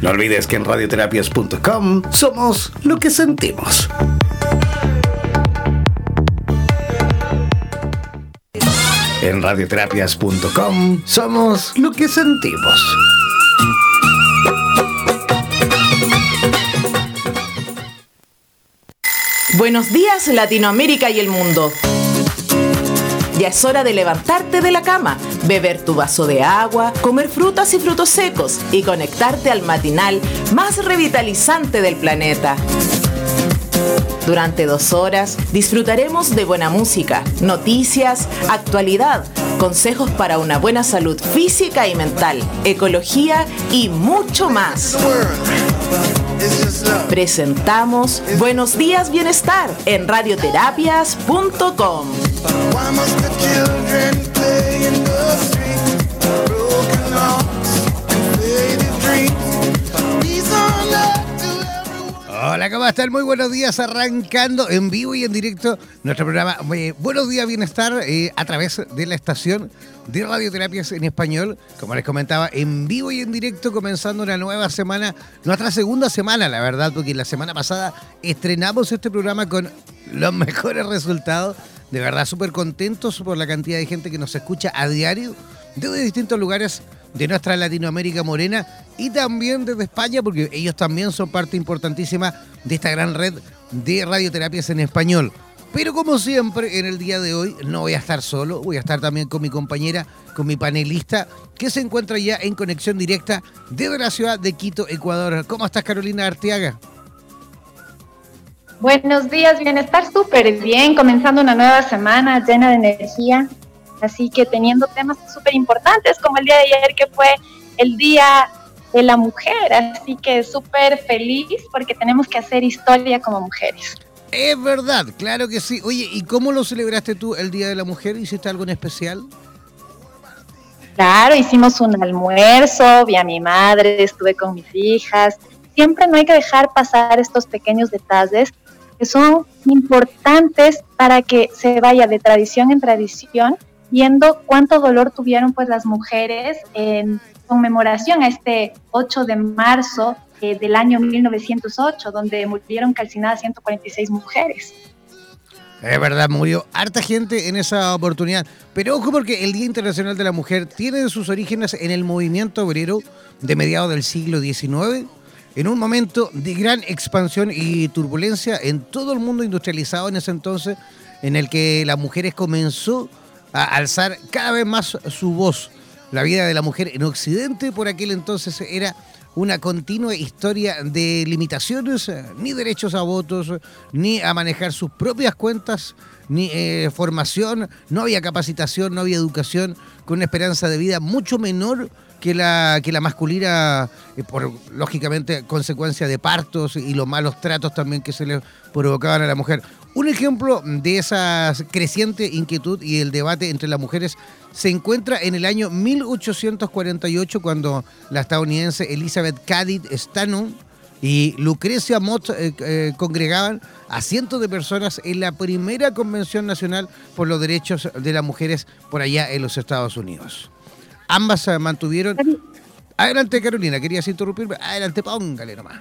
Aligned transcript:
No 0.00 0.10
olvides 0.10 0.46
que 0.46 0.56
en 0.56 0.64
radioterapias.com 0.64 2.02
somos 2.12 2.72
lo 2.84 2.98
que 2.98 3.10
sentimos. 3.10 3.88
En 9.22 9.42
radioterapias.com 9.42 11.02
somos 11.04 11.76
lo 11.76 11.90
que 11.90 12.06
sentimos. 12.06 12.96
Buenos 19.54 19.92
días 19.92 20.28
Latinoamérica 20.28 21.10
y 21.10 21.18
el 21.18 21.28
mundo. 21.28 21.72
Ya 23.38 23.48
es 23.48 23.64
hora 23.64 23.84
de 23.84 23.92
levantarte 23.92 24.60
de 24.60 24.72
la 24.72 24.82
cama, 24.82 25.16
beber 25.44 25.84
tu 25.84 25.94
vaso 25.94 26.26
de 26.26 26.42
agua, 26.42 26.92
comer 27.00 27.28
frutas 27.28 27.72
y 27.72 27.78
frutos 27.78 28.08
secos 28.08 28.58
y 28.72 28.82
conectarte 28.82 29.52
al 29.52 29.62
matinal 29.62 30.20
más 30.54 30.84
revitalizante 30.84 31.80
del 31.80 31.94
planeta. 31.94 32.56
Durante 34.26 34.66
dos 34.66 34.92
horas 34.92 35.36
disfrutaremos 35.52 36.34
de 36.34 36.44
buena 36.44 36.68
música, 36.68 37.22
noticias, 37.40 38.26
actualidad, 38.48 39.24
consejos 39.58 40.10
para 40.10 40.38
una 40.38 40.58
buena 40.58 40.82
salud 40.82 41.20
física 41.20 41.86
y 41.86 41.94
mental, 41.94 42.42
ecología 42.64 43.46
y 43.70 43.88
mucho 43.88 44.50
más. 44.50 44.98
Presentamos 47.08 48.20
Buenos 48.38 48.76
Días 48.76 49.12
Bienestar 49.12 49.70
en 49.86 50.08
radioterapias.com. 50.08 52.27
Hola, 62.50 62.70
¿cómo 62.70 62.86
están? 62.86 63.10
Muy 63.10 63.22
buenos 63.22 63.52
días, 63.52 63.78
arrancando 63.78 64.70
en 64.70 64.90
vivo 64.90 65.14
y 65.14 65.24
en 65.24 65.32
directo 65.32 65.78
nuestro 66.02 66.24
programa 66.24 66.56
Buenos 66.98 67.28
Días 67.28 67.46
Bienestar 67.46 68.00
eh, 68.04 68.32
a 68.36 68.44
través 68.44 68.80
de 68.94 69.06
la 69.06 69.14
estación 69.14 69.70
de 70.06 70.24
Radioterapias 70.24 70.92
en 70.92 71.04
Español. 71.04 71.58
Como 71.78 71.94
les 71.94 72.04
comentaba, 72.04 72.48
en 72.52 72.88
vivo 72.88 73.12
y 73.12 73.20
en 73.20 73.32
directo 73.32 73.72
comenzando 73.72 74.22
una 74.22 74.36
nueva 74.36 74.70
semana, 74.70 75.14
nuestra 75.44 75.70
segunda 75.70 76.10
semana, 76.10 76.48
la 76.48 76.60
verdad, 76.60 76.92
porque 76.92 77.14
la 77.14 77.24
semana 77.24 77.54
pasada 77.54 77.94
estrenamos 78.22 78.92
este 78.92 79.10
programa 79.10 79.48
con 79.48 79.70
los 80.12 80.32
mejores 80.32 80.86
resultados. 80.86 81.56
De 81.90 82.00
verdad, 82.00 82.26
súper 82.26 82.52
contentos 82.52 83.20
por 83.20 83.36
la 83.36 83.46
cantidad 83.46 83.78
de 83.78 83.86
gente 83.86 84.10
que 84.10 84.18
nos 84.18 84.34
escucha 84.34 84.70
a 84.74 84.88
diario 84.88 85.34
desde 85.74 86.02
distintos 86.02 86.38
lugares 86.38 86.82
de 87.14 87.28
nuestra 87.28 87.56
Latinoamérica 87.56 88.22
morena 88.22 88.66
y 88.98 89.10
también 89.10 89.64
desde 89.64 89.84
España, 89.84 90.22
porque 90.22 90.50
ellos 90.52 90.76
también 90.76 91.12
son 91.12 91.30
parte 91.30 91.56
importantísima 91.56 92.34
de 92.64 92.74
esta 92.74 92.90
gran 92.90 93.14
red 93.14 93.34
de 93.70 94.04
radioterapias 94.04 94.68
en 94.70 94.80
español. 94.80 95.32
Pero 95.72 95.92
como 95.92 96.18
siempre, 96.18 96.78
en 96.78 96.86
el 96.86 96.98
día 96.98 97.20
de 97.20 97.34
hoy 97.34 97.54
no 97.64 97.80
voy 97.80 97.94
a 97.94 97.98
estar 97.98 98.22
solo, 98.22 98.62
voy 98.62 98.76
a 98.76 98.80
estar 98.80 99.00
también 99.00 99.28
con 99.28 99.42
mi 99.42 99.50
compañera, 99.50 100.06
con 100.34 100.46
mi 100.46 100.56
panelista, 100.56 101.28
que 101.56 101.70
se 101.70 101.80
encuentra 101.80 102.18
ya 102.18 102.36
en 102.40 102.54
conexión 102.54 102.96
directa 102.96 103.42
desde 103.70 103.98
la 103.98 104.10
ciudad 104.10 104.40
de 104.40 104.54
Quito, 104.54 104.88
Ecuador. 104.88 105.46
¿Cómo 105.46 105.66
estás, 105.66 105.84
Carolina 105.84 106.26
Arteaga? 106.26 106.78
Buenos 108.80 109.28
días, 109.28 109.58
bienestar 109.58 110.04
súper 110.12 110.52
bien, 110.60 110.94
comenzando 110.94 111.40
una 111.40 111.56
nueva 111.56 111.82
semana 111.82 112.38
llena 112.46 112.68
de 112.68 112.76
energía, 112.76 113.48
así 114.00 114.30
que 114.30 114.46
teniendo 114.46 114.86
temas 114.86 115.18
súper 115.34 115.56
importantes 115.56 116.16
como 116.20 116.36
el 116.36 116.44
día 116.44 116.54
de 116.54 116.60
ayer 116.62 116.94
que 116.94 117.08
fue 117.08 117.26
el 117.76 117.96
Día 117.96 118.48
de 118.92 119.02
la 119.02 119.16
Mujer, 119.16 119.72
así 119.72 120.14
que 120.14 120.44
súper 120.44 120.96
feliz 120.96 121.48
porque 121.72 121.92
tenemos 121.92 122.28
que 122.28 122.38
hacer 122.38 122.62
historia 122.62 123.18
como 123.18 123.40
mujeres. 123.40 123.96
Es 124.30 124.62
verdad, 124.62 125.06
claro 125.18 125.48
que 125.48 125.58
sí. 125.58 125.80
Oye, 125.82 126.08
¿y 126.12 126.22
cómo 126.22 126.52
lo 126.52 126.62
celebraste 126.62 127.16
tú 127.16 127.34
el 127.34 127.50
Día 127.50 127.68
de 127.68 127.74
la 127.74 127.84
Mujer? 127.84 128.16
¿Hiciste 128.16 128.48
algo 128.48 128.62
en 128.62 128.68
especial? 128.68 129.24
Claro, 130.94 131.34
hicimos 131.34 131.80
un 131.80 132.00
almuerzo, 132.00 133.04
vi 133.06 133.16
a 133.16 133.24
mi 133.24 133.40
madre, 133.40 134.04
estuve 134.04 134.36
con 134.36 134.54
mis 134.54 134.72
hijas. 134.72 135.36
Siempre 135.74 136.06
no 136.06 136.16
hay 136.16 136.24
que 136.24 136.34
dejar 136.34 136.72
pasar 136.72 137.18
estos 137.18 137.44
pequeños 137.44 137.90
detalles 137.90 138.52
que 138.98 139.06
son 139.06 139.46
importantes 139.66 140.82
para 140.96 141.22
que 141.22 141.48
se 141.54 141.80
vaya 141.80 142.06
de 142.06 142.18
tradición 142.18 142.70
en 142.70 142.80
tradición, 142.80 143.56
viendo 143.90 144.42
cuánto 144.46 144.80
dolor 144.80 145.10
tuvieron 145.10 145.52
pues 145.52 145.68
las 145.68 145.86
mujeres 145.86 146.58
en 146.74 147.20
conmemoración 147.46 148.22
a 148.22 148.28
este 148.28 148.74
8 148.90 149.24
de 149.24 149.36
marzo 149.36 150.16
eh, 150.40 150.58
del 150.58 150.76
año 150.76 151.00
1908, 151.00 152.10
donde 152.12 152.46
murieron 152.46 152.92
calcinadas 152.92 153.40
146 153.40 154.10
mujeres. 154.10 154.74
Es 155.82 156.00
verdad, 156.00 156.28
murió 156.28 156.66
harta 156.72 157.02
gente 157.02 157.48
en 157.48 157.56
esa 157.56 157.94
oportunidad. 157.94 158.44
Pero 158.74 158.96
ojo 158.96 159.12
porque 159.12 159.44
el 159.44 159.52
Día 159.52 159.64
Internacional 159.64 160.16
de 160.16 160.24
la 160.24 160.32
Mujer 160.32 160.66
tiene 160.66 161.08
sus 161.08 161.28
orígenes 161.28 161.74
en 161.74 161.92
el 161.92 162.02
movimiento 162.02 162.66
obrero 162.66 162.98
de 163.40 163.54
mediados 163.54 163.90
del 163.90 164.02
siglo 164.02 164.40
XIX, 164.40 165.06
en 165.56 165.68
un 165.68 165.78
momento 165.78 166.30
de 166.32 166.54
gran 166.54 166.82
expansión 166.86 167.50
y 167.52 167.88
turbulencia 167.88 168.58
en 168.62 168.80
todo 168.80 169.12
el 169.12 169.18
mundo 169.18 169.42
industrializado 169.42 170.08
en 170.08 170.16
ese 170.16 170.30
entonces, 170.30 170.76
en 171.22 171.36
el 171.36 171.48
que 171.48 171.84
las 171.86 171.98
mujeres 171.98 172.34
comenzó 172.34 173.08
a 173.52 173.64
alzar 173.64 174.18
cada 174.30 174.52
vez 174.52 174.66
más 174.66 174.98
su 175.08 175.32
voz. 175.32 175.70
La 176.12 176.22
vida 176.22 176.46
de 176.46 176.54
la 176.54 176.62
mujer 176.62 176.90
en 176.94 177.02
Occidente 177.02 177.72
por 177.72 177.88
aquel 177.88 178.12
entonces 178.12 178.60
era 178.60 178.94
una 179.34 179.58
continua 179.58 180.14
historia 180.14 180.82
de 180.82 181.24
limitaciones, 181.26 182.10
ni 182.38 182.54
derechos 182.54 182.94
a 182.94 183.02
votos, 183.02 183.52
ni 183.92 184.20
a 184.20 184.34
manejar 184.34 184.72
sus 184.72 184.90
propias 184.90 185.34
cuentas, 185.34 185.94
ni 186.28 186.50
eh, 186.52 186.90
formación, 186.92 187.68
no 187.88 188.02
había 188.02 188.20
capacitación, 188.20 188.94
no 188.94 189.02
había 189.02 189.16
educación, 189.16 189.76
con 190.04 190.18
una 190.18 190.24
esperanza 190.24 190.68
de 190.68 190.78
vida 190.78 190.98
mucho 190.98 191.38
menor 191.38 191.90
que 192.20 192.34
la, 192.34 192.80
que 192.82 192.92
la 192.92 193.00
masculina, 193.00 193.88
eh, 194.16 194.24
por 194.24 194.52
lógicamente 194.72 195.44
consecuencia 195.44 196.08
de 196.08 196.18
partos 196.18 196.76
y 196.76 196.94
los 196.94 197.06
malos 197.06 197.40
tratos 197.40 197.74
también 197.74 198.02
que 198.02 198.12
se 198.12 198.26
le 198.26 198.40
provocaban 198.72 199.22
a 199.22 199.26
la 199.26 199.34
mujer. 199.34 199.62
Un 199.94 200.08
ejemplo 200.08 200.62
de 200.64 200.98
esa 200.98 201.52
creciente 201.70 202.26
inquietud 202.26 202.82
y 202.82 203.00
el 203.00 203.10
debate 203.10 203.50
entre 203.50 203.68
las 203.68 203.80
mujeres 203.80 204.16
se 204.52 204.68
encuentra 204.68 205.20
en 205.20 205.34
el 205.34 205.44
año 205.44 205.70
1848 205.70 207.40
cuando 207.40 207.84
la 208.10 208.20
estadounidense 208.20 208.92
Elizabeth 208.92 209.44
Cady 209.44 209.82
Stanton 209.90 210.54
y 211.00 211.34
Lucrecia 211.38 212.00
Mott 212.00 212.30
eh, 212.30 212.54
eh, 212.60 212.92
congregaban 212.96 213.60
a 213.88 214.00
cientos 214.00 214.40
de 214.40 214.48
personas 214.48 215.00
en 215.04 215.20
la 215.20 215.32
primera 215.32 215.94
convención 215.94 216.46
nacional 216.46 216.88
por 217.14 217.28
los 217.28 217.40
derechos 217.40 217.88
de 217.94 218.12
las 218.12 218.24
mujeres 218.24 218.66
por 218.90 219.00
allá 219.00 219.30
en 219.30 219.42
los 219.42 219.56
Estados 219.58 219.96
Unidos. 219.96 220.50
Ambas 221.08 221.40
se 221.40 221.58
mantuvieron... 221.58 222.16
Adelante 222.96 223.40
Carolina, 223.40 223.80
querías 223.80 224.08
interrumpirme. 224.08 224.56
Adelante, 224.60 225.02
póngale 225.02 225.54
nomás. 225.54 225.80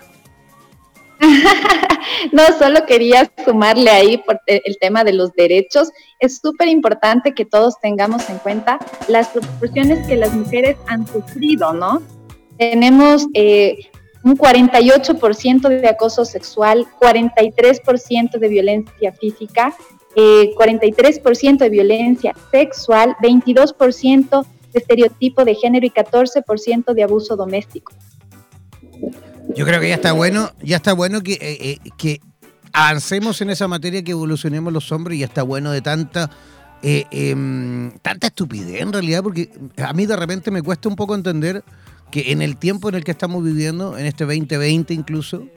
no, 2.32 2.44
solo 2.60 2.86
quería 2.86 3.32
sumarle 3.44 3.90
ahí 3.90 4.18
por 4.20 4.40
el 4.46 4.78
tema 4.80 5.04
de 5.04 5.14
los 5.14 5.34
derechos. 5.34 5.90
Es 6.20 6.38
súper 6.38 6.68
importante 6.68 7.34
que 7.34 7.46
todos 7.46 7.80
tengamos 7.82 8.30
en 8.30 8.38
cuenta 8.38 8.78
las 9.08 9.30
proporciones 9.30 10.06
que 10.08 10.16
las 10.16 10.34
mujeres 10.34 10.78
han 10.88 11.08
sufrido, 11.08 11.74
¿no? 11.74 12.02
Tenemos 12.58 13.28
eh, 13.34 13.90
un 14.24 14.38
48% 14.38 15.70
de 15.70 15.88
acoso 15.88 16.26
sexual, 16.26 16.86
43% 17.00 18.38
de 18.38 18.48
violencia 18.48 19.12
física, 19.14 19.76
43% 20.16 21.56
eh, 21.56 21.58
de 21.58 21.70
violencia 21.70 22.36
sexual, 22.52 23.16
22% 23.22 24.44
de 24.44 24.57
estereotipo 24.78 25.46
de 25.46 25.56
género 25.56 25.86
y 25.86 25.90
14% 25.90 26.94
de 26.94 27.04
abuso 27.04 27.36
doméstico. 27.36 27.94
Yo 29.56 29.66
creo 29.66 29.80
que 29.80 29.90
ya 29.90 29.96
está 29.96 30.12
bueno, 30.12 30.52
ya 30.62 30.78
está 30.78 30.94
bueno 30.94 31.22
que, 31.22 31.34
eh, 31.34 31.40
eh, 31.42 31.78
que 31.98 32.20
avancemos 32.74 33.42
en 33.42 33.50
esa 33.50 33.68
materia, 33.68 34.04
que 34.04 34.12
evolucionemos 34.12 34.72
los 34.74 34.92
hombres, 34.92 35.18
y 35.18 35.20
ya 35.20 35.26
está 35.26 35.44
bueno 35.44 35.72
de 35.72 35.82
tanta 35.82 36.30
em, 36.84 37.92
tanta 38.04 38.28
estupidez 38.28 38.82
en 38.82 38.94
realidad, 38.94 39.24
porque 39.24 39.50
a 39.78 39.94
mí 39.94 40.06
de 40.06 40.16
repente 40.16 40.52
me 40.52 40.62
cuesta 40.62 40.88
un 40.88 40.96
poco 40.96 41.16
entender 41.16 41.64
que 42.12 42.32
en 42.32 42.42
el 42.42 42.58
tiempo 42.58 42.90
en 42.90 42.96
el 42.96 43.04
que 43.04 43.12
estamos 43.12 43.44
viviendo, 43.44 43.98
en 43.98 44.06
este 44.06 44.26
2020 44.26 44.94
incluso, 44.94 45.48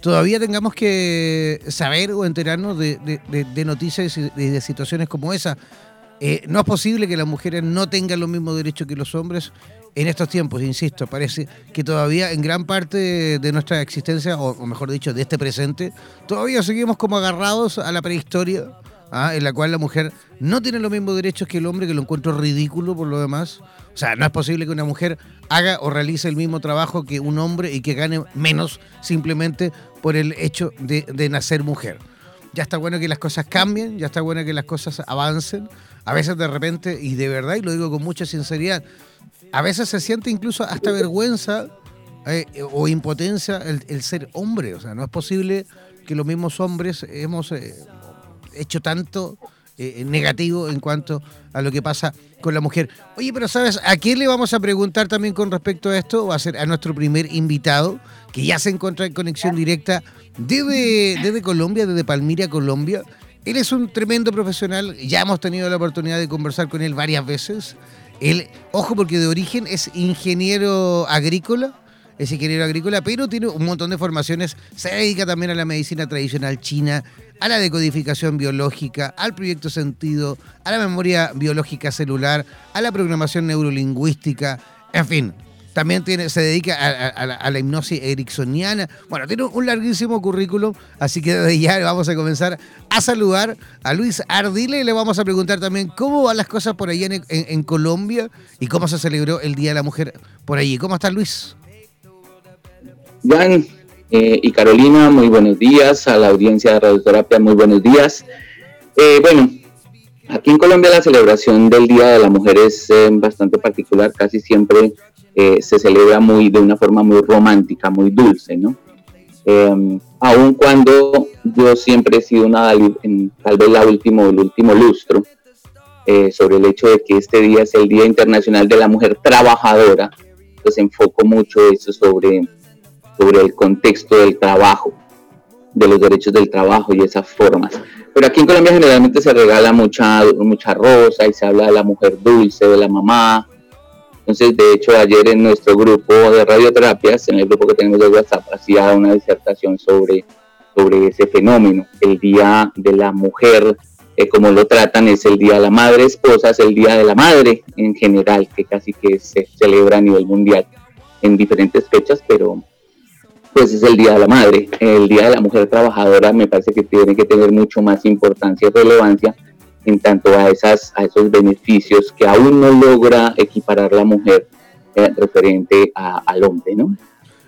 todavía 0.00 0.38
tengamos 0.38 0.74
que 0.74 1.60
saber 1.68 2.12
o 2.12 2.24
enterarnos 2.24 2.78
de, 2.78 3.64
noticias 3.64 4.16
y 4.16 4.30
de, 4.30 4.60
situaciones 4.60 5.08
como 5.08 5.32
esa. 5.32 5.56
Eh, 6.20 6.42
no 6.48 6.60
es 6.60 6.64
posible 6.64 7.06
que 7.08 7.16
las 7.16 7.26
mujeres 7.26 7.62
no 7.62 7.88
tengan 7.88 8.20
los 8.20 8.28
mismos 8.28 8.56
derechos 8.56 8.86
que 8.86 8.96
los 8.96 9.14
hombres 9.14 9.52
en 9.96 10.08
estos 10.08 10.28
tiempos, 10.28 10.62
insisto, 10.62 11.06
parece 11.06 11.48
que 11.72 11.82
todavía 11.82 12.30
en 12.30 12.42
gran 12.42 12.66
parte 12.66 13.38
de 13.38 13.52
nuestra 13.52 13.80
existencia, 13.80 14.36
o, 14.36 14.66
mejor 14.66 14.90
dicho, 14.90 15.14
de 15.14 15.22
este 15.22 15.38
presente, 15.38 15.92
todavía 16.28 16.62
seguimos 16.62 16.98
como 16.98 17.16
agarrados 17.16 17.78
a 17.78 17.90
la 17.92 18.02
prehistoria, 18.02 18.66
¿ah? 19.10 19.34
en 19.34 19.42
la 19.42 19.54
cual 19.54 19.72
la 19.72 19.78
mujer 19.78 20.12
no 20.38 20.60
tiene 20.60 20.80
los 20.80 20.90
mismos 20.90 21.16
derechos 21.16 21.48
que 21.48 21.58
el 21.58 21.66
hombre, 21.66 21.86
que 21.86 21.94
lo 21.94 22.02
encuentro 22.02 22.36
ridículo 22.38 22.94
por 22.94 23.08
lo 23.08 23.18
demás. 23.18 23.60
O 23.94 23.96
sea, 23.96 24.16
no 24.16 24.26
es 24.26 24.30
posible 24.30 24.66
que 24.66 24.72
una 24.72 24.84
mujer 24.84 25.16
haga 25.48 25.78
o 25.80 25.88
realice 25.88 26.28
el 26.28 26.36
mismo 26.36 26.60
trabajo 26.60 27.04
que 27.04 27.18
un 27.18 27.38
hombre 27.38 27.72
y 27.72 27.80
que 27.80 27.94
gane 27.94 28.22
menos 28.34 28.80
simplemente 29.00 29.72
por 30.02 30.14
el 30.14 30.34
hecho 30.36 30.72
de, 30.78 31.28
nacer 31.30 31.62
mujer. 31.62 31.98
Ya 32.52 32.62
está 32.62 32.76
bueno 32.76 32.98
que 32.98 33.08
las 33.08 33.18
cosas 33.18 33.46
cambien, 33.46 33.98
ya 33.98 34.06
está 34.06 34.20
bueno 34.20 34.44
que 34.44 34.52
las 34.52 34.64
cosas 34.64 35.02
avancen. 35.06 35.68
A 36.06 36.14
veces 36.14 36.36
de 36.36 36.46
repente, 36.46 36.98
y 37.00 37.16
de 37.16 37.28
verdad, 37.28 37.56
y 37.56 37.62
lo 37.62 37.72
digo 37.72 37.90
con 37.90 38.02
mucha 38.02 38.24
sinceridad, 38.24 38.82
a 39.52 39.60
veces 39.60 39.88
se 39.88 40.00
siente 40.00 40.30
incluso 40.30 40.62
hasta 40.62 40.92
vergüenza 40.92 41.66
eh, 42.26 42.46
o 42.72 42.86
impotencia 42.88 43.58
el, 43.58 44.02
ser 44.02 44.28
hombre. 44.32 44.74
O 44.74 44.80
sea, 44.80 44.94
no 44.94 45.02
es 45.02 45.10
posible 45.10 45.66
que 46.06 46.14
los 46.14 46.24
mismos 46.24 46.60
hombres 46.60 47.04
hemos 47.10 47.50
eh, 47.50 47.74
hecho 48.54 48.80
tanto 48.80 49.36
eh, 49.78 50.04
negativo 50.06 50.68
en 50.68 50.78
cuanto 50.78 51.20
a 51.52 51.60
lo 51.60 51.72
que 51.72 51.82
pasa 51.82 52.14
con 52.40 52.54
la 52.54 52.60
mujer. 52.60 52.88
Oye, 53.16 53.32
pero 53.32 53.48
¿sabes 53.48 53.80
a 53.84 53.96
quién 53.96 54.20
le 54.20 54.28
vamos 54.28 54.54
a 54.54 54.60
preguntar 54.60 55.08
también 55.08 55.34
con 55.34 55.50
respecto 55.50 55.90
a 55.90 55.98
esto? 55.98 56.28
Va 56.28 56.36
a 56.36 56.38
ser 56.38 56.56
a 56.56 56.66
nuestro 56.66 56.94
primer 56.94 57.34
invitado, 57.34 57.98
que 58.32 58.46
ya 58.46 58.60
se 58.60 58.70
encuentra 58.70 59.06
en 59.06 59.12
conexión 59.12 59.56
directa 59.56 60.04
desde, 60.38 61.18
desde 61.20 61.42
Colombia, 61.42 61.84
desde 61.84 62.04
Palmira, 62.04 62.48
Colombia. 62.48 63.02
Él 63.46 63.56
es 63.56 63.70
un 63.70 63.88
tremendo 63.88 64.32
profesional, 64.32 64.96
ya 64.96 65.20
hemos 65.20 65.38
tenido 65.38 65.70
la 65.70 65.76
oportunidad 65.76 66.18
de 66.18 66.28
conversar 66.28 66.68
con 66.68 66.82
él 66.82 66.94
varias 66.94 67.24
veces. 67.24 67.76
Él, 68.20 68.48
ojo, 68.72 68.96
porque 68.96 69.20
de 69.20 69.28
origen 69.28 69.68
es 69.68 69.88
ingeniero 69.94 71.06
agrícola, 71.08 71.78
es 72.18 72.32
ingeniero 72.32 72.64
agrícola, 72.64 73.02
pero 73.02 73.28
tiene 73.28 73.46
un 73.46 73.64
montón 73.64 73.90
de 73.90 73.98
formaciones, 73.98 74.56
se 74.74 74.92
dedica 74.92 75.24
también 75.24 75.52
a 75.52 75.54
la 75.54 75.64
medicina 75.64 76.08
tradicional 76.08 76.58
china, 76.58 77.04
a 77.38 77.46
la 77.46 77.60
decodificación 77.60 78.36
biológica, 78.36 79.14
al 79.16 79.36
proyecto 79.36 79.70
sentido, 79.70 80.38
a 80.64 80.72
la 80.72 80.80
memoria 80.80 81.30
biológica 81.32 81.92
celular, 81.92 82.44
a 82.72 82.80
la 82.80 82.90
programación 82.90 83.46
neurolingüística, 83.46 84.58
en 84.92 85.06
fin. 85.06 85.34
También 85.76 86.04
tiene, 86.04 86.30
se 86.30 86.40
dedica 86.40 86.74
a, 87.10 87.50
la, 87.50 87.58
hipnosis 87.58 88.00
ericksoniana. 88.02 88.88
Bueno, 89.10 89.26
tiene 89.26 89.44
un 89.44 89.66
larguísimo 89.66 90.22
currículum, 90.22 90.72
así 90.98 91.20
que 91.20 91.34
desde 91.34 91.58
ya 91.58 91.78
vamos 91.80 92.08
a 92.08 92.14
comenzar 92.16 92.58
a 92.88 93.00
saludar 93.02 93.58
a 93.82 93.92
Luis 93.92 94.22
Ardile 94.26 94.80
y 94.80 94.84
le 94.84 94.94
vamos 94.94 95.18
a 95.18 95.24
preguntar 95.24 95.60
también 95.60 95.92
cómo 95.94 96.22
van 96.22 96.38
las 96.38 96.48
cosas 96.48 96.76
por 96.76 96.88
allá 96.88 97.08
en, 97.28 97.62
Colombia 97.62 98.30
y 98.58 98.68
cómo 98.68 98.88
se 98.88 98.98
celebró 98.98 99.38
el 99.42 99.54
Día 99.54 99.72
de 99.72 99.74
la 99.74 99.82
Mujer 99.82 100.14
por 100.46 100.56
allí. 100.56 100.78
¿Cómo 100.78 100.94
está 100.94 101.10
Luis? 101.10 101.56
Jan 103.28 103.66
eh, 104.10 104.40
y 104.42 104.52
Carolina, 104.52 105.10
muy 105.10 105.28
buenos 105.28 105.58
días. 105.58 106.08
A 106.08 106.16
la 106.16 106.28
audiencia 106.28 106.72
de 106.72 106.80
Radioterapia, 106.80 107.38
muy 107.38 107.52
buenos 107.52 107.82
días. 107.82 108.24
Eh, 108.96 109.18
bueno, 109.20 109.50
aquí 110.28 110.50
en 110.50 110.58
Colombia 110.58 110.90
la 110.90 111.02
celebración 111.02 111.68
del 111.70 111.86
Día 111.86 112.08
de 112.08 112.18
la 112.18 112.30
Mujer 112.30 112.58
es 112.58 112.88
eh, 112.90 113.08
bastante 113.12 113.58
particular. 113.58 114.12
Casi 114.12 114.40
siempre 114.40 114.92
se 115.60 115.78
celebra 115.78 116.18
muy 116.18 116.48
de 116.48 116.60
una 116.60 116.78
forma 116.78 117.02
muy 117.02 117.20
romántica, 117.20 117.90
muy 117.90 118.10
dulce, 118.10 118.56
¿no? 118.56 118.74
Em, 119.44 120.00
aun 120.18 120.54
cuando 120.54 121.28
yo 121.44 121.76
siempre 121.76 122.16
he 122.16 122.22
sido 122.22 122.46
una, 122.46 122.72
en, 122.72 123.30
tal 123.42 123.58
vez 123.58 123.68
la 123.68 123.84
último, 123.84 124.30
el 124.30 124.38
último 124.38 124.72
lustro 124.72 125.22
sobre 126.32 126.56
el 126.56 126.64
hecho 126.64 126.86
de 126.88 127.02
que 127.06 127.18
este 127.18 127.42
día 127.42 127.64
es 127.64 127.74
el 127.74 127.86
Día 127.86 128.06
Internacional 128.06 128.66
de 128.66 128.76
la 128.76 128.88
Mujer 128.88 129.18
Trabajadora, 129.22 130.10
pues 130.62 130.78
enfoco 130.78 131.26
mucho 131.26 131.60
eso 131.70 131.92
sobre 131.92 132.48
sobre 133.16 133.40
el 133.40 133.54
contexto 133.54 134.16
del 134.16 134.38
trabajo, 134.38 134.92
de 135.74 135.88
los 135.88 136.00
derechos 136.00 136.32
del 136.32 136.50
trabajo 136.50 136.94
y 136.94 137.02
esas 137.02 137.28
formas. 137.28 137.80
Pero 138.16 138.28
aquí 138.28 138.40
en 138.40 138.46
Colombia 138.46 138.72
generalmente 138.72 139.20
se 139.20 139.34
regala 139.34 139.74
mucha, 139.74 140.24
mucha 140.38 140.72
rosa 140.72 141.26
y 141.26 141.34
se 141.34 141.44
habla 141.44 141.66
de 141.66 141.72
la 141.72 141.82
mujer 141.82 142.16
dulce, 142.18 142.66
de 142.66 142.78
la 142.78 142.88
mamá. 142.88 143.46
Entonces, 144.20 144.56
de 144.56 144.72
hecho, 144.72 144.96
ayer 144.96 145.28
en 145.28 145.42
nuestro 145.42 145.76
grupo 145.76 146.14
de 146.14 146.42
radioterapias, 146.46 147.28
en 147.28 147.40
el 147.40 147.44
grupo 147.44 147.66
que 147.66 147.74
tenemos 147.74 148.00
de 148.00 148.08
WhatsApp, 148.08 148.46
hacía 148.54 148.90
una 148.94 149.12
disertación 149.12 149.78
sobre, 149.78 150.24
sobre 150.74 151.08
ese 151.08 151.26
fenómeno. 151.26 151.86
El 152.00 152.18
Día 152.18 152.72
de 152.74 152.92
la 152.92 153.12
Mujer, 153.12 153.76
eh, 154.16 154.28
como 154.30 154.50
lo 154.50 154.66
tratan, 154.66 155.08
es 155.08 155.26
el 155.26 155.36
Día 155.36 155.56
de 155.56 155.60
la 155.60 155.70
Madre 155.70 156.04
Esposa, 156.04 156.48
es 156.48 156.58
el 156.60 156.74
Día 156.74 156.96
de 156.96 157.04
la 157.04 157.14
Madre 157.14 157.64
en 157.76 157.94
general, 157.94 158.48
que 158.56 158.64
casi 158.64 158.94
que 158.94 159.18
se 159.18 159.46
celebra 159.58 159.98
a 159.98 160.00
nivel 160.00 160.24
mundial 160.24 160.66
en 161.20 161.36
diferentes 161.36 161.86
fechas, 161.90 162.24
pero 162.26 162.64
pues 163.56 163.72
es 163.72 163.82
el 163.82 163.96
Día 163.96 164.12
de 164.12 164.18
la 164.18 164.26
Madre. 164.26 164.68
El 164.80 165.08
Día 165.08 165.30
de 165.30 165.36
la 165.36 165.40
Mujer 165.40 165.66
Trabajadora 165.66 166.30
me 166.30 166.46
parece 166.46 166.74
que 166.74 166.82
tiene 166.82 167.16
que 167.16 167.24
tener 167.24 167.50
mucho 167.50 167.80
más 167.80 168.04
importancia 168.04 168.68
y 168.68 168.70
relevancia 168.70 169.34
en 169.86 169.98
tanto 169.98 170.28
a, 170.36 170.50
esas, 170.50 170.92
a 170.94 171.04
esos 171.04 171.30
beneficios 171.30 172.12
que 172.14 172.28
aún 172.28 172.60
no 172.60 172.70
logra 172.70 173.32
equiparar 173.38 173.94
la 173.94 174.04
mujer 174.04 174.46
eh, 174.94 175.10
referente 175.16 175.90
al 175.94 176.44
hombre, 176.44 176.74
¿no? 176.76 176.94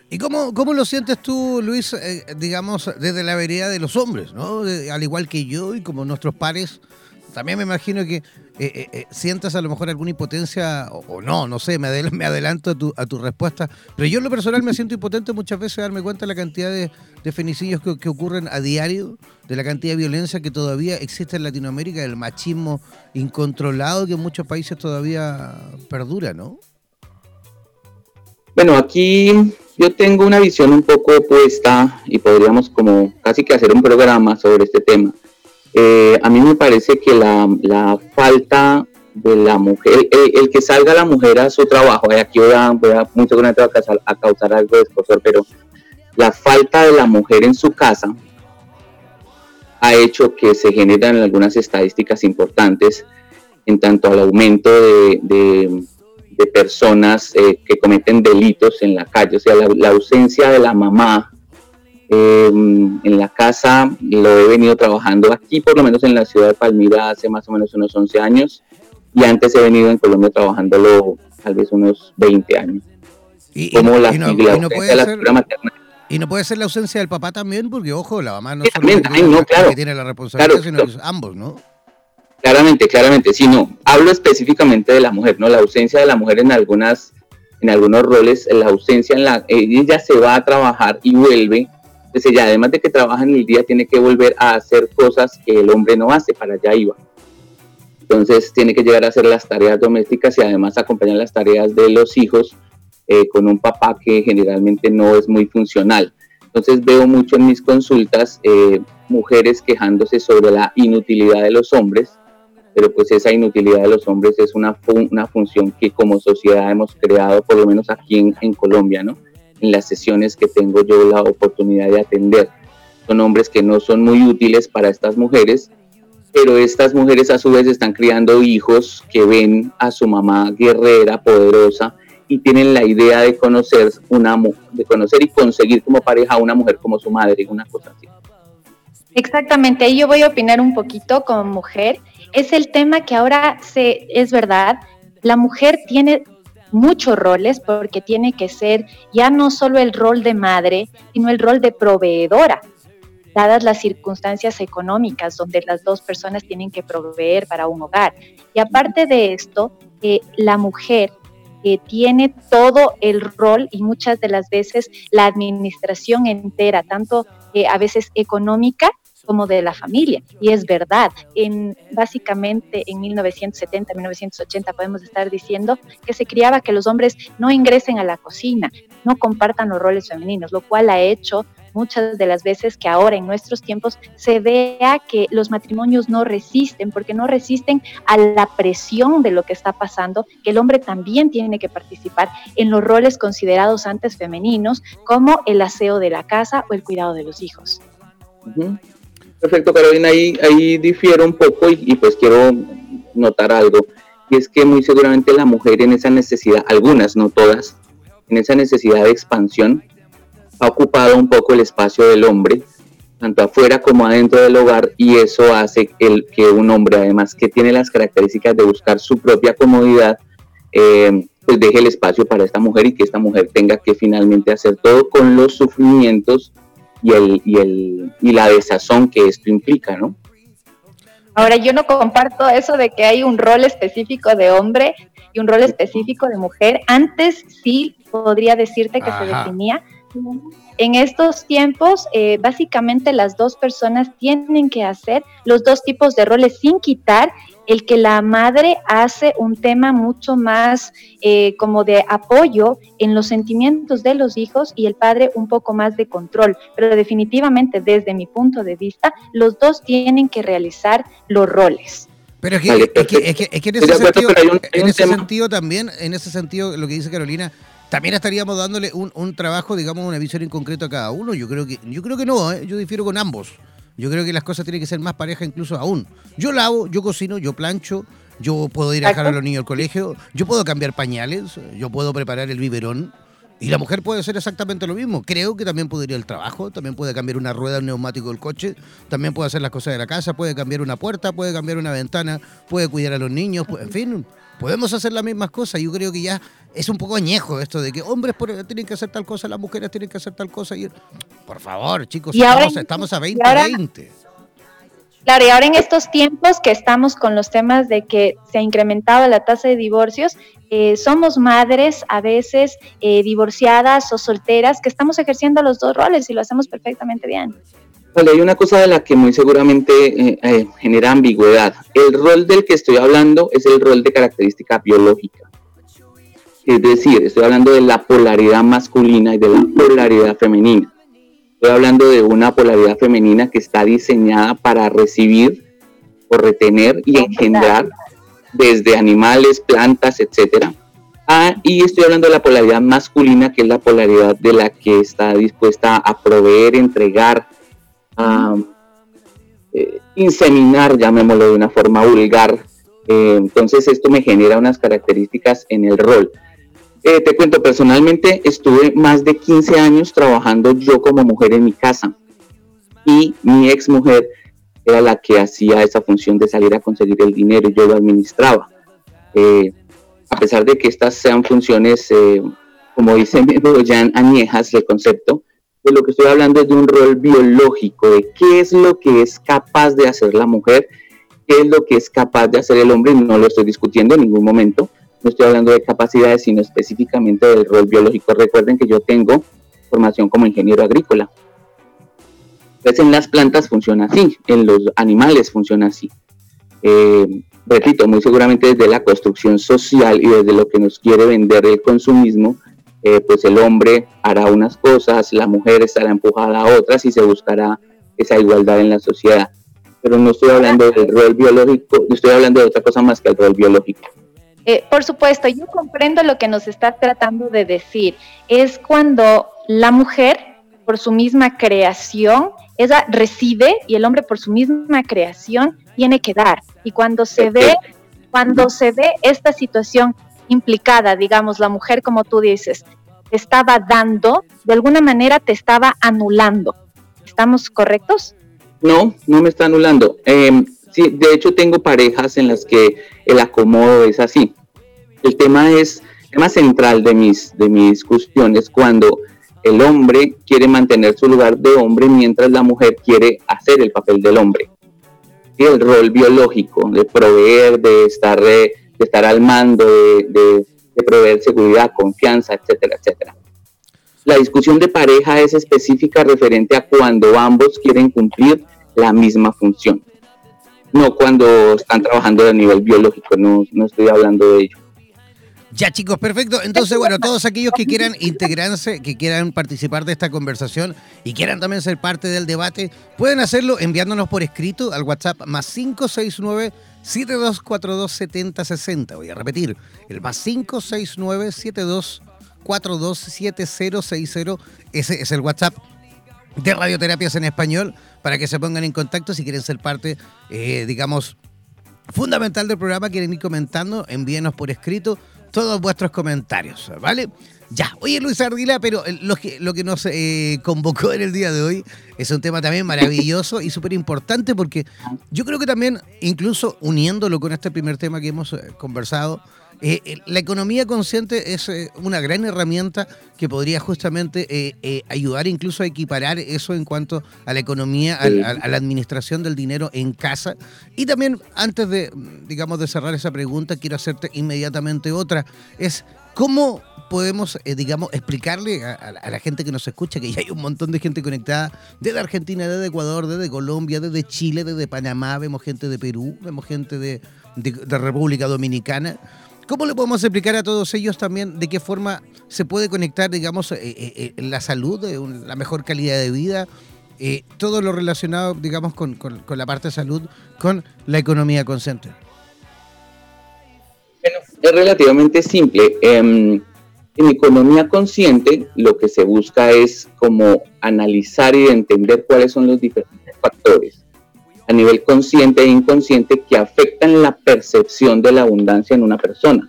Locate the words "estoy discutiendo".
383.46-384.14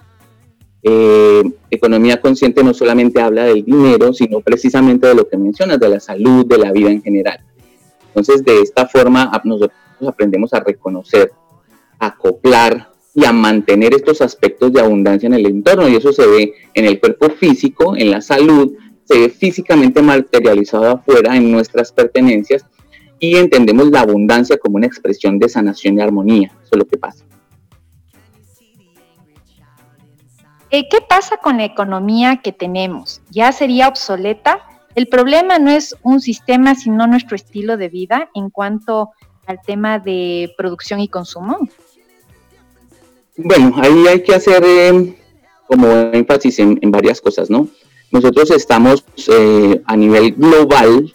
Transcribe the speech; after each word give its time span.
Eh, 0.83 1.41
economía 1.69 2.19
consciente 2.19 2.63
no 2.63 2.73
solamente 2.73 3.21
habla 3.21 3.45
del 3.45 3.63
dinero, 3.63 4.13
sino 4.13 4.41
precisamente 4.41 5.07
de 5.07 5.15
lo 5.15 5.27
que 5.27 5.37
mencionas, 5.37 5.79
de 5.79 5.89
la 5.89 5.99
salud, 6.01 6.45
de 6.45 6.57
la 6.57 6.73
vida 6.73 6.91
en 6.91 7.01
general. 7.01 7.39
Entonces, 8.07 8.43
de 8.43 8.61
esta 8.61 8.87
forma, 8.87 9.31
nosotros 9.45 9.71
aprendemos 10.05 10.53
a 10.53 10.59
reconocer, 10.59 11.31
a 11.97 12.07
acoplar 12.07 12.89
y 13.15 13.23
a 13.23 13.31
mantener 13.31 13.93
estos 13.93 14.21
aspectos 14.21 14.73
de 14.73 14.81
abundancia 14.81 15.27
en 15.27 15.33
el 15.33 15.45
entorno. 15.45 15.87
Y 15.87 15.95
eso 15.95 16.11
se 16.11 16.27
ve 16.27 16.53
en 16.73 16.85
el 16.85 16.99
cuerpo 16.99 17.29
físico, 17.29 17.95
en 17.95 18.11
la 18.11 18.21
salud, 18.21 18.73
se 19.05 19.17
ve 19.17 19.29
físicamente 19.29 20.01
materializado 20.01 20.89
afuera 20.89 21.37
en 21.37 21.51
nuestras 21.51 21.93
pertenencias 21.93 22.65
y 23.19 23.35
entendemos 23.35 23.89
la 23.89 24.01
abundancia 24.01 24.57
como 24.57 24.77
una 24.77 24.87
expresión 24.87 25.39
de 25.39 25.49
sanación 25.49 25.97
y 25.97 26.01
armonía. 26.01 26.51
Eso 26.63 26.69
es 26.71 26.77
lo 26.77 26.87
que 26.87 26.97
pasa. 26.97 27.25
Eh, 30.71 30.87
¿Qué 30.89 30.99
pasa 31.01 31.37
con 31.37 31.57
la 31.57 31.65
economía 31.65 32.41
que 32.43 32.51
tenemos? 32.51 33.21
¿Ya 33.31 33.51
sería 33.51 33.87
obsoleta? 33.87 34.59
El 34.95 35.07
problema 35.07 35.57
no 35.57 35.71
es 35.71 35.95
un 36.03 36.21
sistema, 36.21 36.75
sino 36.75 37.07
nuestro 37.07 37.35
estilo 37.35 37.77
de 37.77 37.89
vida 37.89 38.29
en 38.35 38.49
cuanto 38.49 39.09
al 39.47 39.59
tema 39.65 39.97
de 39.97 40.53
producción 40.57 40.99
y 40.99 41.07
consumo. 41.07 41.57
Bueno, 43.35 43.73
ahí 43.77 44.07
hay 44.07 44.21
que 44.21 44.35
hacer 44.35 44.63
eh, 44.63 45.15
como 45.65 45.87
énfasis 45.87 46.59
en, 46.59 46.79
varias 46.91 47.19
cosas, 47.19 47.49
¿no? 47.49 47.67
Nosotros 48.11 48.51
estamos 48.51 49.03
eh, 49.27 49.81
a 49.85 49.95
nivel 49.95 50.33
global, 50.33 51.13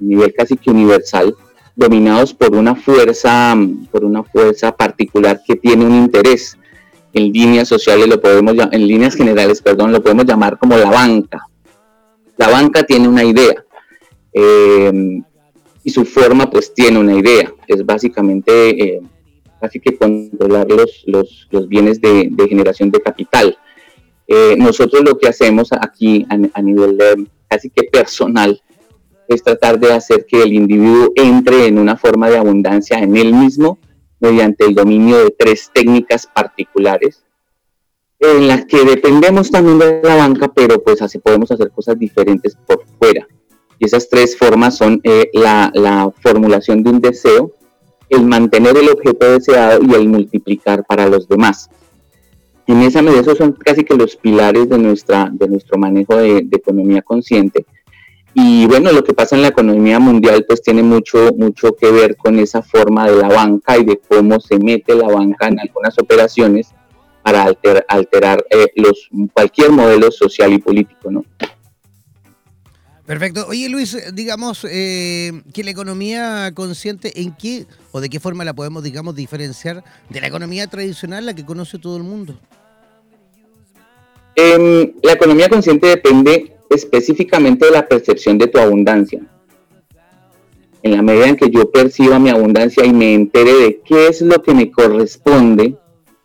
nivel 0.00 0.32
casi 0.34 0.56
que 0.56 0.70
universal, 0.70 1.34
dominados 1.76 2.34
por 2.34 2.56
una 2.56 2.74
fuerza, 2.74 3.56
por 3.90 4.04
una 4.04 4.22
fuerza 4.24 4.72
particular 4.72 5.40
que 5.46 5.56
tiene 5.56 5.84
un 5.84 5.94
interés. 5.94 6.56
En 7.12 7.32
líneas 7.32 7.68
sociales 7.68 8.08
lo 8.08 8.20
podemos 8.20 8.54
en 8.72 8.86
líneas 8.86 9.14
generales, 9.14 9.62
perdón, 9.62 9.92
lo 9.92 10.02
podemos 10.02 10.26
llamar 10.26 10.58
como 10.58 10.76
la 10.76 10.90
banca. 10.90 11.40
La 12.36 12.48
banca 12.48 12.82
tiene 12.82 13.08
una 13.08 13.24
idea. 13.24 13.64
Eh, 14.32 15.22
y 15.84 15.90
su 15.90 16.04
forma 16.04 16.50
pues 16.50 16.74
tiene 16.74 16.98
una 16.98 17.14
idea, 17.14 17.50
es 17.66 17.86
básicamente 17.86 18.52
eh, 18.82 19.00
casi 19.60 19.80
que 19.80 19.96
controlar 19.96 20.66
los, 20.68 21.04
los, 21.50 21.68
bienes 21.68 22.00
de, 22.00 22.30
generación 22.48 22.90
de 22.90 23.00
capital. 23.00 23.56
Eh, 24.26 24.54
nosotros 24.58 25.02
lo 25.02 25.16
que 25.16 25.28
hacemos 25.28 25.70
aquí 25.72 26.26
a, 26.28 26.62
nivel 26.62 26.98
casi 27.48 27.70
que 27.70 27.84
personal 27.84 28.60
es 29.28 29.42
tratar 29.42 29.78
de 29.78 29.92
hacer 29.92 30.26
que 30.26 30.42
el 30.42 30.52
individuo 30.52 31.12
entre 31.14 31.66
en 31.66 31.78
una 31.78 31.96
forma 31.96 32.28
de 32.28 32.38
abundancia 32.38 32.98
en 32.98 33.16
él 33.16 33.34
mismo 33.34 33.78
mediante 34.20 34.64
el 34.64 34.74
dominio 34.74 35.18
de 35.18 35.30
tres 35.30 35.70
técnicas 35.72 36.26
particulares 36.26 37.24
en 38.20 38.48
las 38.48 38.64
que 38.64 38.84
dependemos 38.84 39.50
también 39.50 39.78
de 39.78 40.00
la 40.02 40.16
banca, 40.16 40.48
pero 40.48 40.82
pues 40.82 41.00
así 41.02 41.18
podemos 41.18 41.50
hacer 41.50 41.70
cosas 41.70 41.98
diferentes 41.98 42.56
por 42.66 42.84
fuera. 42.98 43.26
Y 43.78 43.86
esas 43.86 44.08
tres 44.08 44.36
formas 44.36 44.76
son 44.76 45.00
eh, 45.04 45.30
la, 45.32 45.70
la, 45.72 46.10
formulación 46.20 46.82
de 46.82 46.90
un 46.90 47.00
deseo, 47.00 47.52
el 48.08 48.24
mantener 48.24 48.76
el 48.76 48.88
objeto 48.88 49.30
deseado 49.30 49.80
y 49.84 49.94
el 49.94 50.08
multiplicar 50.08 50.84
para 50.84 51.06
los 51.06 51.28
demás. 51.28 51.70
En 52.66 52.82
esa 52.82 53.02
medida, 53.02 53.20
esos 53.20 53.38
son 53.38 53.52
casi 53.52 53.84
que 53.84 53.94
los 53.94 54.16
pilares 54.16 54.68
de, 54.68 54.78
nuestra, 54.78 55.30
de 55.32 55.46
nuestro 55.46 55.78
manejo 55.78 56.16
de 56.16 56.48
economía 56.50 57.02
consciente. 57.02 57.64
Y 58.40 58.66
bueno, 58.66 58.92
lo 58.92 59.02
que 59.02 59.14
pasa 59.14 59.34
en 59.34 59.42
la 59.42 59.48
economía 59.48 59.98
mundial 59.98 60.44
pues 60.46 60.62
tiene 60.62 60.80
mucho, 60.80 61.32
mucho 61.36 61.74
que 61.74 61.90
ver 61.90 62.16
con 62.16 62.38
esa 62.38 62.62
forma 62.62 63.10
de 63.10 63.16
la 63.16 63.26
banca 63.26 63.76
y 63.76 63.84
de 63.84 63.98
cómo 63.98 64.38
se 64.38 64.60
mete 64.60 64.94
la 64.94 65.08
banca 65.08 65.48
en 65.48 65.58
algunas 65.58 65.98
operaciones 65.98 66.68
para 67.24 67.52
alterar 67.88 68.46
eh, 68.50 68.68
los, 68.76 69.08
cualquier 69.32 69.72
modelo 69.72 70.12
social 70.12 70.52
y 70.52 70.58
político, 70.58 71.10
¿no? 71.10 71.24
Perfecto. 73.04 73.44
Oye 73.48 73.68
Luis, 73.68 73.96
digamos 74.14 74.64
eh, 74.70 75.42
que 75.52 75.64
la 75.64 75.72
economía 75.72 76.52
consciente, 76.54 77.20
¿en 77.20 77.34
qué 77.34 77.66
o 77.90 78.00
de 78.00 78.08
qué 78.08 78.20
forma 78.20 78.44
la 78.44 78.54
podemos, 78.54 78.84
digamos, 78.84 79.16
diferenciar 79.16 79.82
de 80.10 80.20
la 80.20 80.28
economía 80.28 80.68
tradicional, 80.68 81.26
la 81.26 81.34
que 81.34 81.44
conoce 81.44 81.80
todo 81.80 81.96
el 81.96 82.04
mundo? 82.04 82.38
Em, 84.36 84.92
la 85.02 85.14
economía 85.14 85.48
consciente 85.48 85.88
depende 85.88 86.57
específicamente 86.70 87.66
de 87.66 87.72
la 87.72 87.86
percepción 87.86 88.38
de 88.38 88.46
tu 88.46 88.58
abundancia. 88.58 89.20
En 90.82 90.92
la 90.92 91.02
medida 91.02 91.28
en 91.28 91.36
que 91.36 91.50
yo 91.50 91.70
perciba 91.70 92.18
mi 92.18 92.30
abundancia 92.30 92.84
y 92.84 92.92
me 92.92 93.14
entere 93.14 93.52
de 93.52 93.80
qué 93.84 94.08
es 94.08 94.22
lo 94.22 94.42
que 94.42 94.54
me 94.54 94.70
corresponde 94.70 95.76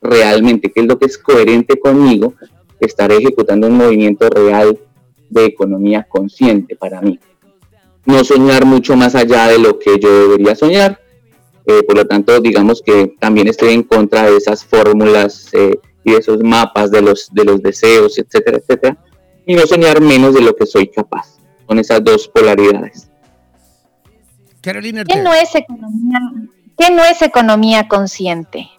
realmente, 0.02 0.72
qué 0.72 0.82
es 0.82 0.86
lo 0.86 1.00
que 1.00 1.06
es 1.06 1.18
coherente 1.18 1.80
conmigo, 1.80 2.34
estaré 2.80 3.18
ejecutando 3.18 3.68
un 3.68 3.78
movimiento 3.78 4.30
real 4.30 4.78
de 5.30 5.46
economía 5.46 6.06
consciente 6.08 6.76
para 6.76 7.02
mí. 7.02 7.20
No 8.06 8.24
soñar 8.24 8.66
mucho 8.66 8.96
más 8.96 9.16
allá 9.16 9.48
de 9.48 9.60
lo 9.60 9.80
que 9.80 9.98
yo 10.00 10.28
debería 10.28 10.56
soñar. 10.56 11.00
Eh, 11.66 11.82
por 11.84 11.96
lo 11.96 12.06
tanto, 12.06 12.40
digamos 12.42 12.82
que 12.82 13.16
también 13.20 13.48
estoy 13.48 13.74
en 13.74 13.84
contra 13.84 14.30
de 14.30 14.36
esas 14.36 14.66
fórmulas 14.66 15.50
eh, 15.54 15.80
y 16.04 16.12
de 16.12 16.18
esos 16.18 16.44
mapas 16.44 16.92
de 16.92 17.02
los, 17.02 17.30
de 17.32 17.46
los 17.46 17.62
deseos, 17.62 18.18
etcétera, 18.20 18.58
etcétera. 18.58 18.98
Y 19.46 19.56
no 19.56 19.66
soñar 19.66 20.02
menos 20.02 20.34
de 20.34 20.42
lo 20.42 20.56
que 20.56 20.66
soy 20.66 20.88
capaz. 20.88 21.38
Son 21.68 21.80
esas 21.80 22.04
dos 22.04 22.28
polaridades. 22.28 23.10
Carolina, 24.62 25.04
¿qué 25.04 25.22
no 25.22 25.34
es 25.34 25.54
economía, 25.56 26.20
qué 26.78 26.90
no 26.90 27.04
es 27.04 27.22
economía 27.22 27.88
consciente? 27.88 28.70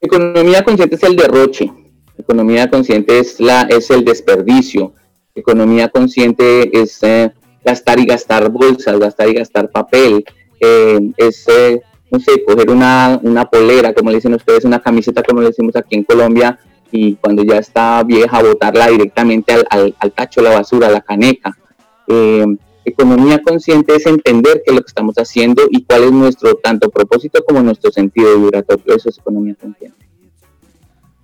Economía 0.00 0.62
consciente 0.62 0.96
es 0.96 1.02
el 1.02 1.16
derroche. 1.16 1.72
Economía 2.18 2.68
consciente 2.68 3.18
es, 3.18 3.40
la, 3.40 3.62
es 3.62 3.90
el 3.90 4.04
desperdicio. 4.04 4.92
Economía 5.34 5.88
consciente 5.88 6.78
es 6.78 7.02
eh, 7.02 7.32
gastar 7.64 7.98
y 7.98 8.04
gastar 8.04 8.50
bolsas, 8.50 8.98
gastar 8.98 9.30
y 9.30 9.34
gastar 9.34 9.70
papel. 9.70 10.24
Eh, 10.60 11.00
es, 11.16 11.48
eh, 11.48 11.80
no 12.10 12.20
sé, 12.20 12.44
coger 12.44 12.70
una, 12.70 13.18
una 13.22 13.46
polera, 13.46 13.94
como 13.94 14.10
le 14.10 14.16
dicen 14.16 14.34
ustedes, 14.34 14.64
una 14.64 14.80
camiseta, 14.80 15.22
como 15.22 15.40
le 15.40 15.48
decimos 15.48 15.74
aquí 15.74 15.96
en 15.96 16.04
Colombia, 16.04 16.58
y 16.90 17.16
cuando 17.16 17.42
ya 17.42 17.58
está 17.58 18.02
vieja, 18.02 18.42
botarla 18.42 18.88
directamente 18.88 19.52
al, 19.52 19.66
al, 19.70 19.94
al 19.98 20.12
tacho 20.12 20.42
la 20.42 20.50
basura, 20.50 20.90
la 20.90 21.00
caneca. 21.00 21.56
economía 22.84 23.40
consciente 23.42 23.96
es 23.96 24.06
entender 24.06 24.62
qué 24.64 24.70
es 24.70 24.74
lo 24.74 24.82
que 24.82 24.88
estamos 24.88 25.14
haciendo 25.16 25.62
y 25.70 25.84
cuál 25.84 26.04
es 26.04 26.12
nuestro 26.12 26.54
tanto 26.56 26.90
propósito 26.90 27.42
como 27.46 27.62
nuestro 27.62 27.90
sentido 27.90 28.38
vibratorio. 28.38 28.96
Eso 28.96 29.08
es 29.08 29.18
economía 29.18 29.54
consciente. 29.54 30.04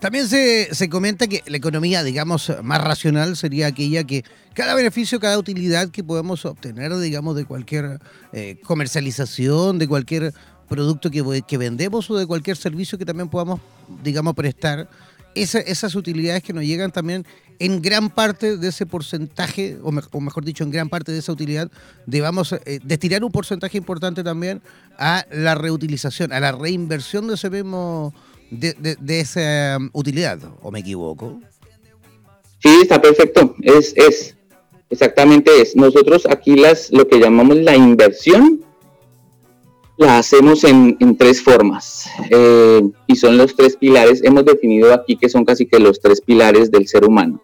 También 0.00 0.26
se, 0.28 0.74
se, 0.74 0.88
comenta 0.88 1.26
que 1.26 1.42
la 1.46 1.58
economía, 1.58 2.02
digamos, 2.02 2.50
más 2.62 2.82
racional 2.82 3.36
sería 3.36 3.66
aquella 3.66 4.02
que 4.04 4.24
cada 4.54 4.74
beneficio, 4.74 5.20
cada 5.20 5.38
utilidad 5.38 5.90
que 5.90 6.02
podemos 6.02 6.46
obtener, 6.46 6.96
digamos, 6.96 7.36
de 7.36 7.44
cualquier 7.44 8.00
eh, 8.32 8.58
comercialización, 8.64 9.78
de 9.78 9.86
cualquier 9.86 10.32
producto 10.70 11.10
que, 11.10 11.42
que, 11.46 11.58
vendemos 11.58 12.10
o 12.10 12.16
de 12.16 12.26
cualquier 12.26 12.56
servicio 12.56 12.96
que 12.96 13.04
también 13.04 13.28
podamos, 13.28 13.60
digamos, 14.02 14.34
prestar, 14.34 14.88
esas 15.34 15.94
utilidades 15.94 16.42
que 16.42 16.52
nos 16.52 16.64
llegan 16.64 16.90
también 16.90 17.24
en 17.60 17.82
gran 17.82 18.08
parte 18.08 18.56
de 18.56 18.68
ese 18.68 18.86
porcentaje, 18.86 19.78
o, 19.82 19.92
mejor 20.20 20.44
dicho, 20.44 20.64
en 20.64 20.70
gran 20.70 20.88
parte 20.88 21.12
de 21.12 21.18
esa 21.18 21.32
utilidad, 21.32 21.70
debamos 22.06 22.52
eh, 22.52 22.80
destinar 22.82 23.22
un 23.22 23.30
porcentaje 23.30 23.76
importante 23.76 24.24
también 24.24 24.62
a 24.98 25.26
la 25.30 25.54
reutilización, 25.54 26.32
a 26.32 26.40
la 26.40 26.52
reinversión 26.52 27.28
de 27.28 27.34
ese 27.34 27.50
mismo 27.50 28.14
de, 28.50 29.20
esa 29.20 29.76
um, 29.78 29.90
utilidad, 29.92 30.38
¿o 30.62 30.70
me 30.70 30.80
equivoco? 30.80 31.40
Sí, 32.62 32.80
está 32.82 33.00
perfecto. 33.00 33.54
Es, 33.62 33.94
es, 33.96 34.36
exactamente 34.88 35.50
es. 35.60 35.76
Nosotros 35.76 36.26
aquí 36.28 36.56
las, 36.56 36.90
lo 36.90 37.06
que 37.06 37.18
llamamos 37.18 37.58
la 37.58 37.76
inversión, 37.76 38.64
la 40.00 40.16
hacemos 40.16 40.64
en, 40.64 40.96
tres 41.18 41.42
formas. 41.42 42.08
Eh, 42.30 42.80
y 43.06 43.16
son 43.16 43.36
los 43.36 43.54
tres 43.54 43.76
pilares. 43.76 44.24
Hemos 44.24 44.46
definido 44.46 44.94
aquí 44.94 45.16
que 45.16 45.28
son 45.28 45.44
casi 45.44 45.66
que 45.66 45.78
los 45.78 46.00
tres 46.00 46.22
pilares 46.22 46.70
del 46.70 46.88
ser 46.88 47.04
humano. 47.04 47.42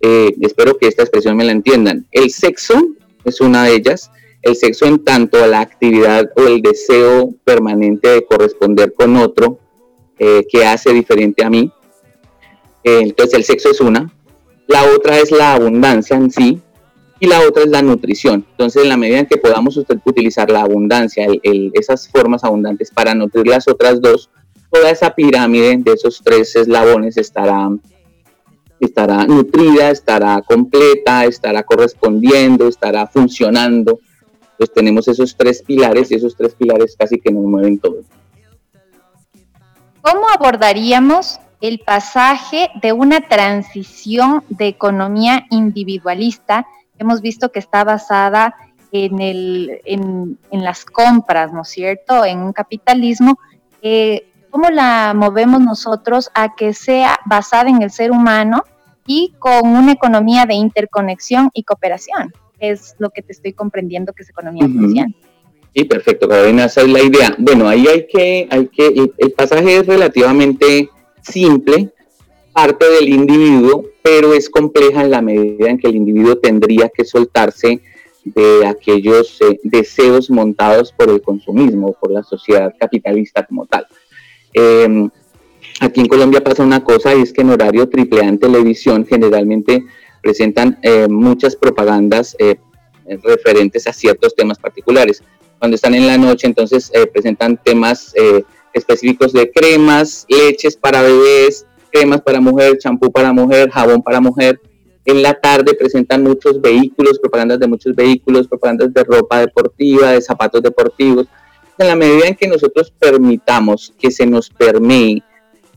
Eh, 0.00 0.34
espero 0.40 0.76
que 0.76 0.88
esta 0.88 1.02
expresión 1.02 1.36
me 1.36 1.44
la 1.44 1.52
entiendan. 1.52 2.04
El 2.10 2.30
sexo 2.30 2.88
es 3.24 3.40
una 3.40 3.64
de 3.64 3.76
ellas. 3.76 4.10
El 4.42 4.56
sexo 4.56 4.86
en 4.86 5.04
tanto 5.04 5.42
a 5.42 5.46
la 5.46 5.60
actividad 5.60 6.28
o 6.36 6.42
el 6.42 6.60
deseo 6.60 7.32
permanente 7.44 8.08
de 8.08 8.26
corresponder 8.26 8.92
con 8.92 9.16
otro 9.16 9.60
eh, 10.18 10.44
que 10.50 10.64
hace 10.64 10.92
diferente 10.92 11.44
a 11.44 11.50
mí. 11.50 11.72
Entonces 12.82 13.34
el 13.34 13.44
sexo 13.44 13.70
es 13.70 13.80
una. 13.80 14.12
La 14.66 14.82
otra 14.92 15.18
es 15.18 15.30
la 15.30 15.54
abundancia 15.54 16.16
en 16.16 16.32
sí 16.32 16.60
y 17.18 17.26
la 17.26 17.40
otra 17.40 17.62
es 17.62 17.70
la 17.70 17.82
nutrición. 17.82 18.46
Entonces 18.50 18.82
en 18.82 18.88
la 18.88 18.96
medida 18.96 19.20
en 19.20 19.26
que 19.26 19.38
podamos 19.38 19.76
utilizar 19.76 20.50
la 20.50 20.62
abundancia, 20.62 21.26
esas 21.72 22.08
formas 22.08 22.44
abundantes 22.44 22.90
para 22.90 23.14
nutrir 23.14 23.46
las 23.46 23.68
otras 23.68 24.00
dos, 24.00 24.30
toda 24.70 24.90
esa 24.90 25.14
pirámide 25.14 25.76
de 25.78 25.92
esos 25.92 26.20
tres 26.22 26.54
eslabones 26.56 27.16
estará, 27.16 27.70
estará 28.80 29.26
nutrida, 29.26 29.90
estará 29.90 30.42
completa, 30.42 31.24
estará 31.24 31.62
correspondiendo, 31.62 32.68
estará 32.68 33.06
funcionando. 33.06 34.00
Entonces 34.52 34.74
tenemos 34.74 35.08
esos 35.08 35.36
tres 35.36 35.62
pilares 35.62 36.10
y 36.10 36.14
esos 36.14 36.36
tres 36.36 36.54
pilares 36.54 36.96
casi 36.98 37.18
que 37.18 37.32
nos 37.32 37.44
mueven 37.44 37.78
todo. 37.78 38.02
¿Cómo 40.02 40.26
abordaríamos 40.28 41.40
el 41.60 41.80
pasaje 41.80 42.70
de 42.80 42.92
una 42.92 43.22
transición 43.28 44.44
de 44.48 44.68
economía 44.68 45.46
individualista? 45.50 46.66
Hemos 46.98 47.20
visto 47.20 47.50
que 47.50 47.58
está 47.58 47.84
basada 47.84 48.54
en, 48.92 49.20
el, 49.20 49.80
en, 49.84 50.38
las 50.50 50.84
compras, 50.84 51.52
¿no 51.52 51.62
es 51.62 51.68
cierto? 51.68 52.24
En 52.24 52.38
un 52.38 52.52
capitalismo. 52.52 53.38
Eh, 53.82 54.28
¿Cómo 54.50 54.70
la 54.70 55.12
movemos 55.14 55.60
nosotros 55.60 56.30
a 56.34 56.54
que 56.54 56.72
sea 56.72 57.18
basada 57.26 57.68
en 57.68 57.82
el 57.82 57.90
ser 57.90 58.10
humano 58.10 58.64
y 59.06 59.34
con 59.38 59.68
una 59.68 59.92
economía 59.92 60.46
de 60.46 60.54
interconexión 60.54 61.50
y 61.52 61.62
cooperación? 61.62 62.32
Es 62.58 62.94
lo 62.98 63.10
que 63.10 63.22
te 63.22 63.32
estoy 63.32 63.52
comprendiendo 63.52 64.12
que 64.12 64.22
es 64.22 64.30
economía 64.30 64.62
consciente. 64.62 65.18
Sí, 65.76 65.84
perfecto, 65.84 66.26
Carolina, 66.26 66.64
esa 66.64 66.80
es 66.80 66.88
la 66.88 67.02
idea. 67.02 67.34
Bueno, 67.36 67.68
ahí 67.68 67.86
hay 67.86 68.06
que, 68.06 68.48
hay 68.50 68.66
que, 68.68 69.10
el, 69.18 69.32
pasaje 69.32 69.76
es 69.76 69.86
relativamente 69.86 70.88
simple, 71.20 71.92
parte 72.56 72.88
del 72.88 73.10
individuo, 73.10 73.84
pero 74.00 74.32
es 74.32 74.48
compleja 74.48 75.02
en 75.02 75.10
la 75.10 75.20
medida 75.20 75.68
en 75.68 75.76
que 75.76 75.88
el 75.88 75.96
individuo 75.96 76.38
tendría 76.38 76.88
que 76.88 77.04
soltarse 77.04 77.82
de 78.24 78.66
aquellos 78.66 79.38
eh, 79.42 79.60
deseos 79.62 80.30
montados 80.30 80.90
por 80.90 81.10
el 81.10 81.20
consumismo, 81.20 81.92
por 82.00 82.10
la 82.10 82.22
sociedad 82.22 82.74
capitalista 82.80 83.44
como 83.44 83.66
tal. 83.66 83.86
Em, 84.54 85.10
aquí 85.80 86.00
en 86.00 86.06
Colombia 86.06 86.42
pasa 86.42 86.62
una 86.62 86.82
cosa 86.82 87.14
y 87.14 87.20
es 87.20 87.30
que 87.34 87.42
en 87.42 87.50
horario 87.50 87.90
triple 87.90 88.22
A 88.22 88.28
en 88.28 88.38
televisión 88.38 89.04
generalmente 89.06 89.84
presentan 90.22 90.78
eh, 90.80 91.08
muchas 91.10 91.56
propagandas 91.56 92.34
eh, 92.38 92.56
referentes 93.22 93.86
a 93.86 93.92
ciertos 93.92 94.34
temas 94.34 94.58
particulares 94.58 95.22
cuando 95.58 95.74
están 95.74 95.94
en 95.94 96.06
la 96.06 96.16
noche, 96.16 96.46
entonces 96.46 96.90
presentan 97.12 97.58
temas 97.62 98.12
específicos 98.74 99.32
de 99.32 99.50
cremas, 99.50 100.26
leches 100.28 100.76
para 100.76 101.00
bebés, 101.00 101.64
cremas 101.96 102.20
para 102.20 102.40
mujer, 102.40 102.76
champú 102.78 103.10
para 103.10 103.32
mujer, 103.32 103.70
jabón 103.70 104.02
para 104.02 104.20
mujer. 104.20 104.60
En 105.04 105.22
la 105.22 105.34
tarde 105.34 105.74
presentan 105.74 106.22
muchos 106.22 106.60
vehículos, 106.60 107.18
propagandas 107.18 107.58
de 107.58 107.68
muchos 107.68 107.94
vehículos, 107.94 108.48
propagandas 108.48 108.92
de 108.92 109.04
ropa 109.04 109.40
deportiva, 109.40 110.10
de 110.12 110.20
zapatos 110.20 110.62
deportivos. 110.62 111.26
En 111.78 111.86
la 111.86 111.96
medida 111.96 112.26
en 112.26 112.34
que 112.34 112.48
nosotros 112.48 112.92
permitamos 112.98 113.94
que 113.98 114.10
se 114.10 114.26
nos 114.26 114.50
permee, 114.50 115.22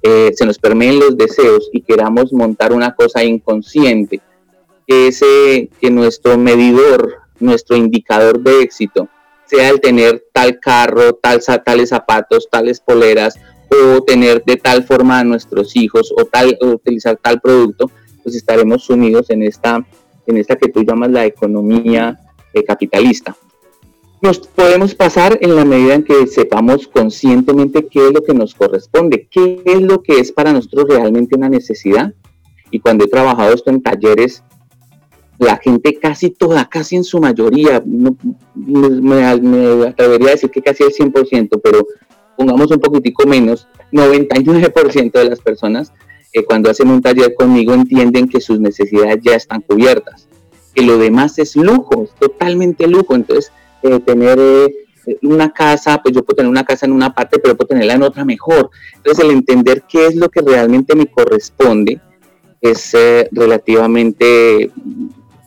eh, 0.01 0.31
se 0.33 0.45
nos 0.45 0.57
permeen 0.57 0.99
los 0.99 1.17
deseos 1.17 1.69
y 1.71 1.81
queramos 1.81 2.33
montar 2.33 2.73
una 2.73 2.95
cosa 2.95 3.23
inconsciente, 3.23 4.19
que, 4.87 5.07
ese, 5.07 5.69
que 5.79 5.91
nuestro 5.91 6.37
medidor, 6.37 7.19
nuestro 7.39 7.77
indicador 7.77 8.39
de 8.41 8.61
éxito, 8.61 9.07
sea 9.45 9.69
el 9.69 9.79
tener 9.79 10.25
tal 10.33 10.59
carro, 10.59 11.13
tal, 11.13 11.41
tales 11.63 11.89
zapatos, 11.89 12.49
tales 12.49 12.79
poleras, 12.79 13.35
o 13.69 14.01
tener 14.01 14.43
de 14.43 14.57
tal 14.57 14.83
forma 14.83 15.19
a 15.19 15.23
nuestros 15.23 15.75
hijos, 15.75 16.13
o, 16.15 16.25
tal, 16.25 16.57
utilizar 16.61 17.17
tal 17.21 17.39
producto, 17.39 17.91
pues 18.23 18.35
estaremos 18.35 18.83
sumidos 18.83 19.29
en 19.29 19.43
esta, 19.43 19.85
en 20.25 20.37
esta 20.37 20.55
que 20.55 20.69
tú 20.69 20.83
llamas 20.83 21.11
la 21.11 21.25
economía 21.25 22.19
eh, 22.53 22.63
capitalista. 22.63 23.35
Nos 24.21 24.39
podemos 24.39 24.95
pasar 24.95 25.37
en 25.41 25.55
la 25.55 25.63
medida 25.63 25.93
en 25.93 26.03
que 26.03 26.27
sepamos 26.27 26.87
conscientemente 26.89 27.87
qué 27.87 28.07
es 28.07 28.13
lo 28.13 28.21
que 28.21 28.33
nos 28.33 28.53
corresponde, 28.53 29.29
qué 29.31 29.61
es 29.63 29.81
lo 29.81 30.03
que 30.03 30.19
es 30.19 30.33
para 30.33 30.51
nosotros 30.51 30.89
realmente 30.89 31.37
una 31.37 31.47
necesidad. 31.47 32.13
Y 32.69 32.79
cuando 32.79 33.05
he 33.05 33.07
trabajado 33.07 33.53
esto 33.53 33.69
en 33.69 33.81
talleres, 33.81 34.43
la 35.37 35.55
gente 35.55 35.97
casi 35.97 36.31
toda, 36.31 36.67
casi 36.67 36.97
en 36.97 37.05
su 37.05 37.19
mayoría, 37.19 37.81
me, 37.85 39.23
atrevería 39.23 40.27
a 40.27 40.31
decir 40.31 40.51
que 40.51 40.61
casi 40.61 40.83
el 40.83 40.91
100%, 40.91 41.61
pero 41.63 41.87
pongamos 42.39 42.71
un 42.71 42.79
poquitico 42.79 43.27
menos, 43.27 43.67
99% 43.91 45.11
de 45.11 45.25
las 45.25 45.41
personas 45.41 45.91
eh, 46.31 46.45
cuando 46.45 46.69
hacen 46.69 46.89
un 46.89 47.01
taller 47.01 47.35
conmigo 47.35 47.73
entienden 47.73 48.29
que 48.29 48.39
sus 48.39 48.61
necesidades 48.61 49.17
ya 49.21 49.35
están 49.35 49.59
cubiertas, 49.59 50.29
que 50.73 50.83
lo 50.83 50.97
demás 50.97 51.37
es 51.37 51.57
lujo, 51.57 52.03
es 52.03 52.11
totalmente 52.11 52.87
lujo. 52.87 53.13
Entonces, 53.13 53.51
eh, 53.83 53.99
tener 53.99 54.39
eh, 54.39 55.17
una 55.21 55.51
casa, 55.51 56.01
pues 56.01 56.15
yo 56.15 56.23
puedo 56.23 56.37
tener 56.37 56.49
una 56.49 56.63
casa 56.63 56.85
en 56.85 56.93
una 56.93 57.13
parte, 57.13 57.39
pero 57.39 57.57
puedo 57.57 57.67
tenerla 57.67 57.95
en 57.95 58.03
otra 58.03 58.23
mejor. 58.23 58.69
Entonces, 58.95 59.25
el 59.25 59.31
entender 59.31 59.83
qué 59.89 60.07
es 60.07 60.15
lo 60.15 60.29
que 60.29 60.39
realmente 60.39 60.95
me 60.95 61.07
corresponde 61.07 61.99
es 62.61 62.95
relativamente 63.31 64.71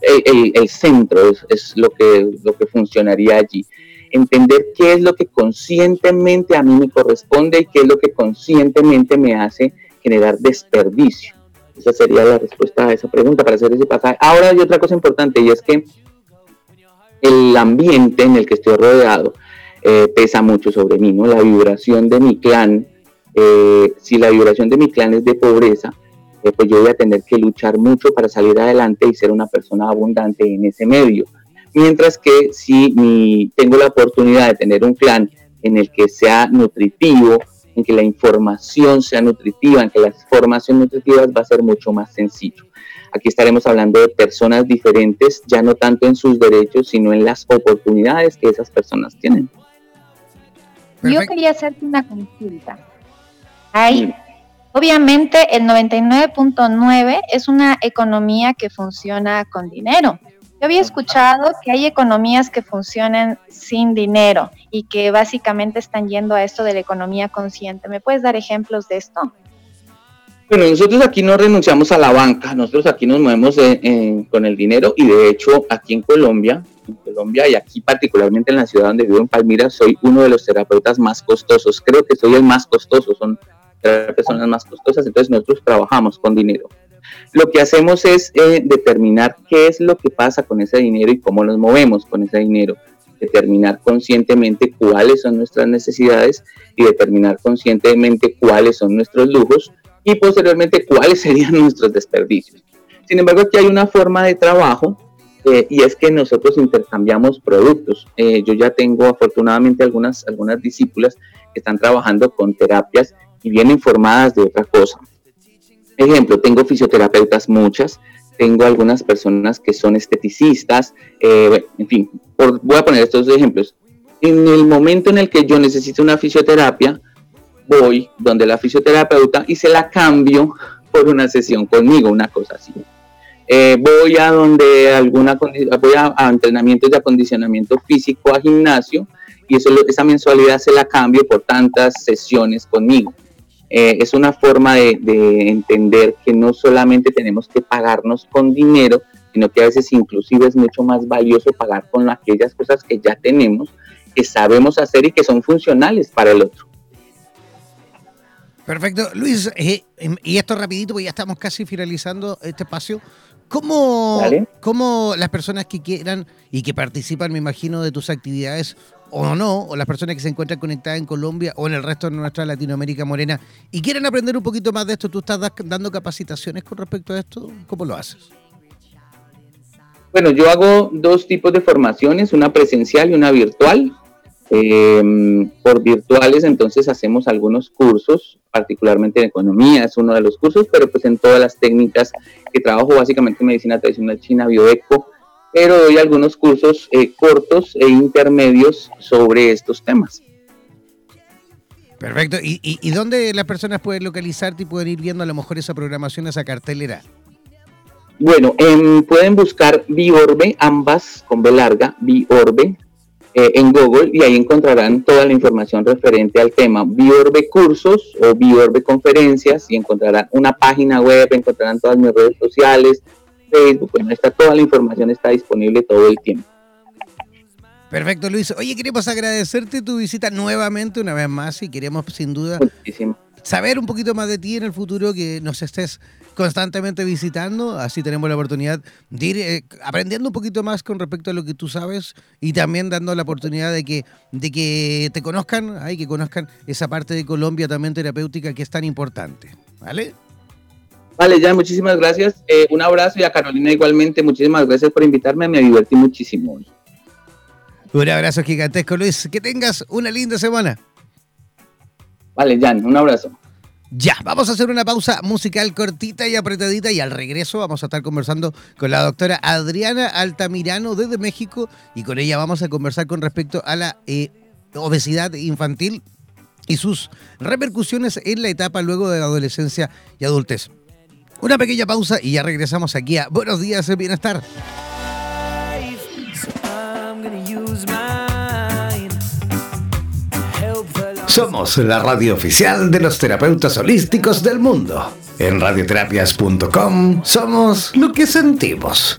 el, 0.02 0.68
centro, 0.68 1.30
es, 1.30 1.46
es, 1.48 1.72
lo, 1.76 1.88
que, 1.88 2.28
lo 2.42 2.52
que 2.54 2.66
funcionaría 2.66 3.36
allí 3.36 3.64
entender 4.12 4.66
qué 4.76 4.92
es 4.92 5.00
lo 5.00 5.14
que 5.14 5.26
conscientemente 5.26 6.56
a 6.56 6.62
mí 6.62 6.78
me 6.78 6.88
corresponde 6.88 7.60
y 7.60 7.66
qué 7.66 7.80
es 7.80 7.86
lo 7.86 7.98
que 7.98 8.12
conscientemente 8.12 9.18
me 9.18 9.34
hace 9.34 9.72
generar 10.00 10.38
desperdicio. 10.38 11.34
Esa 11.76 11.92
sería 11.92 12.24
la 12.24 12.38
respuesta 12.38 12.86
a 12.86 12.92
esa 12.92 13.10
pregunta 13.10 13.42
para 13.42 13.56
hacer 13.56 13.72
ese 13.72 13.86
pasaje. 13.86 14.16
Ahora 14.20 14.50
hay 14.50 14.58
otra 14.60 14.78
cosa 14.78 14.94
importante 14.94 15.40
y 15.40 15.48
es 15.48 15.62
que 15.62 15.84
el 17.22 17.56
ambiente 17.56 18.24
en 18.24 18.36
el 18.36 18.46
que 18.46 18.54
estoy 18.54 18.76
rodeado 18.76 19.32
eh, 19.82 20.12
pesa 20.14 20.42
mucho 20.42 20.70
sobre 20.70 20.98
mí, 20.98 21.12
¿no? 21.12 21.26
La 21.26 21.40
vibración 21.40 22.08
de 22.08 22.20
mi 22.20 22.38
clan, 22.38 22.86
eh, 23.34 23.92
si 23.98 24.18
la 24.18 24.30
vibración 24.30 24.68
de 24.68 24.76
mi 24.76 24.90
clan 24.90 25.14
es 25.14 25.24
de 25.24 25.34
pobreza, 25.34 25.92
eh, 26.42 26.52
pues 26.52 26.68
yo 26.68 26.80
voy 26.80 26.90
a 26.90 26.94
tener 26.94 27.22
que 27.22 27.38
luchar 27.38 27.78
mucho 27.78 28.12
para 28.12 28.28
salir 28.28 28.58
adelante 28.60 29.06
y 29.08 29.14
ser 29.14 29.30
una 29.30 29.46
persona 29.46 29.88
abundante 29.88 30.44
en 30.46 30.66
ese 30.66 30.86
medio. 30.86 31.24
Mientras 31.74 32.18
que 32.18 32.52
si 32.52 33.50
tengo 33.56 33.76
la 33.76 33.86
oportunidad 33.86 34.48
de 34.48 34.54
tener 34.56 34.84
un 34.84 34.94
clan 34.94 35.30
en 35.62 35.78
el 35.78 35.90
que 35.90 36.08
sea 36.08 36.46
nutritivo, 36.46 37.38
en 37.74 37.84
que 37.84 37.92
la 37.92 38.02
información 38.02 39.00
sea 39.00 39.22
nutritiva, 39.22 39.82
en 39.82 39.90
que 39.90 40.00
las 40.00 40.26
formaciones 40.28 40.82
nutritivas 40.82 41.28
va 41.28 41.40
a 41.40 41.44
ser 41.44 41.62
mucho 41.62 41.92
más 41.92 42.12
sencillo. 42.12 42.64
Aquí 43.14 43.28
estaremos 43.28 43.66
hablando 43.66 44.00
de 44.00 44.08
personas 44.08 44.66
diferentes, 44.66 45.42
ya 45.46 45.62
no 45.62 45.74
tanto 45.74 46.06
en 46.06 46.16
sus 46.16 46.38
derechos, 46.38 46.88
sino 46.88 47.12
en 47.12 47.24
las 47.24 47.46
oportunidades 47.48 48.36
que 48.36 48.48
esas 48.48 48.70
personas 48.70 49.16
tienen. 49.18 49.48
Yo 51.02 51.20
quería 51.20 51.50
hacerte 51.50 51.84
una 51.84 52.06
consulta. 52.06 52.78
Hay, 53.72 54.14
obviamente, 54.72 55.56
el 55.56 55.62
99.9 55.62 57.20
es 57.32 57.48
una 57.48 57.78
economía 57.80 58.54
que 58.54 58.70
funciona 58.70 59.44
con 59.46 59.68
dinero. 59.68 60.18
Yo 60.62 60.66
había 60.66 60.80
escuchado 60.80 61.50
que 61.64 61.72
hay 61.72 61.86
economías 61.86 62.48
que 62.48 62.62
funcionan 62.62 63.36
sin 63.48 63.94
dinero 63.94 64.52
y 64.70 64.84
que 64.84 65.10
básicamente 65.10 65.80
están 65.80 66.08
yendo 66.08 66.36
a 66.36 66.44
esto 66.44 66.62
de 66.62 66.72
la 66.72 66.78
economía 66.78 67.28
consciente. 67.28 67.88
¿Me 67.88 68.00
puedes 68.00 68.22
dar 68.22 68.36
ejemplos 68.36 68.86
de 68.86 68.98
esto? 68.98 69.32
Bueno, 70.48 70.70
nosotros 70.70 71.02
aquí 71.02 71.20
no 71.20 71.36
renunciamos 71.36 71.90
a 71.90 71.98
la 71.98 72.12
banca, 72.12 72.54
nosotros 72.54 72.86
aquí 72.86 73.06
nos 73.06 73.18
movemos 73.18 73.56
con 74.30 74.46
el 74.46 74.56
dinero 74.56 74.94
y 74.96 75.04
de 75.04 75.30
hecho 75.30 75.66
aquí 75.68 75.94
en 75.94 76.02
Colombia, 76.02 76.62
en 76.86 76.94
Colombia 76.94 77.48
y 77.48 77.56
aquí 77.56 77.80
particularmente 77.80 78.52
en 78.52 78.58
la 78.58 78.66
ciudad 78.68 78.86
donde 78.86 79.02
vivo 79.02 79.18
en 79.18 79.26
Palmira, 79.26 79.68
soy 79.68 79.98
uno 80.02 80.22
de 80.22 80.28
los 80.28 80.46
terapeutas 80.46 80.96
más 80.96 81.24
costosos. 81.24 81.80
Creo 81.80 82.04
que 82.04 82.14
soy 82.14 82.34
el 82.34 82.44
más 82.44 82.68
costoso, 82.68 83.16
son 83.18 83.36
personas 83.80 84.46
más 84.46 84.64
costosas, 84.64 85.04
entonces 85.08 85.28
nosotros 85.28 85.60
trabajamos 85.64 86.20
con 86.20 86.36
dinero. 86.36 86.68
Lo 87.32 87.50
que 87.50 87.60
hacemos 87.60 88.04
es 88.04 88.30
eh, 88.34 88.62
determinar 88.64 89.36
qué 89.48 89.66
es 89.66 89.80
lo 89.80 89.96
que 89.96 90.10
pasa 90.10 90.42
con 90.42 90.60
ese 90.60 90.78
dinero 90.78 91.10
y 91.10 91.18
cómo 91.18 91.44
nos 91.44 91.58
movemos 91.58 92.06
con 92.06 92.22
ese 92.22 92.38
dinero. 92.38 92.76
Determinar 93.20 93.80
conscientemente 93.82 94.74
cuáles 94.76 95.22
son 95.22 95.36
nuestras 95.36 95.66
necesidades 95.66 96.44
y 96.76 96.84
determinar 96.84 97.38
conscientemente 97.40 98.36
cuáles 98.38 98.78
son 98.78 98.96
nuestros 98.96 99.28
lujos 99.28 99.72
y 100.04 100.14
posteriormente 100.16 100.84
cuáles 100.84 101.20
serían 101.22 101.52
nuestros 101.52 101.92
desperdicios. 101.92 102.62
Sin 103.08 103.18
embargo, 103.18 103.42
aquí 103.42 103.58
hay 103.58 103.66
una 103.66 103.86
forma 103.86 104.24
de 104.24 104.34
trabajo 104.34 104.98
eh, 105.44 105.66
y 105.68 105.82
es 105.82 105.96
que 105.96 106.10
nosotros 106.10 106.56
intercambiamos 106.56 107.40
productos. 107.40 108.06
Eh, 108.16 108.42
yo 108.42 108.54
ya 108.54 108.70
tengo 108.70 109.06
afortunadamente 109.06 109.82
algunas, 109.82 110.26
algunas 110.26 110.60
discípulas 110.60 111.16
que 111.52 111.60
están 111.60 111.78
trabajando 111.78 112.30
con 112.30 112.54
terapias 112.54 113.14
y 113.42 113.50
bien 113.50 113.70
informadas 113.70 114.34
de 114.34 114.42
otra 114.42 114.64
cosa. 114.64 114.98
Ejemplo, 116.02 116.40
tengo 116.40 116.64
fisioterapeutas 116.64 117.48
muchas, 117.48 118.00
tengo 118.38 118.64
algunas 118.64 119.02
personas 119.02 119.60
que 119.60 119.72
son 119.72 119.96
esteticistas, 119.96 120.94
eh, 121.20 121.64
en 121.78 121.86
fin, 121.86 122.10
voy 122.62 122.76
a 122.76 122.84
poner 122.84 123.02
estos 123.04 123.28
ejemplos. 123.28 123.74
En 124.20 124.46
el 124.48 124.66
momento 124.66 125.10
en 125.10 125.18
el 125.18 125.30
que 125.30 125.44
yo 125.44 125.58
necesito 125.58 126.02
una 126.02 126.18
fisioterapia, 126.18 127.00
voy 127.66 128.08
donde 128.18 128.46
la 128.46 128.58
fisioterapeuta 128.58 129.44
y 129.46 129.56
se 129.56 129.68
la 129.68 129.90
cambio 129.90 130.54
por 130.90 131.08
una 131.08 131.28
sesión 131.28 131.66
conmigo, 131.66 132.10
una 132.10 132.28
cosa 132.28 132.56
así. 132.56 132.72
Eh, 133.48 133.76
voy 133.78 134.16
a 134.16 134.30
donde 134.30 134.94
alguna 134.94 135.34
voy 135.34 135.92
a, 135.96 136.14
entrenamientos 136.28 136.90
de 136.90 136.98
acondicionamiento 136.98 137.78
físico 137.86 138.34
a 138.34 138.40
gimnasio 138.40 139.06
y 139.48 139.56
esa 139.56 140.04
mensualidad 140.04 140.58
se 140.58 140.72
la 140.72 140.84
cambio 140.84 141.26
por 141.26 141.40
tantas 141.40 141.94
sesiones 142.04 142.66
conmigo. 142.66 143.12
Eh, 143.74 143.96
es 144.02 144.12
una 144.12 144.34
forma 144.34 144.74
de, 144.74 145.48
entender 145.48 146.14
que 146.22 146.34
no 146.34 146.52
solamente 146.52 147.10
tenemos 147.10 147.48
que 147.48 147.62
pagarnos 147.62 148.28
con 148.30 148.52
dinero, 148.52 149.00
sino 149.32 149.48
que 149.48 149.62
a 149.62 149.64
veces 149.64 149.90
inclusive 149.94 150.46
es 150.46 150.54
mucho 150.54 150.82
más 150.82 151.08
valioso 151.08 151.50
pagar 151.52 151.88
con 151.90 152.10
aquellas 152.10 152.54
cosas 152.54 152.84
que 152.84 152.98
ya 152.98 153.16
tenemos, 153.16 153.70
que 154.14 154.24
sabemos 154.24 154.76
hacer 154.76 155.06
y 155.06 155.12
que 155.12 155.24
son 155.24 155.42
funcionales 155.42 156.10
para 156.10 156.32
el 156.32 156.42
otro. 156.42 156.66
Perfecto. 158.66 159.08
Luis, 159.14 159.50
eh, 159.56 159.84
em, 159.96 160.16
y 160.22 160.36
esto 160.36 160.54
rapidito, 160.54 160.92
porque 160.92 161.04
ya 161.04 161.10
estamos 161.10 161.38
casi 161.38 161.64
finalizando 161.64 162.38
este 162.42 162.64
espacio. 162.64 163.00
¿Cómo, 163.48 164.22
¿Cómo, 164.60 165.14
las 165.16 165.30
personas 165.30 165.64
que 165.64 165.80
quieran 165.80 166.26
y 166.50 166.60
que 166.60 166.74
participan, 166.74 167.32
me 167.32 167.38
imagino, 167.38 167.82
de 167.82 167.90
tus 167.90 168.10
actividades 168.10 168.76
o 169.12 169.34
no, 169.36 169.64
o 169.64 169.76
las 169.76 169.86
personas 169.86 170.16
que 170.16 170.22
se 170.22 170.30
encuentran 170.30 170.58
conectadas 170.58 170.98
en 170.98 171.06
Colombia 171.06 171.52
o 171.56 171.66
en 171.66 171.74
el 171.74 171.82
resto 171.82 172.08
de 172.08 172.16
nuestra 172.16 172.46
Latinoamérica 172.46 173.04
morena 173.04 173.38
y 173.70 173.82
quieren 173.82 174.06
aprender 174.06 174.36
un 174.36 174.42
poquito 174.42 174.72
más 174.72 174.86
de 174.86 174.94
esto, 174.94 175.08
¿tú 175.08 175.18
estás 175.18 175.38
dando 175.64 175.90
capacitaciones 175.90 176.64
con 176.64 176.78
respecto 176.78 177.12
a 177.12 177.18
esto? 177.18 177.50
¿Cómo 177.66 177.84
lo 177.84 177.94
haces? 177.94 178.30
Bueno, 180.12 180.30
yo 180.30 180.50
hago 180.50 180.90
dos 180.92 181.26
tipos 181.26 181.52
de 181.52 181.60
formaciones, 181.60 182.32
una 182.32 182.52
presencial 182.52 183.10
y 183.10 183.14
una 183.14 183.30
virtual. 183.30 183.96
Em, 184.50 185.48
por 185.62 185.82
virtuales, 185.82 186.44
entonces 186.44 186.86
hacemos 186.86 187.26
algunos 187.26 187.70
cursos, 187.70 188.38
particularmente 188.50 189.20
en 189.20 189.26
economía, 189.26 189.84
es 189.84 189.96
uno 189.96 190.12
de 190.12 190.20
los 190.20 190.36
cursos, 190.36 190.66
pero 190.70 190.90
pues 190.90 191.06
en 191.06 191.16
todas 191.16 191.40
las 191.40 191.58
técnicas 191.58 192.12
que 192.52 192.60
trabajo, 192.60 192.88
básicamente 192.88 193.38
en 193.40 193.46
medicina 193.46 193.80
tradicional 193.80 194.20
china, 194.20 194.46
bioeco, 194.46 195.06
pero 195.52 195.78
doy 195.78 195.98
algunos 195.98 196.36
cursos 196.36 196.88
eh, 196.92 197.12
cortos 197.14 197.76
e 197.76 197.88
intermedios 197.88 198.90
sobre 198.98 199.52
estos 199.52 199.82
temas. 199.82 200.22
Perfecto. 201.98 202.38
¿Y, 202.42 202.60
y, 202.62 202.90
dónde 202.90 203.32
las 203.32 203.44
personas 203.44 203.80
pueden 203.80 204.02
localizarte 204.02 204.64
y 204.64 204.66
pueden 204.66 204.88
ir 204.88 205.00
viendo 205.00 205.22
a 205.22 205.26
lo 205.26 205.34
mejor 205.34 205.58
esa 205.58 205.72
programación, 205.72 206.26
esa 206.26 206.42
cartelera? 206.42 207.02
Bueno, 208.18 208.54
em, 208.58 209.04
pueden 209.04 209.36
buscar 209.36 209.84
Biorbe, 209.86 210.56
ambas 210.58 211.24
con 211.28 211.42
B 211.42 211.52
larga, 211.52 211.96
Biorbe, 212.00 212.76
eh, 213.34 213.50
en 213.54 213.72
Google 213.72 214.10
y 214.12 214.22
ahí 214.22 214.36
encontrarán 214.36 215.02
toda 215.04 215.24
la 215.24 215.32
información 215.32 215.86
referente 215.86 216.40
al 216.40 216.52
tema. 216.52 216.84
Biorbe 216.86 217.48
Cursos 217.48 218.14
o 218.20 218.34
Biorbe 218.34 218.82
Conferencias 218.82 219.66
y 219.70 219.76
encontrarán 219.76 220.28
una 220.32 220.52
página 220.52 221.00
web, 221.00 221.28
encontrarán 221.30 221.80
todas 221.80 221.96
mis 221.96 222.12
redes 222.12 222.36
sociales, 222.38 223.02
Facebook, 223.52 223.90
bueno, 223.92 224.10
está 224.10 224.30
toda 224.30 224.54
la 224.54 224.62
información 224.62 225.10
está 225.10 225.28
disponible 225.28 225.82
todo 225.82 226.08
el 226.08 226.16
tiempo. 226.24 226.48
Perfecto, 227.90 228.30
Luis. 228.30 228.52
Oye, 228.56 228.74
queremos 228.74 229.06
agradecerte 229.06 229.82
tu 229.82 229.98
visita 229.98 230.30
nuevamente 230.30 231.00
una 231.00 231.12
vez 231.12 231.28
más 231.28 231.62
y 231.62 231.68
queremos 231.68 232.06
sin 232.06 232.32
duda 232.32 232.58
Muchísimo. 232.58 233.18
saber 233.42 233.78
un 233.78 233.84
poquito 233.84 234.14
más 234.14 234.28
de 234.28 234.38
ti 234.38 234.56
en 234.56 234.62
el 234.62 234.72
futuro, 234.72 235.12
que 235.12 235.40
nos 235.42 235.60
estés 235.60 236.00
constantemente 236.34 237.04
visitando, 237.04 237.78
así 237.78 238.02
tenemos 238.02 238.26
la 238.30 238.34
oportunidad 238.36 238.80
de 239.10 239.26
ir 239.26 239.36
eh, 239.36 239.64
aprendiendo 239.84 240.30
un 240.30 240.32
poquito 240.32 240.62
más 240.62 240.82
con 240.82 240.98
respecto 240.98 241.30
a 241.30 241.34
lo 241.34 241.44
que 241.44 241.52
tú 241.52 241.68
sabes 241.68 242.14
y 242.40 242.54
también 242.54 242.88
dando 242.88 243.14
la 243.14 243.20
oportunidad 243.20 243.70
de 243.70 243.84
que, 243.84 244.06
de 244.30 244.50
que 244.50 245.10
te 245.12 245.20
conozcan, 245.20 245.76
ay, 245.78 245.98
que 245.98 246.06
conozcan 246.06 246.48
esa 246.66 246.88
parte 246.88 247.12
de 247.12 247.26
Colombia 247.26 247.68
también 247.68 247.92
terapéutica 247.92 248.54
que 248.54 248.62
es 248.62 248.70
tan 248.70 248.84
importante, 248.84 249.54
¿vale? 249.80 250.14
Vale, 251.22 251.38
ya, 251.38 251.54
muchísimas 251.54 251.96
gracias. 251.98 252.42
Eh, 252.48 252.66
un 252.70 252.82
abrazo 252.82 253.20
y 253.20 253.22
a 253.22 253.30
Carolina 253.30 253.70
igualmente, 253.70 254.24
muchísimas 254.24 254.66
gracias 254.66 254.90
por 254.90 255.04
invitarme, 255.04 255.46
me 255.46 255.60
divertí 255.60 255.94
muchísimo 255.94 256.54
hoy. 256.54 256.66
Un 257.92 258.08
abrazo 258.08 258.42
gigantesco, 258.42 258.96
Luis. 258.96 259.28
Que 259.30 259.40
tengas 259.40 259.84
una 259.88 260.10
linda 260.10 260.36
semana. 260.36 260.80
Vale, 262.34 262.58
Jan, 262.58 262.84
un 262.84 262.96
abrazo. 262.96 263.30
Ya, 263.92 264.16
vamos 264.24 264.48
a 264.48 264.54
hacer 264.54 264.68
una 264.68 264.84
pausa 264.84 265.20
musical 265.22 265.72
cortita 265.74 266.26
y 266.26 266.34
apretadita 266.34 266.90
y 266.90 266.98
al 266.98 267.12
regreso 267.12 267.60
vamos 267.60 267.84
a 267.84 267.86
estar 267.86 268.02
conversando 268.02 268.52
con 268.76 268.90
la 268.90 269.04
doctora 269.04 269.38
Adriana 269.44 270.08
Altamirano 270.08 270.96
desde 270.96 271.18
México 271.18 271.68
y 271.94 272.02
con 272.02 272.18
ella 272.18 272.36
vamos 272.36 272.62
a 272.62 272.68
conversar 272.68 273.06
con 273.06 273.22
respecto 273.22 273.62
a 273.64 273.76
la 273.76 273.98
eh, 274.08 274.30
obesidad 274.74 275.32
infantil 275.34 276.02
y 276.66 276.78
sus 276.78 277.10
repercusiones 277.38 278.18
en 278.24 278.42
la 278.42 278.48
etapa 278.48 278.82
luego 278.82 279.08
de 279.08 279.20
la 279.20 279.26
adolescencia 279.26 279.88
y 280.18 280.24
adultez. 280.24 280.68
Una 281.42 281.58
pequeña 281.58 281.86
pausa 281.86 282.18
y 282.22 282.32
ya 282.32 282.44
regresamos 282.44 282.94
aquí 282.94 283.18
a 283.18 283.26
Buenos 283.28 283.60
Días, 283.60 283.94
Bienestar. 283.96 284.40
Somos 291.26 291.78
la 291.78 291.98
radio 291.98 292.34
oficial 292.34 292.92
de 292.92 293.00
los 293.00 293.18
terapeutas 293.18 293.76
holísticos 293.76 294.44
del 294.44 294.60
mundo. 294.60 295.16
En 295.40 295.60
radioterapias.com 295.60 297.22
somos 297.24 297.96
lo 297.96 298.12
que 298.12 298.24
sentimos. 298.28 299.18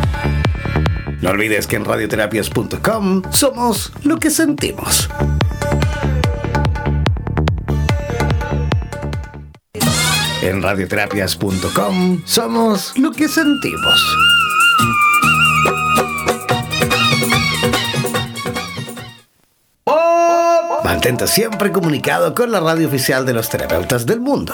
No 1.21 1.29
olvides 1.29 1.67
que 1.67 1.75
en 1.75 1.85
radioterapias.com 1.85 3.21
somos 3.31 3.91
lo 4.03 4.17
que 4.17 4.31
sentimos. 4.31 5.07
En 10.41 10.63
radioterapias.com 10.63 12.21
somos 12.25 12.97
lo 12.97 13.11
que 13.11 13.27
sentimos. 13.27 14.17
Mantente 20.83 21.27
siempre 21.27 21.71
comunicado 21.71 22.33
con 22.33 22.51
la 22.51 22.59
radio 22.59 22.87
oficial 22.87 23.27
de 23.27 23.33
los 23.33 23.47
terapeutas 23.49 24.07
del 24.07 24.19
mundo. 24.19 24.53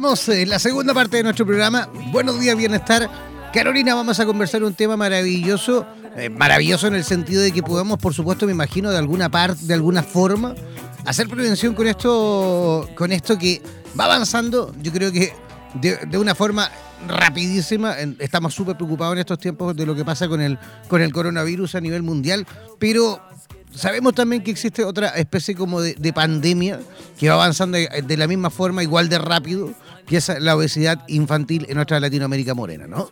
Estamos 0.00 0.28
en 0.30 0.48
la 0.48 0.58
segunda 0.58 0.94
parte 0.94 1.18
de 1.18 1.24
nuestro 1.24 1.44
programa. 1.44 1.86
Buenos 2.10 2.40
días, 2.40 2.56
bienestar. 2.56 3.06
Carolina, 3.52 3.94
vamos 3.94 4.18
a 4.18 4.24
conversar 4.24 4.64
un 4.64 4.72
tema 4.72 4.96
maravilloso, 4.96 5.86
eh, 6.16 6.30
maravilloso 6.30 6.86
en 6.86 6.94
el 6.94 7.04
sentido 7.04 7.42
de 7.42 7.52
que 7.52 7.62
podamos, 7.62 7.98
por 7.98 8.14
supuesto, 8.14 8.46
me 8.46 8.52
imagino, 8.52 8.90
de 8.90 8.96
alguna 8.96 9.28
parte, 9.30 9.66
de 9.66 9.74
alguna 9.74 10.02
forma, 10.02 10.54
hacer 11.04 11.28
prevención 11.28 11.74
con 11.74 11.86
esto, 11.86 12.88
con 12.96 13.12
esto 13.12 13.36
que 13.36 13.60
va 13.98 14.06
avanzando. 14.06 14.74
Yo 14.80 14.90
creo 14.90 15.12
que 15.12 15.34
de, 15.74 16.16
una 16.16 16.34
forma 16.34 16.70
rapidísima. 17.06 17.96
Estamos 18.20 18.54
súper 18.54 18.76
preocupados 18.76 19.12
en 19.12 19.18
estos 19.18 19.38
tiempos 19.38 19.76
de 19.76 19.84
lo 19.84 19.94
que 19.94 20.06
pasa 20.06 20.28
con 20.28 20.40
el, 20.40 20.58
con 20.88 21.02
el 21.02 21.12
coronavirus 21.12 21.74
a 21.74 21.80
nivel 21.82 22.02
mundial, 22.02 22.46
pero 22.78 23.20
sabemos 23.74 24.14
también 24.14 24.42
que 24.42 24.50
existe 24.50 24.82
otra 24.82 25.08
especie 25.10 25.54
como 25.54 25.82
de, 25.82 25.94
de 25.94 26.12
pandemia 26.14 26.80
que 27.18 27.28
va 27.28 27.34
avanzando 27.34 27.76
de 27.76 28.16
la 28.16 28.26
misma 28.26 28.48
forma, 28.48 28.82
igual 28.82 29.10
de 29.10 29.18
rápido, 29.18 29.74
que 30.10 30.16
es 30.16 30.28
la 30.40 30.56
obesidad 30.56 31.04
infantil 31.06 31.66
en 31.68 31.76
nuestra 31.76 32.00
Latinoamérica 32.00 32.52
morena, 32.52 32.88
¿no? 32.88 33.10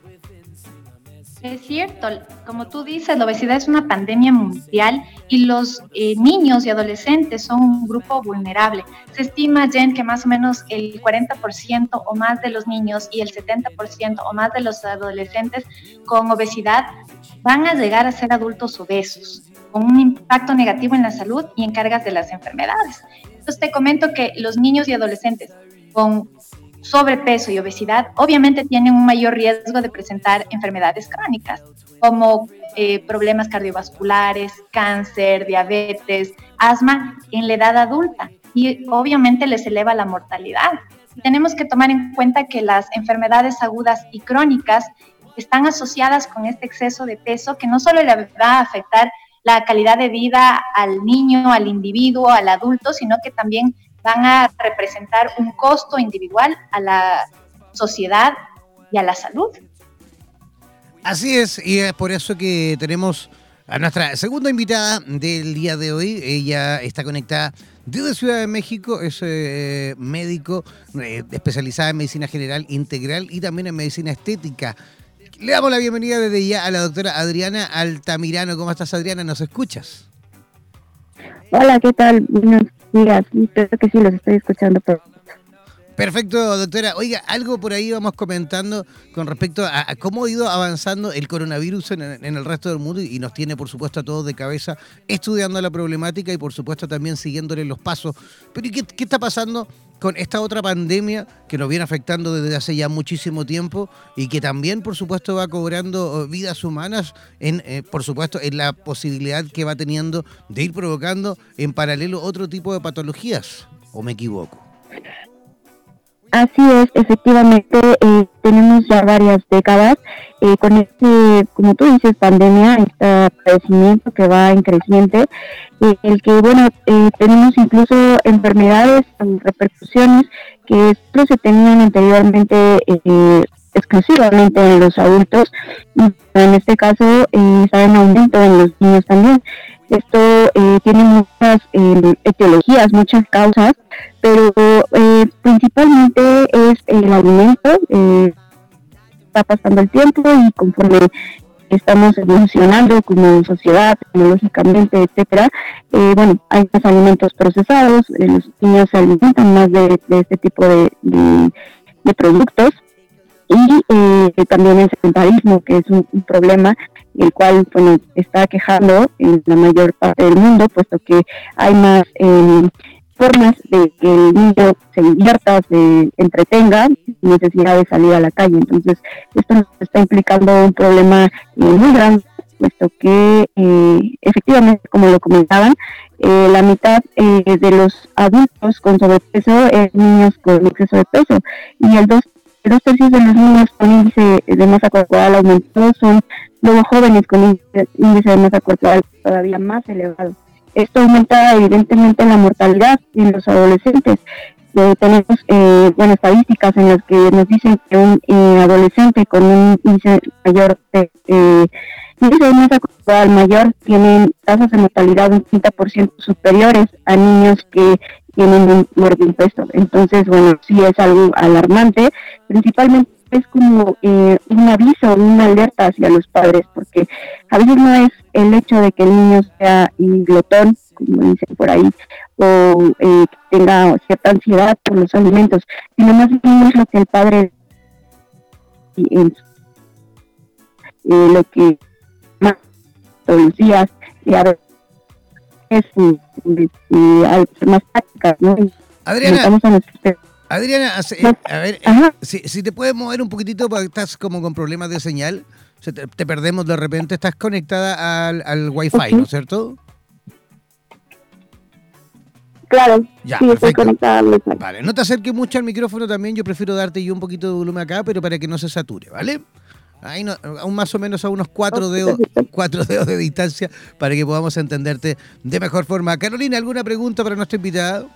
Es 1.42 1.60
cierto, 1.60 2.08
como 2.44 2.66
tú 2.66 2.82
dices, 2.82 3.16
la 3.16 3.24
obesidad 3.24 3.56
es 3.56 3.68
una 3.68 3.86
pandemia 3.86 4.32
mundial 4.32 5.04
y 5.28 5.44
los 5.44 5.80
eh, 5.94 6.16
niños 6.16 6.66
y 6.66 6.70
adolescentes 6.70 7.44
son 7.44 7.60
un 7.60 7.86
grupo 7.86 8.20
vulnerable. 8.20 8.84
Se 9.12 9.22
estima, 9.22 9.68
Jen, 9.68 9.94
que 9.94 10.02
más 10.02 10.26
o 10.26 10.28
menos 10.28 10.64
el 10.70 11.00
40% 11.00 12.02
o 12.04 12.16
más 12.16 12.42
de 12.42 12.48
los 12.48 12.66
niños 12.66 13.08
y 13.12 13.20
el 13.20 13.30
70% 13.30 14.20
o 14.28 14.32
más 14.34 14.52
de 14.52 14.60
los 14.60 14.84
adolescentes 14.84 15.64
con 16.04 16.28
obesidad 16.32 16.86
van 17.42 17.64
a 17.64 17.74
llegar 17.74 18.08
a 18.08 18.10
ser 18.10 18.32
adultos 18.32 18.80
obesos, 18.80 19.44
con 19.70 19.84
un 19.84 20.00
impacto 20.00 20.52
negativo 20.52 20.96
en 20.96 21.02
la 21.02 21.12
salud 21.12 21.44
y 21.54 21.62
en 21.62 21.70
cargas 21.70 22.04
de 22.04 22.10
las 22.10 22.32
enfermedades. 22.32 23.04
Entonces 23.22 23.60
te 23.60 23.70
comento 23.70 24.12
que 24.12 24.32
los 24.38 24.56
niños 24.56 24.88
y 24.88 24.94
adolescentes 24.94 25.52
con 25.92 26.28
sobrepeso 26.80 27.50
y 27.50 27.58
obesidad 27.58 28.08
obviamente 28.16 28.64
tienen 28.64 28.94
un 28.94 29.06
mayor 29.06 29.34
riesgo 29.34 29.80
de 29.80 29.90
presentar 29.90 30.46
enfermedades 30.50 31.08
crónicas 31.08 31.62
como 32.00 32.48
eh, 32.76 33.04
problemas 33.06 33.48
cardiovasculares, 33.48 34.52
cáncer, 34.70 35.46
diabetes, 35.46 36.32
asma 36.58 37.18
en 37.32 37.48
la 37.48 37.54
edad 37.54 37.76
adulta 37.76 38.30
y 38.54 38.88
obviamente 38.88 39.46
les 39.46 39.66
eleva 39.66 39.94
la 39.94 40.04
mortalidad. 40.04 40.72
Tenemos 41.22 41.54
que 41.54 41.64
tomar 41.64 41.90
en 41.90 42.14
cuenta 42.14 42.46
que 42.46 42.62
las 42.62 42.86
enfermedades 42.94 43.62
agudas 43.62 44.06
y 44.12 44.20
crónicas 44.20 44.86
están 45.36 45.66
asociadas 45.66 46.26
con 46.26 46.46
este 46.46 46.66
exceso 46.66 47.06
de 47.06 47.16
peso 47.16 47.56
que 47.58 47.66
no 47.66 47.80
solo 47.80 48.02
le 48.02 48.14
va 48.14 48.58
a 48.58 48.60
afectar 48.60 49.10
la 49.44 49.64
calidad 49.64 49.98
de 49.98 50.08
vida 50.08 50.62
al 50.74 51.04
niño, 51.04 51.52
al 51.52 51.66
individuo, 51.66 52.28
al 52.28 52.48
adulto, 52.48 52.92
sino 52.92 53.16
que 53.22 53.30
también 53.30 53.74
van 54.08 54.24
a 54.24 54.50
representar 54.58 55.32
un 55.36 55.52
costo 55.52 55.98
individual 55.98 56.56
a 56.70 56.80
la 56.80 57.24
sociedad 57.72 58.32
y 58.90 58.96
a 58.96 59.02
la 59.02 59.14
salud. 59.14 59.50
Así 61.02 61.36
es, 61.36 61.60
y 61.64 61.80
es 61.80 61.92
por 61.92 62.10
eso 62.10 62.36
que 62.36 62.76
tenemos 62.78 63.28
a 63.66 63.78
nuestra 63.78 64.16
segunda 64.16 64.48
invitada 64.48 65.00
del 65.00 65.52
día 65.52 65.76
de 65.76 65.92
hoy. 65.92 66.20
Ella 66.22 66.80
está 66.80 67.04
conectada 67.04 67.52
desde 67.84 68.14
Ciudad 68.14 68.40
de 68.40 68.46
México, 68.46 69.02
es 69.02 69.18
eh, 69.20 69.94
médico 69.98 70.64
eh, 70.98 71.22
especializada 71.30 71.90
en 71.90 71.98
medicina 71.98 72.28
general 72.28 72.64
integral 72.70 73.26
y 73.30 73.40
también 73.40 73.66
en 73.66 73.76
medicina 73.76 74.10
estética. 74.10 74.74
Le 75.38 75.52
damos 75.52 75.70
la 75.70 75.78
bienvenida 75.78 76.18
desde 76.18 76.46
ya 76.46 76.64
a 76.64 76.70
la 76.70 76.80
doctora 76.80 77.18
Adriana 77.18 77.66
Altamirano. 77.66 78.56
¿Cómo 78.56 78.70
estás, 78.70 78.94
Adriana? 78.94 79.22
¿Nos 79.22 79.42
escuchas? 79.42 80.08
Hola, 81.50 81.78
¿qué 81.78 81.92
tal? 81.92 82.20
Buenos 82.28 82.62
días. 82.92 83.24
Creo 83.52 83.68
que 83.68 83.90
sí, 83.90 84.00
los 84.00 84.14
estoy 84.14 84.34
escuchando. 84.36 84.80
Pero... 84.80 85.02
Perfecto, 85.98 86.56
doctora. 86.56 86.94
Oiga, 86.94 87.24
algo 87.26 87.58
por 87.58 87.72
ahí 87.72 87.90
vamos 87.90 88.12
comentando 88.12 88.86
con 89.12 89.26
respecto 89.26 89.66
a, 89.66 89.96
cómo 89.96 90.24
ha 90.24 90.30
ido 90.30 90.48
avanzando 90.48 91.10
el 91.10 91.26
coronavirus 91.26 91.90
en, 91.90 92.02
en, 92.02 92.36
el 92.36 92.44
resto 92.44 92.68
del 92.68 92.78
mundo 92.78 93.02
y 93.02 93.18
nos 93.18 93.34
tiene, 93.34 93.56
por 93.56 93.68
supuesto, 93.68 93.98
a 93.98 94.02
todos 94.04 94.24
de 94.24 94.34
cabeza 94.34 94.78
estudiando 95.08 95.60
la 95.60 95.72
problemática 95.72 96.32
y, 96.32 96.38
por 96.38 96.52
supuesto, 96.52 96.86
también 96.86 97.16
siguiéndole 97.16 97.64
los 97.64 97.80
pasos. 97.80 98.14
Pero 98.52 98.68
¿y 98.68 98.70
qué, 98.70 98.84
está 98.96 99.18
pasando 99.18 99.66
con 99.98 100.16
esta 100.16 100.40
otra 100.40 100.62
pandemia 100.62 101.26
que 101.48 101.58
nos 101.58 101.68
viene 101.68 101.82
afectando 101.82 102.32
desde 102.32 102.54
hace 102.54 102.76
ya 102.76 102.88
muchísimo 102.88 103.44
tiempo 103.44 103.90
y 104.16 104.28
que 104.28 104.40
también, 104.40 104.82
por 104.82 104.94
supuesto, 104.94 105.34
va 105.34 105.48
cobrando 105.48 106.28
vidas 106.28 106.62
humanas, 106.62 107.12
en, 107.40 107.60
eh, 107.66 107.82
por 107.82 108.04
supuesto, 108.04 108.38
en 108.40 108.56
la 108.56 108.72
posibilidad 108.72 109.44
que 109.44 109.64
va 109.64 109.74
teniendo 109.74 110.24
de 110.48 110.62
ir 110.62 110.72
provocando 110.72 111.36
en 111.56 111.72
paralelo 111.72 112.22
otro 112.22 112.48
tipo 112.48 112.72
de 112.72 112.78
patologías? 112.78 113.66
¿O 113.92 114.04
me 114.04 114.12
equivoco? 114.12 114.68
Así 116.30 116.60
es, 116.60 116.90
efectivamente, 116.92 117.78
eh, 118.00 118.26
tenemos 118.42 118.86
ya 118.86 119.02
varias 119.02 119.38
décadas 119.50 119.96
eh, 120.42 120.56
con 120.58 120.76
este, 120.76 121.46
como 121.54 121.74
tú 121.74 121.86
dices, 121.86 122.14
pandemia, 122.18 122.76
este 122.76 123.30
padecimiento 123.44 124.10
que 124.10 124.28
va 124.28 124.50
en 124.50 124.62
creciente, 124.62 125.24
eh, 125.80 125.94
el 126.02 126.20
que, 126.20 126.40
bueno, 126.40 126.68
tenemos 127.18 127.56
incluso 127.56 127.94
enfermedades 128.24 129.06
con 129.18 129.40
repercusiones 129.40 130.24
que 130.66 130.94
solo 131.12 131.26
se 131.26 131.38
tenían 131.38 131.80
anteriormente 131.80 132.78
exclusivamente 133.74 134.60
en 134.60 134.80
los 134.80 134.98
adultos, 134.98 135.50
y 135.94 136.02
en 136.34 136.54
este 136.54 136.76
caso 136.76 137.26
está 137.32 137.84
en 137.84 137.96
aumento 137.96 138.42
en 138.42 138.58
los 138.58 138.70
niños 138.80 139.04
también. 139.06 139.42
Esto 139.88 140.18
eh, 140.54 140.78
tiene 140.84 141.02
muchas 141.02 141.60
eh, 141.72 142.14
etiologías, 142.24 142.92
muchas 142.92 143.24
causas, 143.30 143.72
pero 144.20 144.52
eh, 144.92 145.26
principalmente 145.40 146.20
es 146.52 146.78
el 146.86 147.10
alimento. 147.10 147.70
está 149.26 149.44
pasando 149.44 149.80
el 149.80 149.88
tiempo 149.88 150.22
y 150.26 150.52
conforme 150.52 150.98
estamos 151.70 152.18
evolucionando 152.18 153.00
como 153.02 153.42
sociedad, 153.44 153.96
tecnológicamente, 154.12 155.02
etcétera, 155.02 155.48
bueno, 155.90 156.38
hay 156.48 156.68
más 156.72 156.84
alimentos 156.84 157.34
procesados, 157.34 158.06
los 158.08 158.50
niños 158.60 158.88
se 158.90 158.98
alimentan 158.98 159.54
más 159.54 159.70
de, 159.70 160.00
este 160.08 160.36
tipo 160.38 160.64
de 160.64 162.14
productos 162.16 162.70
y 163.48 163.80
eh, 163.88 164.44
también 164.48 164.78
el 164.80 164.90
sedentarismo, 164.90 165.60
que 165.60 165.78
es 165.78 165.84
un, 165.88 166.06
problema 166.26 166.74
el 167.16 167.32
cual 167.32 167.66
bueno, 167.72 167.98
está 168.14 168.46
quejando 168.46 169.06
en 169.18 169.42
la 169.46 169.56
mayor 169.56 169.92
parte 169.94 170.24
del 170.24 170.36
mundo, 170.36 170.68
puesto 170.68 170.98
que 170.98 171.22
hay 171.56 171.74
más 171.74 172.04
eh, 172.14 172.68
formas 173.18 173.54
de 173.68 173.92
que 174.00 174.06
el 174.06 174.32
niño 174.32 174.72
se 174.94 175.02
divierta, 175.02 175.60
se 175.68 176.10
entretenga, 176.16 176.86
sin 176.86 177.16
necesidad 177.20 177.76
de 177.76 177.84
salir 177.88 178.14
a 178.14 178.20
la 178.20 178.30
calle. 178.30 178.56
Entonces, 178.56 179.02
esto 179.34 179.54
nos 179.54 179.66
está 179.80 180.00
implicando 180.00 180.64
un 180.64 180.72
problema 180.72 181.24
eh, 181.24 181.30
muy 181.56 181.92
grande, 181.92 182.24
puesto 182.58 182.88
que 183.00 183.50
eh, 183.56 184.00
efectivamente, 184.20 184.88
como 184.88 185.08
lo 185.08 185.18
comentaban, 185.18 185.74
eh, 186.20 186.48
la 186.50 186.62
mitad 186.62 187.00
de 187.16 187.70
los 187.70 188.08
adultos 188.16 188.80
con 188.80 188.98
sobrepeso 188.98 189.66
es 189.68 189.94
niños 189.94 190.36
con 190.38 190.66
exceso 190.66 190.96
de 190.96 191.04
peso 191.04 191.38
y 191.78 191.96
el 191.96 192.06
dos 192.06 192.22
dos 192.68 192.82
tercios 192.82 193.10
de 193.10 193.20
los 193.20 193.34
niños 193.34 193.66
con 193.76 193.90
índice 193.90 194.42
de 194.46 194.66
masa 194.66 194.90
corporal 194.90 195.34
aumentado 195.36 195.92
son 195.98 196.20
luego 196.62 196.82
jóvenes 196.90 197.22
con 197.26 197.58
índice 197.94 198.30
de 198.30 198.36
masa 198.36 198.60
corporal 198.60 199.02
todavía 199.22 199.58
más 199.58 199.88
elevado. 199.88 200.34
Esto 200.74 201.00
aumenta 201.00 201.54
evidentemente 201.54 202.24
la 202.24 202.36
mortalidad 202.36 203.00
en 203.14 203.32
los 203.32 203.46
adolescentes. 203.48 204.18
Eh, 204.74 204.94
tenemos 205.00 205.26
eh, 205.48 205.90
bueno, 205.96 206.12
estadísticas 206.12 206.76
en 206.76 206.88
las 206.88 207.02
que 207.04 207.16
nos 207.16 207.48
dicen 207.48 207.80
que 207.88 207.96
un 207.96 208.20
eh, 208.28 208.60
adolescente 208.62 209.26
con 209.26 209.42
un 209.42 209.80
índice 209.82 210.20
mayor 210.44 210.78
de, 210.92 211.10
eh, 211.26 211.66
índice 212.20 212.44
de 212.44 212.52
masa 212.52 212.78
corporal 212.78 213.30
mayor 213.30 213.72
tienen 213.84 214.30
tasas 214.44 214.70
de 214.70 214.78
mortalidad 214.78 215.32
un 215.32 215.44
30% 215.44 216.12
superiores 216.18 216.86
a 217.06 217.16
niños 217.16 217.66
que 217.72 217.96
tienen 218.34 218.86
un 218.96 219.34
peso. 219.34 219.66
Entonces, 219.72 220.24
bueno, 220.26 220.52
sí 220.66 220.82
es 220.82 220.98
algo 220.98 221.30
alarmante, 221.34 222.10
principalmente 222.46 223.18
es 223.30 223.46
como 223.48 223.96
eh, 224.02 224.38
un 224.48 224.68
aviso, 224.68 225.14
una 225.14 225.46
alerta 225.46 225.86
hacia 225.86 226.08
los 226.08 226.26
padres, 226.28 226.62
porque 226.74 227.06
a 227.50 227.58
veces 227.58 227.76
no 227.76 227.94
es 227.94 228.10
el 228.32 228.54
hecho 228.54 228.80
de 228.80 228.92
que 228.92 229.02
el 229.02 229.10
niño 229.10 229.40
sea 229.58 229.92
glotón, 229.98 230.76
como 230.94 231.32
dicen 231.32 231.56
por 231.56 231.70
ahí, 231.70 231.90
o 232.36 232.92
eh, 232.98 233.26
que 233.30 233.58
tenga 233.58 233.98
cierta 234.06 234.30
ansiedad 234.30 234.78
por 234.82 234.98
los 234.98 235.14
alimentos, 235.14 235.62
sino 235.96 236.14
más 236.14 236.28
bien 236.28 236.62
es 236.68 236.74
lo 236.74 236.86
que 236.86 236.98
el 236.98 237.06
padre 237.06 237.52
eh, 238.96 239.30
lo 241.04 241.44
que 241.44 241.78
más 242.40 242.54
todos 243.24 243.42
los 243.42 243.56
días, 243.56 243.88
y 244.24 244.34
a 244.34 244.42
veces 244.42 244.58
es 245.70 245.84
más 246.44 247.82
prácticas, 247.92 248.36
¿no? 248.40 248.56
Adriana, 249.04 249.58
Adriana, 250.48 250.92
a 251.44 251.58
ver, 251.58 251.80
si, 252.22 252.38
si, 252.40 252.62
te 252.62 252.72
puedes 252.72 252.94
mover 252.94 253.20
un 253.20 253.28
poquitito 253.28 253.68
porque 253.68 253.84
estás 253.84 254.16
como 254.16 254.40
con 254.40 254.54
problemas 254.54 254.90
de 254.90 255.00
señal, 255.00 255.44
te, 255.80 255.92
te 255.92 256.26
perdemos 256.26 256.66
de 256.66 256.76
repente, 256.76 257.14
estás 257.14 257.34
conectada 257.34 258.28
al, 258.28 258.42
al 258.46 258.70
Wi-Fi. 258.70 259.14
¿no 259.14 259.22
es 259.24 259.30
cierto? 259.30 259.76
Claro, 262.68 263.02
ya, 263.24 263.38
sí, 263.38 263.46
perfecto. 263.46 263.54
estoy 263.54 263.72
conectada 263.72 264.18
al 264.18 264.28
Wi-Fi. 264.28 264.54
Vale, 264.58 264.82
no 264.82 264.92
te 264.92 265.00
acerques 265.00 265.32
mucho 265.32 265.58
al 265.58 265.64
micrófono 265.64 266.06
también, 266.06 266.36
yo 266.36 266.44
prefiero 266.44 266.74
darte 266.74 267.02
yo 267.02 267.14
un 267.14 267.20
poquito 267.20 267.46
de 267.48 267.54
volumen 267.54 267.82
acá, 267.82 268.04
pero 268.04 268.20
para 268.20 268.38
que 268.38 268.48
no 268.48 268.58
se 268.58 268.68
sature, 268.68 269.10
¿vale? 269.10 269.40
Ahí 270.00 270.22
no, 270.22 270.36
aún 270.60 270.74
más 270.74 270.94
o 270.94 270.98
menos 270.98 271.24
a 271.24 271.28
unos 271.28 271.48
cuatro 271.48 271.90
dedos, 271.90 272.18
cuatro 272.50 272.84
dedos 272.84 273.06
de 273.06 273.16
distancia 273.16 273.70
para 273.98 274.14
que 274.14 274.24
podamos 274.24 274.56
entenderte 274.56 275.16
de 275.42 275.60
mejor 275.60 275.84
forma. 275.84 276.16
Carolina, 276.16 276.56
¿alguna 276.56 276.84
pregunta 276.84 277.24
para 277.24 277.34
nuestro 277.34 277.56
invitado? 277.56 278.08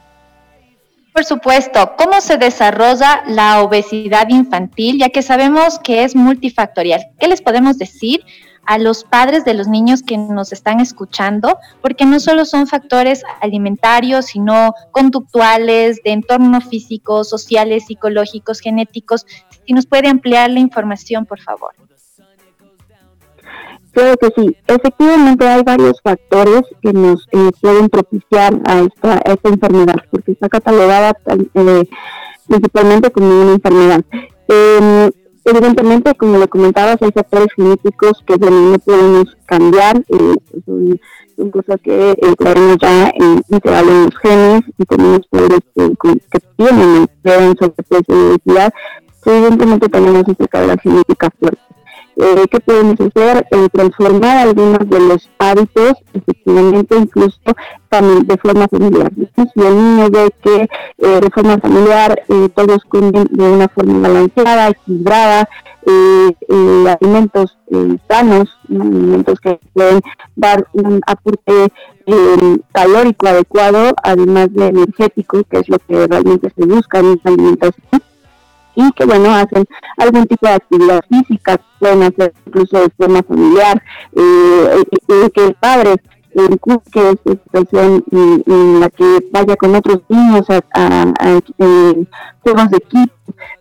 Por 1.13 1.25
supuesto, 1.25 1.93
¿cómo 1.99 2.21
se 2.21 2.39
desarrolla 2.39 3.23
la 3.27 3.61
obesidad 3.61 4.29
infantil? 4.31 4.99
Ya 4.99 5.11
que 5.11 5.21
sabemos 5.21 5.79
que 5.79 6.05
es 6.05 6.17
multifactorial. 6.17 7.03
¿Qué 7.21 7.29
les 7.29 7.43
podemos 7.43 7.77
decir 7.77 8.25
a 8.65 8.79
los 8.79 9.05
padres 9.05 9.45
de 9.45 9.55
los 9.55 9.69
niños 9.69 10.03
que 10.03 10.17
nos 10.17 10.53
están 10.53 10.81
escuchando, 10.81 11.59
porque 11.81 12.07
no 12.07 12.21
solo 12.21 12.45
son 12.45 12.67
factores 12.67 13.23
alimentarios, 13.41 14.27
sino 14.27 14.75
conductuales, 14.93 16.01
de 16.05 16.13
entorno 16.13 16.61
físico, 16.61 17.25
sociales, 17.25 17.87
psicológicos, 17.87 18.61
genéticos. 18.61 19.27
Si 19.67 19.73
nos 19.73 19.87
puede 19.87 20.09
ampliar 20.09 20.51
la 20.51 20.61
información, 20.61 21.27
por 21.27 21.41
favor. 21.41 21.73
Creo 23.93 24.17
que 24.17 24.29
sí. 24.35 24.57
Efectivamente 24.67 25.47
hay 25.47 25.63
varios 25.63 26.01
factores 26.03 26.63
que 26.81 26.93
nos 26.93 27.27
eh, 27.31 27.51
pueden 27.61 27.89
propiciar 27.89 28.59
a 28.65 28.81
esta, 28.81 29.21
enfermedad, 29.45 29.97
porque 30.11 30.33
está 30.33 30.49
catalogada 30.49 31.15
eh, 31.27 31.85
principalmente 32.49 33.11
como 33.11 33.43
una 33.43 33.53
enfermedad. 33.53 34.03
Eh, 34.49 35.11
evidentemente, 35.45 36.15
como 36.15 36.39
le 36.39 36.49
comentabas, 36.49 36.97
hay 37.03 37.11
factores 37.13 37.49
genéticos 37.55 38.23
que 38.27 38.39
no 38.39 38.79
podemos 38.79 39.37
cambiar, 39.45 39.99
eh, 39.99 40.37
son, 40.65 41.01
son, 41.37 41.51
cosas 41.51 41.79
que 41.83 42.15
encontramos 42.23 42.77
ya 42.81 43.09
en, 43.15 43.43
en 43.51 44.05
los 44.05 44.17
genes 44.23 44.63
y 44.79 44.85
tenemos 44.87 45.21
poderes 45.29 45.61
que, 45.75 45.93
que 46.31 46.41
tienen 46.57 47.09
en 47.25 47.57
sobrepeso. 47.59 48.37
Evidentemente 49.25 49.89
tenemos 49.89 50.25
esta 50.29 50.49
carga 50.49 50.77
genética 50.83 51.31
fuerte 51.39 51.73
eh, 52.17 52.47
¿qué 52.51 52.61
podemos 52.61 53.01
hacer? 53.01 53.47
Eh, 53.51 53.69
transformar 53.73 54.39
algunos 54.39 54.89
de 54.89 55.01
los 55.01 55.31
hábitos, 55.39 55.95
efectivamente, 56.13 56.97
incluso 56.97 57.41
también 57.89 58.27
de 58.27 58.37
forma 58.37 58.69
familiar. 58.69 59.11
Si 59.37 59.61
el 59.61 59.77
niño 59.77 60.11
ve 60.11 60.31
que 60.43 60.69
eh, 60.99 61.21
de 61.21 61.31
forma 61.31 61.59
familiar 61.59 62.23
eh, 62.29 62.49
todos 62.55 62.85
comen 62.85 63.13
de 63.31 63.51
una 63.51 63.69
forma 63.69 64.09
balanceada, 64.09 64.69
equilibrada, 64.69 65.49
alimentos 67.01 67.59
sanos, 68.09 68.57
alimentos 68.71 69.41
que 69.41 69.59
pueden 69.73 70.01
dar 70.37 70.67
un 70.75 71.01
aporte 71.07 71.73
calórico 72.73 73.27
adecuado, 73.27 73.93
además 74.03 74.53
de 74.53 74.69
energético, 74.69 75.43
que 75.45 75.59
es 75.59 75.69
lo 75.69 75.79
que 75.81 76.07
realmente 76.07 76.53
se 76.57 76.67
busca 76.67 77.01
en 77.01 77.13
esta 77.13 77.31
alimentación 77.31 78.03
y 78.75 78.91
que 78.93 79.05
bueno 79.05 79.35
hacen 79.35 79.65
algún 79.97 80.27
tipo 80.27 80.47
de 80.47 80.55
actividad 80.55 81.01
física, 81.09 81.61
pueden 81.79 82.03
hacer 82.03 82.33
incluso 82.47 82.81
de 82.81 82.91
forma 82.97 83.23
familiar, 83.23 83.83
eh, 84.15 85.31
que 85.35 85.47
el 85.47 85.55
padre 85.55 85.97
inculque 86.35 87.11
esta 87.11 87.33
situación 87.33 88.05
en, 88.11 88.81
la 88.81 88.91
que 88.91 89.29
vaya 89.31 89.57
con 89.57 89.75
otros 89.75 90.01
niños 90.09 90.49
a, 90.49 90.63
a, 90.75 91.41
eh, 91.59 92.07
juegos 92.41 92.71
de 92.71 92.77
equipo. 92.79 93.15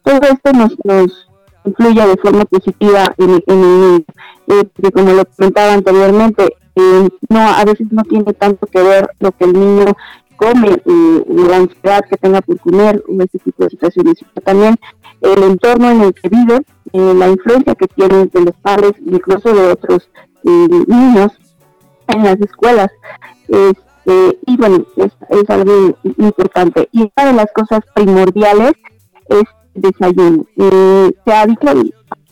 Todo 0.04 0.20
esto 0.22 0.54
nos, 0.54 0.76
nos 0.84 1.28
influye 1.66 2.08
de 2.08 2.18
forma 2.18 2.46
positiva 2.46 3.14
en, 3.18 3.44
el 3.46 3.62
niño. 3.62 4.04
Eh, 4.48 4.92
como 4.94 5.14
lo 5.14 5.26
comentaba 5.26 5.74
anteriormente, 5.74 6.56
eh, 6.76 7.10
no 7.30 7.40
a 7.40 7.64
veces 7.66 7.88
no 7.92 8.04
tiene 8.04 8.34
tanto 8.34 8.66
que 8.68 8.82
ver 8.82 9.10
lo 9.20 9.32
que 9.32 9.46
el 9.46 9.54
niño 9.54 9.86
come, 10.42 10.82
y 10.86 11.48
la 11.48 11.58
ansiedad 11.58 12.04
que 12.10 12.18
tenga 12.18 12.42
por 12.42 12.60
comer 12.60 13.04
o 13.08 13.22
ese 13.22 13.38
tipo 13.38 13.64
de 13.64 13.70
situaciones, 13.70 14.16
pero 14.34 14.44
también 14.44 14.76
el 15.22 15.44
entorno 15.44 15.92
en 15.92 16.02
el 16.02 16.14
que 16.16 16.30
vive, 16.30 16.62
eh, 16.94 17.14
la 17.14 17.30
influencia 17.30 17.76
que 17.76 17.88
tiene 17.88 18.26
de 18.26 18.42
los 18.42 18.56
padres, 18.56 18.94
incluso 19.06 19.54
de 19.54 19.72
otros 19.72 20.10
eh, 20.44 20.68
niños 20.88 21.32
en 22.08 22.24
las 22.24 22.42
escuelas. 22.42 22.90
Este, 23.48 24.40
y 24.48 24.58
bueno, 24.58 24.84
es, 24.98 25.12
algo 25.50 25.96
importante. 26.04 26.90
Y 26.92 27.02
una 27.02 27.28
de 27.28 27.34
las 27.34 27.52
cosas 27.54 27.82
primordiales 27.94 28.74
es 29.30 29.44
desayuno. 29.76 30.46
Eh, 30.58 31.12
se 31.24 31.34
ha 31.34 31.46
dicho 31.46 31.70
a 31.70 31.74
lo 31.76 31.84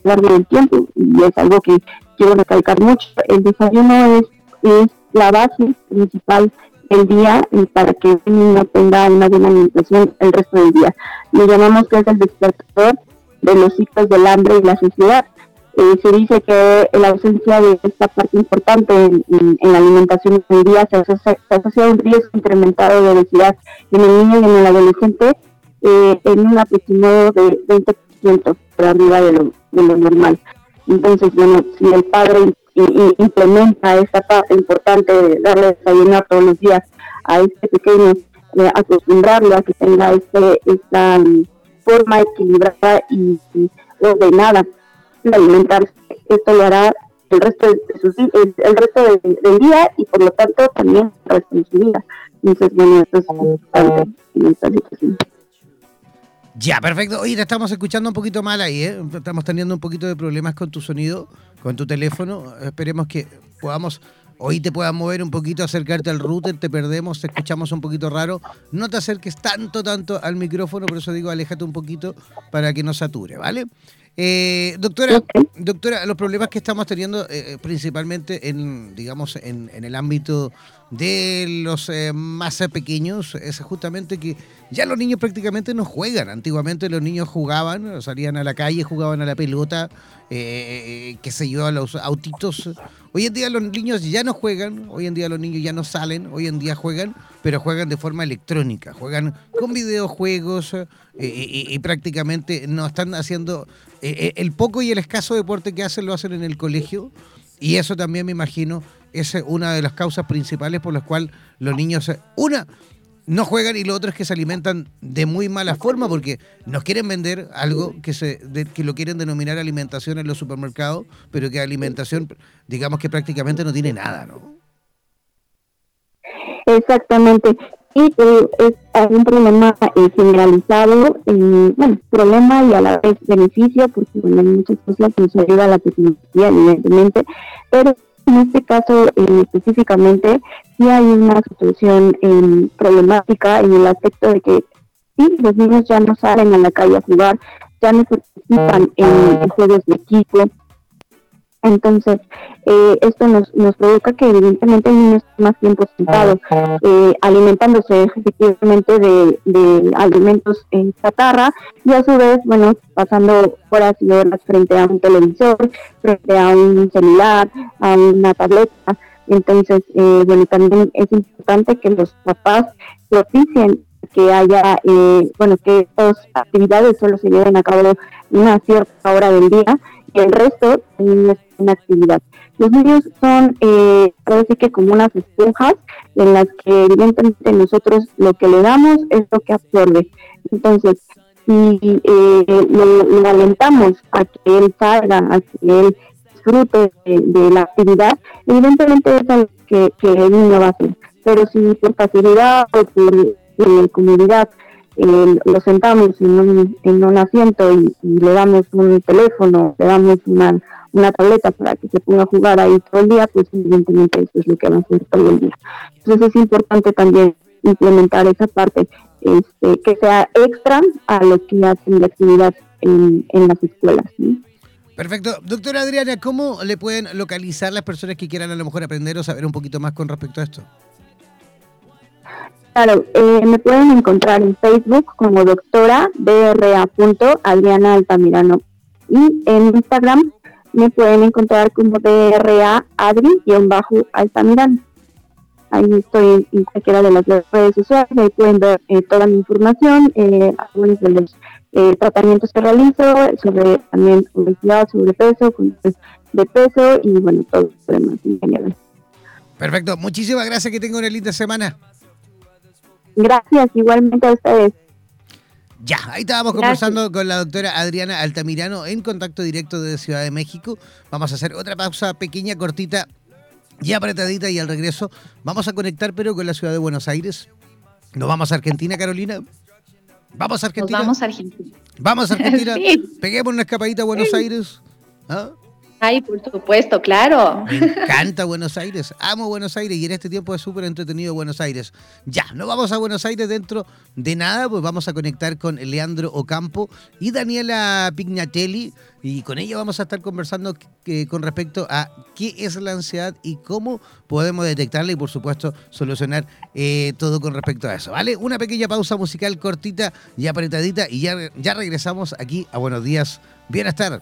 largo 0.03 0.30
del 0.30 0.47
tiempo, 0.47 0.88
y 0.95 1.24
es 1.24 1.38
algo 1.38 1.62
que 1.62 1.78
quiero 2.18 2.34
recalcar 2.34 2.82
mucho, 2.82 3.07
el 3.28 3.43
desayuno 3.43 4.18
es, 4.18 4.24
es 4.64 4.88
la 5.14 5.32
base 5.32 5.76
principal 5.89 6.51
el 6.89 7.07
día 7.07 7.41
para 7.73 7.93
que 7.93 8.11
el 8.11 8.21
niño 8.25 8.65
tenga 8.65 9.07
una 9.07 9.29
buena 9.29 9.47
alimentación 9.47 10.13
el 10.19 10.33
resto 10.33 10.57
del 10.57 10.71
día. 10.71 10.95
Lo 11.31 11.45
llamamos 11.45 11.87
que 11.87 11.99
es 11.99 12.07
el 12.07 12.17
despertador 12.17 12.99
de 13.41 13.55
los 13.55 13.75
ciclos 13.75 14.09
del 14.09 14.27
hambre 14.27 14.57
y 14.57 14.65
la 14.65 14.75
sociedad. 14.77 15.25
Eh, 15.77 15.99
se 16.01 16.11
dice 16.11 16.41
que 16.41 16.89
la 16.97 17.09
ausencia 17.09 17.61
de 17.61 17.79
esta 17.83 18.07
parte 18.07 18.37
importante 18.37 18.93
en, 18.93 19.57
la 19.61 19.77
alimentación 19.77 20.43
del 20.49 20.63
día 20.63 20.87
se 20.89 20.97
asocia, 20.97 21.37
a 21.49 21.87
un 21.87 21.99
riesgo 21.99 22.29
incrementado 22.33 23.01
de 23.01 23.09
obesidad 23.11 23.55
en 23.91 24.01
el 24.01 24.17
niño 24.17 24.41
y 24.41 24.43
en 24.43 24.55
el 24.57 24.65
adolescente 24.65 25.37
eh, 25.81 26.21
en 26.23 26.39
un 26.39 26.57
aproximado 26.57 27.31
de 27.31 27.65
20% 28.21 28.55
por 28.75 28.85
arriba 28.85 29.21
de 29.21 29.31
lo, 29.31 29.53
de 29.71 29.83
lo 29.83 29.95
normal. 29.95 30.39
Entonces, 30.87 31.33
bueno, 31.35 31.63
si 31.77 31.85
el 31.93 32.03
padre 32.03 32.53
y, 32.88 33.15
implementa 33.17 33.95
esta 33.97 34.21
parte 34.21 34.53
importante 34.53 35.13
de 35.13 35.39
darle 35.41 35.77
desayunar 35.77 36.25
todos 36.30 36.43
los 36.43 36.59
días 36.59 36.82
a 37.23 37.39
este 37.39 37.67
pequeño, 37.67 38.11
eh, 38.11 38.71
acostumbrarlo 38.73 39.55
a 39.55 39.61
que 39.61 39.73
tenga 39.73 40.11
este, 40.13 40.59
esta 40.65 41.19
mm, 41.19 41.45
forma 41.82 42.21
equilibrada 42.21 43.03
y, 43.09 43.39
ordenada 44.01 44.65
de 45.23 45.36
alimentarse. 45.36 45.93
Esto 46.27 46.53
lo 46.53 46.63
hará 46.63 46.93
el 47.30 47.39
resto 47.39 47.67
de, 47.67 47.99
su, 47.99 48.30
el, 48.34 48.55
el, 48.57 48.75
resto 48.75 49.03
del 49.41 49.59
día 49.59 49.91
y 49.97 50.05
por 50.05 50.23
lo 50.23 50.32
tanto 50.32 50.67
también 50.69 51.11
el 51.25 51.36
resto 51.36 51.55
de 51.55 51.65
su 51.65 51.77
vida. 51.77 52.05
Entonces, 52.43 52.75
bueno, 52.75 53.01
esto 53.01 53.17
es 53.17 53.25
importante 53.30 54.11
en 54.36 54.47
esta 54.47 54.67
situación. 54.69 55.17
Ya, 56.60 56.82
perfecto. 56.82 57.22
Oye, 57.22 57.38
te 57.38 57.41
estamos 57.43 57.72
escuchando 57.72 58.10
un 58.10 58.14
poquito 58.14 58.43
mal 58.43 58.60
ahí, 58.60 58.84
¿eh? 58.84 59.01
Estamos 59.14 59.45
teniendo 59.45 59.74
un 59.74 59.80
poquito 59.80 60.07
de 60.07 60.18
problemas 60.18 60.55
con 60.55 60.70
tu 60.70 60.82
sonido, 60.82 61.30
con 61.64 61.78
tu 61.78 61.88
teléfono. 61.88 62.53
Esperemos 62.62 63.07
que 63.07 63.28
podamos, 63.62 64.01
hoy 64.38 64.60
te 64.60 64.70
puedas 64.70 64.93
mover 64.93 65.24
un 65.24 65.32
poquito, 65.32 65.64
acercarte 65.64 66.10
al 66.10 66.20
router, 66.20 66.57
te 66.57 66.70
perdemos, 66.70 67.22
te 67.22 67.28
escuchamos 67.28 67.72
un 67.72 67.80
poquito 67.80 68.10
raro. 68.10 68.41
No 68.74 68.89
te 68.89 68.97
acerques 68.97 69.38
tanto, 69.38 69.84
tanto 69.84 70.22
al 70.22 70.36
micrófono, 70.36 70.86
por 70.86 70.97
eso 70.97 71.14
digo, 71.14 71.30
aléjate 71.30 71.64
un 71.64 71.72
poquito 71.72 72.14
para 72.51 72.74
que 72.74 72.84
no 72.84 72.93
sature, 72.93 73.38
¿vale? 73.38 73.66
Eh, 74.22 74.76
doctora, 74.80 75.24
doctora, 75.55 76.05
los 76.05 76.17
problemas 76.17 76.49
que 76.49 76.57
estamos 76.57 76.86
teniendo 76.86 77.26
eh, 77.30 77.57
principalmente 77.61 78.49
en, 78.49 78.93
digamos, 78.93 79.38
en, 79.38 79.72
en, 79.74 79.86
el 79.86 79.95
ámbito 79.95 80.51
de 80.91 81.45
los 81.63 81.88
eh, 81.88 82.11
más 82.13 82.61
pequeños 82.74 83.36
es 83.36 83.61
justamente 83.61 84.17
que 84.17 84.36
ya 84.72 84.86
los 84.86 84.97
niños 84.97 85.22
prácticamente 85.22 85.74
no 85.74 85.86
juegan. 85.86 86.28
Antiguamente 86.28 86.89
los 86.89 87.01
niños 87.01 87.30
jugaban, 87.30 88.01
salían 88.01 88.36
a 88.36 88.43
la 88.43 88.55
calle, 88.55 88.84
jugaban 88.84 89.22
a 89.22 89.26
la 89.26 89.38
pelota, 89.38 89.89
eh, 90.30 91.15
qué 91.22 91.32
sé 91.32 91.49
yo, 91.49 91.65
a 91.65 91.72
los 91.72 91.95
autitos. 91.95 92.72
Hoy 93.12 93.26
en 93.26 93.34
día 93.34 93.49
los 93.49 93.64
niños 93.64 94.03
ya 94.03 94.24
no 94.24 94.34
juegan, 94.34 94.88
hoy 94.89 95.07
en 95.07 95.16
día 95.16 95.30
los 95.30 95.39
niños 95.39 95.64
ya 95.64 95.74
no 95.74 95.84
salen, 95.84 96.28
hoy 96.32 96.45
en 96.45 96.60
día 96.60 96.76
juegan, 96.76 97.16
pero 97.41 97.60
juegan 97.60 97.89
de 97.89 97.97
forma 97.97 98.24
electrónica, 98.24 98.93
juegan 98.93 99.34
con 99.60 99.74
videojuegos 99.74 100.74
eh, 100.76 100.88
y, 101.18 101.80
prácticamente 101.80 102.68
no 102.68 102.86
están 102.86 103.16
haciendo 103.16 103.68
eh, 104.03 104.34
el 104.36 104.51
poco 104.51 104.84
y 104.84 104.91
el 104.91 104.99
escaso 104.99 105.34
deporte 105.34 105.74
que 105.74 105.84
hacen 105.84 106.05
lo 106.05 106.14
hacen 106.14 106.34
en 106.34 106.43
el 106.43 106.55
colegio 106.55 107.12
y 107.60 107.76
eso 107.78 107.95
también 107.95 108.28
me 108.28 108.32
imagino 108.32 108.84
es 109.12 109.36
una 109.45 109.74
de 109.74 109.82
las 109.82 109.93
causas 109.93 110.28
principales 110.28 110.80
por 110.80 110.93
las 110.93 111.03
cuales 111.03 111.32
los 111.57 111.76
niños, 111.76 112.12
una, 112.36 112.68
no 113.30 113.45
juegan 113.45 113.77
y 113.77 113.84
lo 113.84 113.93
otro 113.93 114.09
es 114.09 114.15
que 114.15 114.25
se 114.25 114.34
alimentan 114.34 114.89
de 115.01 115.27
muy 115.27 115.49
mala 115.49 115.75
forma 115.75 116.09
porque 116.09 116.39
nos 116.65 116.84
quieren 116.84 117.07
vender 117.07 117.47
algo 117.53 117.93
que 118.01 118.11
se 118.11 118.39
que 118.73 118.84
lo 118.84 118.95
quieren 118.95 119.19
denominar 119.19 119.59
alimentación 119.59 120.17
en 120.17 120.25
los 120.25 120.39
supermercados, 120.39 121.05
pero 121.30 121.51
que 121.51 121.59
alimentación, 121.59 122.27
digamos 122.67 122.97
que 122.97 123.07
prácticamente 123.07 123.63
no 123.63 123.71
tiene 123.71 123.93
nada, 123.93 124.25
¿no? 124.25 124.55
Exactamente. 126.65 127.55
Y 127.93 128.11
es 128.17 129.07
un 129.09 129.23
problema 129.23 129.75
eh, 129.95 130.09
generalizado, 130.15 131.17
eh, 131.27 131.73
bueno, 131.77 131.99
problema 132.09 132.63
y 132.63 132.73
a 132.73 132.82
la 132.82 132.97
vez 132.97 133.15
beneficio, 133.27 133.88
porque 133.89 134.19
bueno, 134.21 134.41
muchas 134.41 134.77
cosas 134.86 135.11
nos 135.17 135.36
ayuda 135.36 135.65
a 135.65 135.67
la 135.67 135.80
tecnología, 135.80 136.47
evidentemente, 136.47 137.23
pero 137.69 137.95
en 138.25 138.36
este 138.39 138.63
caso 138.63 139.07
eh, 139.07 139.43
específicamente 139.43 140.41
sí 140.80 140.89
hay 140.89 141.03
una 141.03 141.41
situación 141.47 142.17
eh, 142.21 142.69
problemática 142.77 143.59
en 143.59 143.73
el 143.73 143.88
aspecto 143.88 144.32
de 144.34 144.41
que 144.41 144.63
sí, 145.17 145.36
los 145.39 145.55
niños 145.55 145.84
ya 145.88 145.99
no 145.99 146.15
salen 146.15 146.53
a 146.53 146.57
la 146.57 146.71
calle 146.71 146.97
a 146.97 147.01
jugar, 147.01 147.38
ya 147.82 147.91
no 147.91 148.05
participan 148.05 148.89
en 148.95 149.49
juegos 149.49 149.86
de 149.86 149.95
equipo, 149.95 150.45
entonces, 151.61 152.21
eh, 152.65 152.97
esto 153.01 153.27
nos, 153.27 153.53
nos 153.53 153.75
provoca 153.75 154.13
que 154.13 154.30
evidentemente 154.30 154.89
el 154.89 154.95
niño 154.95 155.17
esté 155.17 155.43
más 155.43 155.59
tiempo 155.59 155.86
sentado, 155.97 156.39
eh, 156.82 157.13
alimentándose 157.21 158.03
efectivamente 158.15 158.97
de 158.97 159.91
alimentos 159.95 160.65
en 160.71 160.93
chatarra 160.93 161.53
y 161.84 161.91
a 161.91 162.03
su 162.03 162.17
vez, 162.17 162.39
bueno, 162.45 162.75
pasando 162.93 163.57
horas 163.69 163.95
y 163.99 164.09
horas 164.09 164.39
frente 164.45 164.80
a 164.80 164.86
un 164.86 164.99
televisor, 165.01 165.69
frente 166.01 166.39
a 166.39 166.47
un 166.49 166.89
celular, 166.91 167.51
a 167.80 167.93
una 167.93 168.34
tableta. 168.34 168.97
Entonces, 169.30 169.82
eh, 169.95 170.23
bueno, 170.25 170.45
también 170.45 170.91
es 170.93 171.11
importante 171.11 171.80
que 171.80 171.91
los 171.91 172.15
papás 172.23 172.65
propicien 173.07 173.86
que 174.13 174.34
haya, 174.34 174.77
eh, 174.84 175.32
bueno, 175.38 175.57
que 175.57 175.80
estas 175.80 176.17
actividades 176.34 176.97
solo 176.99 177.17
se 177.17 177.30
lleven 177.30 177.55
a 177.57 177.63
cabo 177.63 177.93
una 178.32 178.59
cierta 178.59 179.13
hora 179.13 179.32
del 179.32 179.49
día 179.49 179.80
y 180.13 180.19
el 180.19 180.32
resto 180.32 180.82
es 180.97 181.38
una 181.57 181.71
actividad. 181.71 182.21
Los 182.57 182.71
niños 182.71 183.03
son, 183.21 183.55
eh, 183.61 184.13
decir 184.25 184.57
que 184.57 184.71
como 184.71 184.93
unas 184.93 185.15
esponjas 185.15 185.75
en 186.15 186.34
las 186.34 186.45
que 186.63 186.86
evidentemente 186.86 187.53
nosotros 187.53 188.05
lo 188.17 188.34
que 188.34 188.47
le 188.47 188.61
damos 188.61 188.97
es 189.11 189.25
lo 189.32 189.39
que 189.39 189.53
absorbe. 189.53 190.11
Entonces, 190.51 190.99
si 191.45 191.80
eh, 191.84 192.45
le, 192.69 193.30
alentamos 193.30 193.93
a 194.11 194.25
que 194.25 194.39
él 194.57 194.75
salga, 194.77 195.17
a 195.17 195.39
que 195.39 195.57
él 195.61 195.97
disfrute 196.49 196.91
de, 197.05 197.49
la 197.51 197.61
actividad, 197.61 198.19
evidentemente 198.47 199.17
es 199.17 199.29
algo 199.29 199.49
que, 199.67 199.91
que, 199.99 200.11
el 200.11 200.31
niño 200.31 200.59
va 200.59 200.67
a 200.67 200.69
hacer. 200.69 200.95
Pero 201.23 201.45
si 201.47 201.59
por 201.75 201.93
facilidad 201.95 202.67
o 202.73 202.83
por 202.83 203.15
eh, 203.15 203.87
comodidad 203.91 204.49
lo 204.97 205.61
sentamos 205.61 206.19
en 206.19 206.31
un, 206.31 206.77
en 206.83 207.03
un 207.03 207.17
asiento 207.17 207.71
y, 207.71 207.95
le 208.03 208.33
damos 208.33 208.65
un 208.73 209.01
teléfono, 209.01 209.75
le 209.77 209.85
damos 209.85 210.17
una, 210.25 210.59
una 210.91 211.11
tableta 211.11 211.51
para 211.51 211.75
que 211.75 211.87
se 211.87 211.99
ponga 211.99 212.23
a 212.23 212.25
jugar 212.25 212.59
ahí 212.59 212.77
todo 212.91 213.01
el 213.01 213.09
día, 213.09 213.27
pues 213.27 213.47
evidentemente 213.53 214.19
eso 214.19 214.31
es 214.33 214.47
lo 214.47 214.57
que 214.57 214.69
va 214.69 214.77
a 214.77 214.79
hacer 214.79 215.05
todo 215.05 215.29
el 215.29 215.39
día. 215.39 215.57
Entonces 215.97 216.29
es 216.29 216.35
importante 216.35 216.91
también 216.91 217.35
implementar 217.63 218.27
esa 218.27 218.47
parte 218.47 218.87
este, 219.21 219.81
que 219.81 219.95
sea 219.97 220.29
extra 220.33 220.81
a 221.07 221.23
lo 221.23 221.45
que 221.45 221.65
hacen 221.65 221.99
la 221.99 222.07
actividad 222.07 222.53
en 222.81 223.25
las 223.31 223.63
escuelas. 223.63 224.11
Perfecto. 224.99 225.37
Doctora 225.45 225.79
Adriana, 225.79 226.17
¿cómo 226.17 226.61
le 226.61 226.75
pueden 226.75 227.07
localizar 227.17 227.71
las 227.71 227.83
personas 227.83 228.17
que 228.17 228.27
quieran 228.27 228.51
a 228.51 228.55
lo 228.57 228.65
mejor 228.65 228.83
aprender 228.83 229.17
o 229.17 229.23
saber 229.23 229.45
un 229.45 229.53
poquito 229.53 229.79
más 229.79 229.93
con 229.93 230.09
respecto 230.09 230.41
a 230.41 230.43
esto? 230.43 230.61
Claro, 232.73 233.05
eh, 233.13 233.45
me 233.45 233.59
pueden 233.59 233.91
encontrar 233.91 234.41
en 234.41 234.57
Facebook 234.57 235.13
como 235.15 235.45
doctora 235.45 236.09
Adriana 237.43 237.93
Altamirano 237.93 238.61
y 239.07 239.41
en 239.45 239.73
Instagram 239.73 240.33
me 240.73 240.89
pueden 240.89 241.23
encontrar 241.23 241.71
como 241.71 241.97
DRA 241.97 242.85
Adri-Altamirano. 242.97 244.79
Ahí 245.71 245.93
estoy 245.93 246.45
en 246.51 246.65
cualquiera 246.65 247.01
de 247.01 247.11
las 247.11 247.25
redes 247.25 247.73
sociales, 247.73 248.09
ahí 248.17 248.29
pueden 248.31 248.59
ver 248.59 248.81
eh, 248.89 249.01
toda 249.01 249.27
mi 249.27 249.35
información, 249.35 250.11
eh, 250.15 250.53
algunos 250.57 250.99
de 250.99 251.09
los 251.09 251.37
eh, 251.72 251.95
tratamientos 251.99 252.51
que 252.51 252.61
realizo, 252.61 253.03
sobre 253.41 253.78
también 253.91 254.26
obesidad, 254.34 254.88
sobrepeso, 254.89 255.53
de 256.34 256.45
peso 256.45 256.99
y 257.03 257.11
bueno, 257.20 257.45
todo 257.51 257.72
lo 257.88 257.99
demás 257.99 258.20
en 258.26 258.39
general. 258.39 258.76
Perfecto, 259.57 259.97
muchísimas 259.97 260.45
gracias, 260.45 260.72
que 260.72 260.80
tengan 260.80 260.99
una 260.99 261.09
linda 261.09 261.34
semana. 261.34 261.78
Gracias, 263.15 263.70
igualmente 263.74 264.28
a 264.28 264.34
ustedes. 264.34 264.74
Ya, 265.84 265.97
ahí 266.09 266.22
estábamos 266.22 266.53
conversando 266.53 267.11
con 267.11 267.28
la 267.28 267.38
doctora 267.38 267.80
Adriana 267.80 268.22
Altamirano 268.22 268.86
en 268.86 269.01
contacto 269.01 269.43
directo 269.43 269.82
de 269.82 269.97
Ciudad 269.97 270.24
de 270.24 270.32
México. 270.32 270.78
Vamos 271.09 271.32
a 271.32 271.36
hacer 271.36 271.53
otra 271.53 271.76
pausa 271.76 272.13
pequeña, 272.13 272.55
cortita 272.55 273.07
y 273.82 273.93
apretadita 273.93 274.49
y 274.49 274.59
al 274.59 274.67
regreso 274.67 275.09
vamos 275.43 275.70
a 275.70 275.74
conectar 275.74 276.13
pero 276.13 276.36
con 276.36 276.45
la 276.45 276.53
ciudad 276.53 276.74
de 276.74 276.80
Buenos 276.80 277.07
Aires. 277.07 277.47
¿Nos 278.13 278.28
vamos 278.28 278.51
a 278.51 278.55
Argentina, 278.55 278.97
Carolina? 278.97 279.41
¿Vamos 280.36 280.63
a 280.63 280.67
Argentina? 280.67 280.99
vamos 280.99 281.21
a 281.21 281.25
Argentina. 281.25 281.77
¿Vamos 281.99 282.32
a 282.32 282.34
Argentina? 282.36 282.75
Peguemos 283.21 283.53
una 283.53 283.63
escapadita 283.63 284.03
a 284.03 284.05
Buenos 284.05 284.34
Aires. 284.34 284.82
¿Ah? 285.27 285.51
Ay, 286.01 286.21
por 286.21 286.41
supuesto, 286.41 287.01
claro. 287.01 287.65
Me 287.65 287.77
encanta 287.77 288.45
Buenos 288.45 288.77
Aires, 288.77 289.13
amo 289.19 289.47
Buenos 289.47 289.75
Aires 289.75 289.97
y 289.97 290.05
en 290.05 290.11
este 290.13 290.29
tiempo 290.29 290.55
es 290.55 290.61
súper 290.61 290.85
entretenido 290.85 291.33
Buenos 291.33 291.59
Aires. 291.59 291.93
Ya, 292.25 292.45
no 292.53 292.67
vamos 292.67 292.91
a 292.91 292.97
Buenos 292.97 293.25
Aires 293.25 293.49
dentro 293.49 293.85
de 294.15 294.35
nada, 294.35 294.69
pues 294.69 294.81
vamos 294.81 295.07
a 295.09 295.13
conectar 295.13 295.57
con 295.57 295.75
Leandro 295.75 296.31
Ocampo 296.31 296.89
y 297.19 297.31
Daniela 297.31 298.11
Pignatelli 298.15 298.93
y 299.21 299.41
con 299.41 299.57
ella 299.57 299.75
vamos 299.75 299.99
a 299.99 300.03
estar 300.03 300.21
conversando 300.21 300.73
con 301.29 301.41
respecto 301.41 301.85
a 301.89 302.09
qué 302.35 302.55
es 302.57 302.77
la 302.77 302.93
ansiedad 302.93 303.35
y 303.43 303.57
cómo 303.57 303.99
podemos 304.27 304.65
detectarla 304.65 305.11
y 305.11 305.15
por 305.17 305.29
supuesto 305.29 305.73
solucionar 305.89 306.47
eh, 306.75 307.11
todo 307.17 307.41
con 307.41 307.53
respecto 307.53 307.89
a 307.89 307.95
eso, 307.95 308.11
¿vale? 308.11 308.37
Una 308.37 308.57
pequeña 308.57 308.87
pausa 308.87 309.17
musical 309.17 309.59
cortita 309.59 310.13
y 310.37 310.47
apretadita 310.47 311.09
y 311.09 311.19
ya, 311.21 311.35
ya 311.57 311.73
regresamos 311.73 312.33
aquí 312.39 312.67
a 312.71 312.77
Buenos 312.77 313.03
Días, 313.03 313.41
Bienestar. 313.67 314.21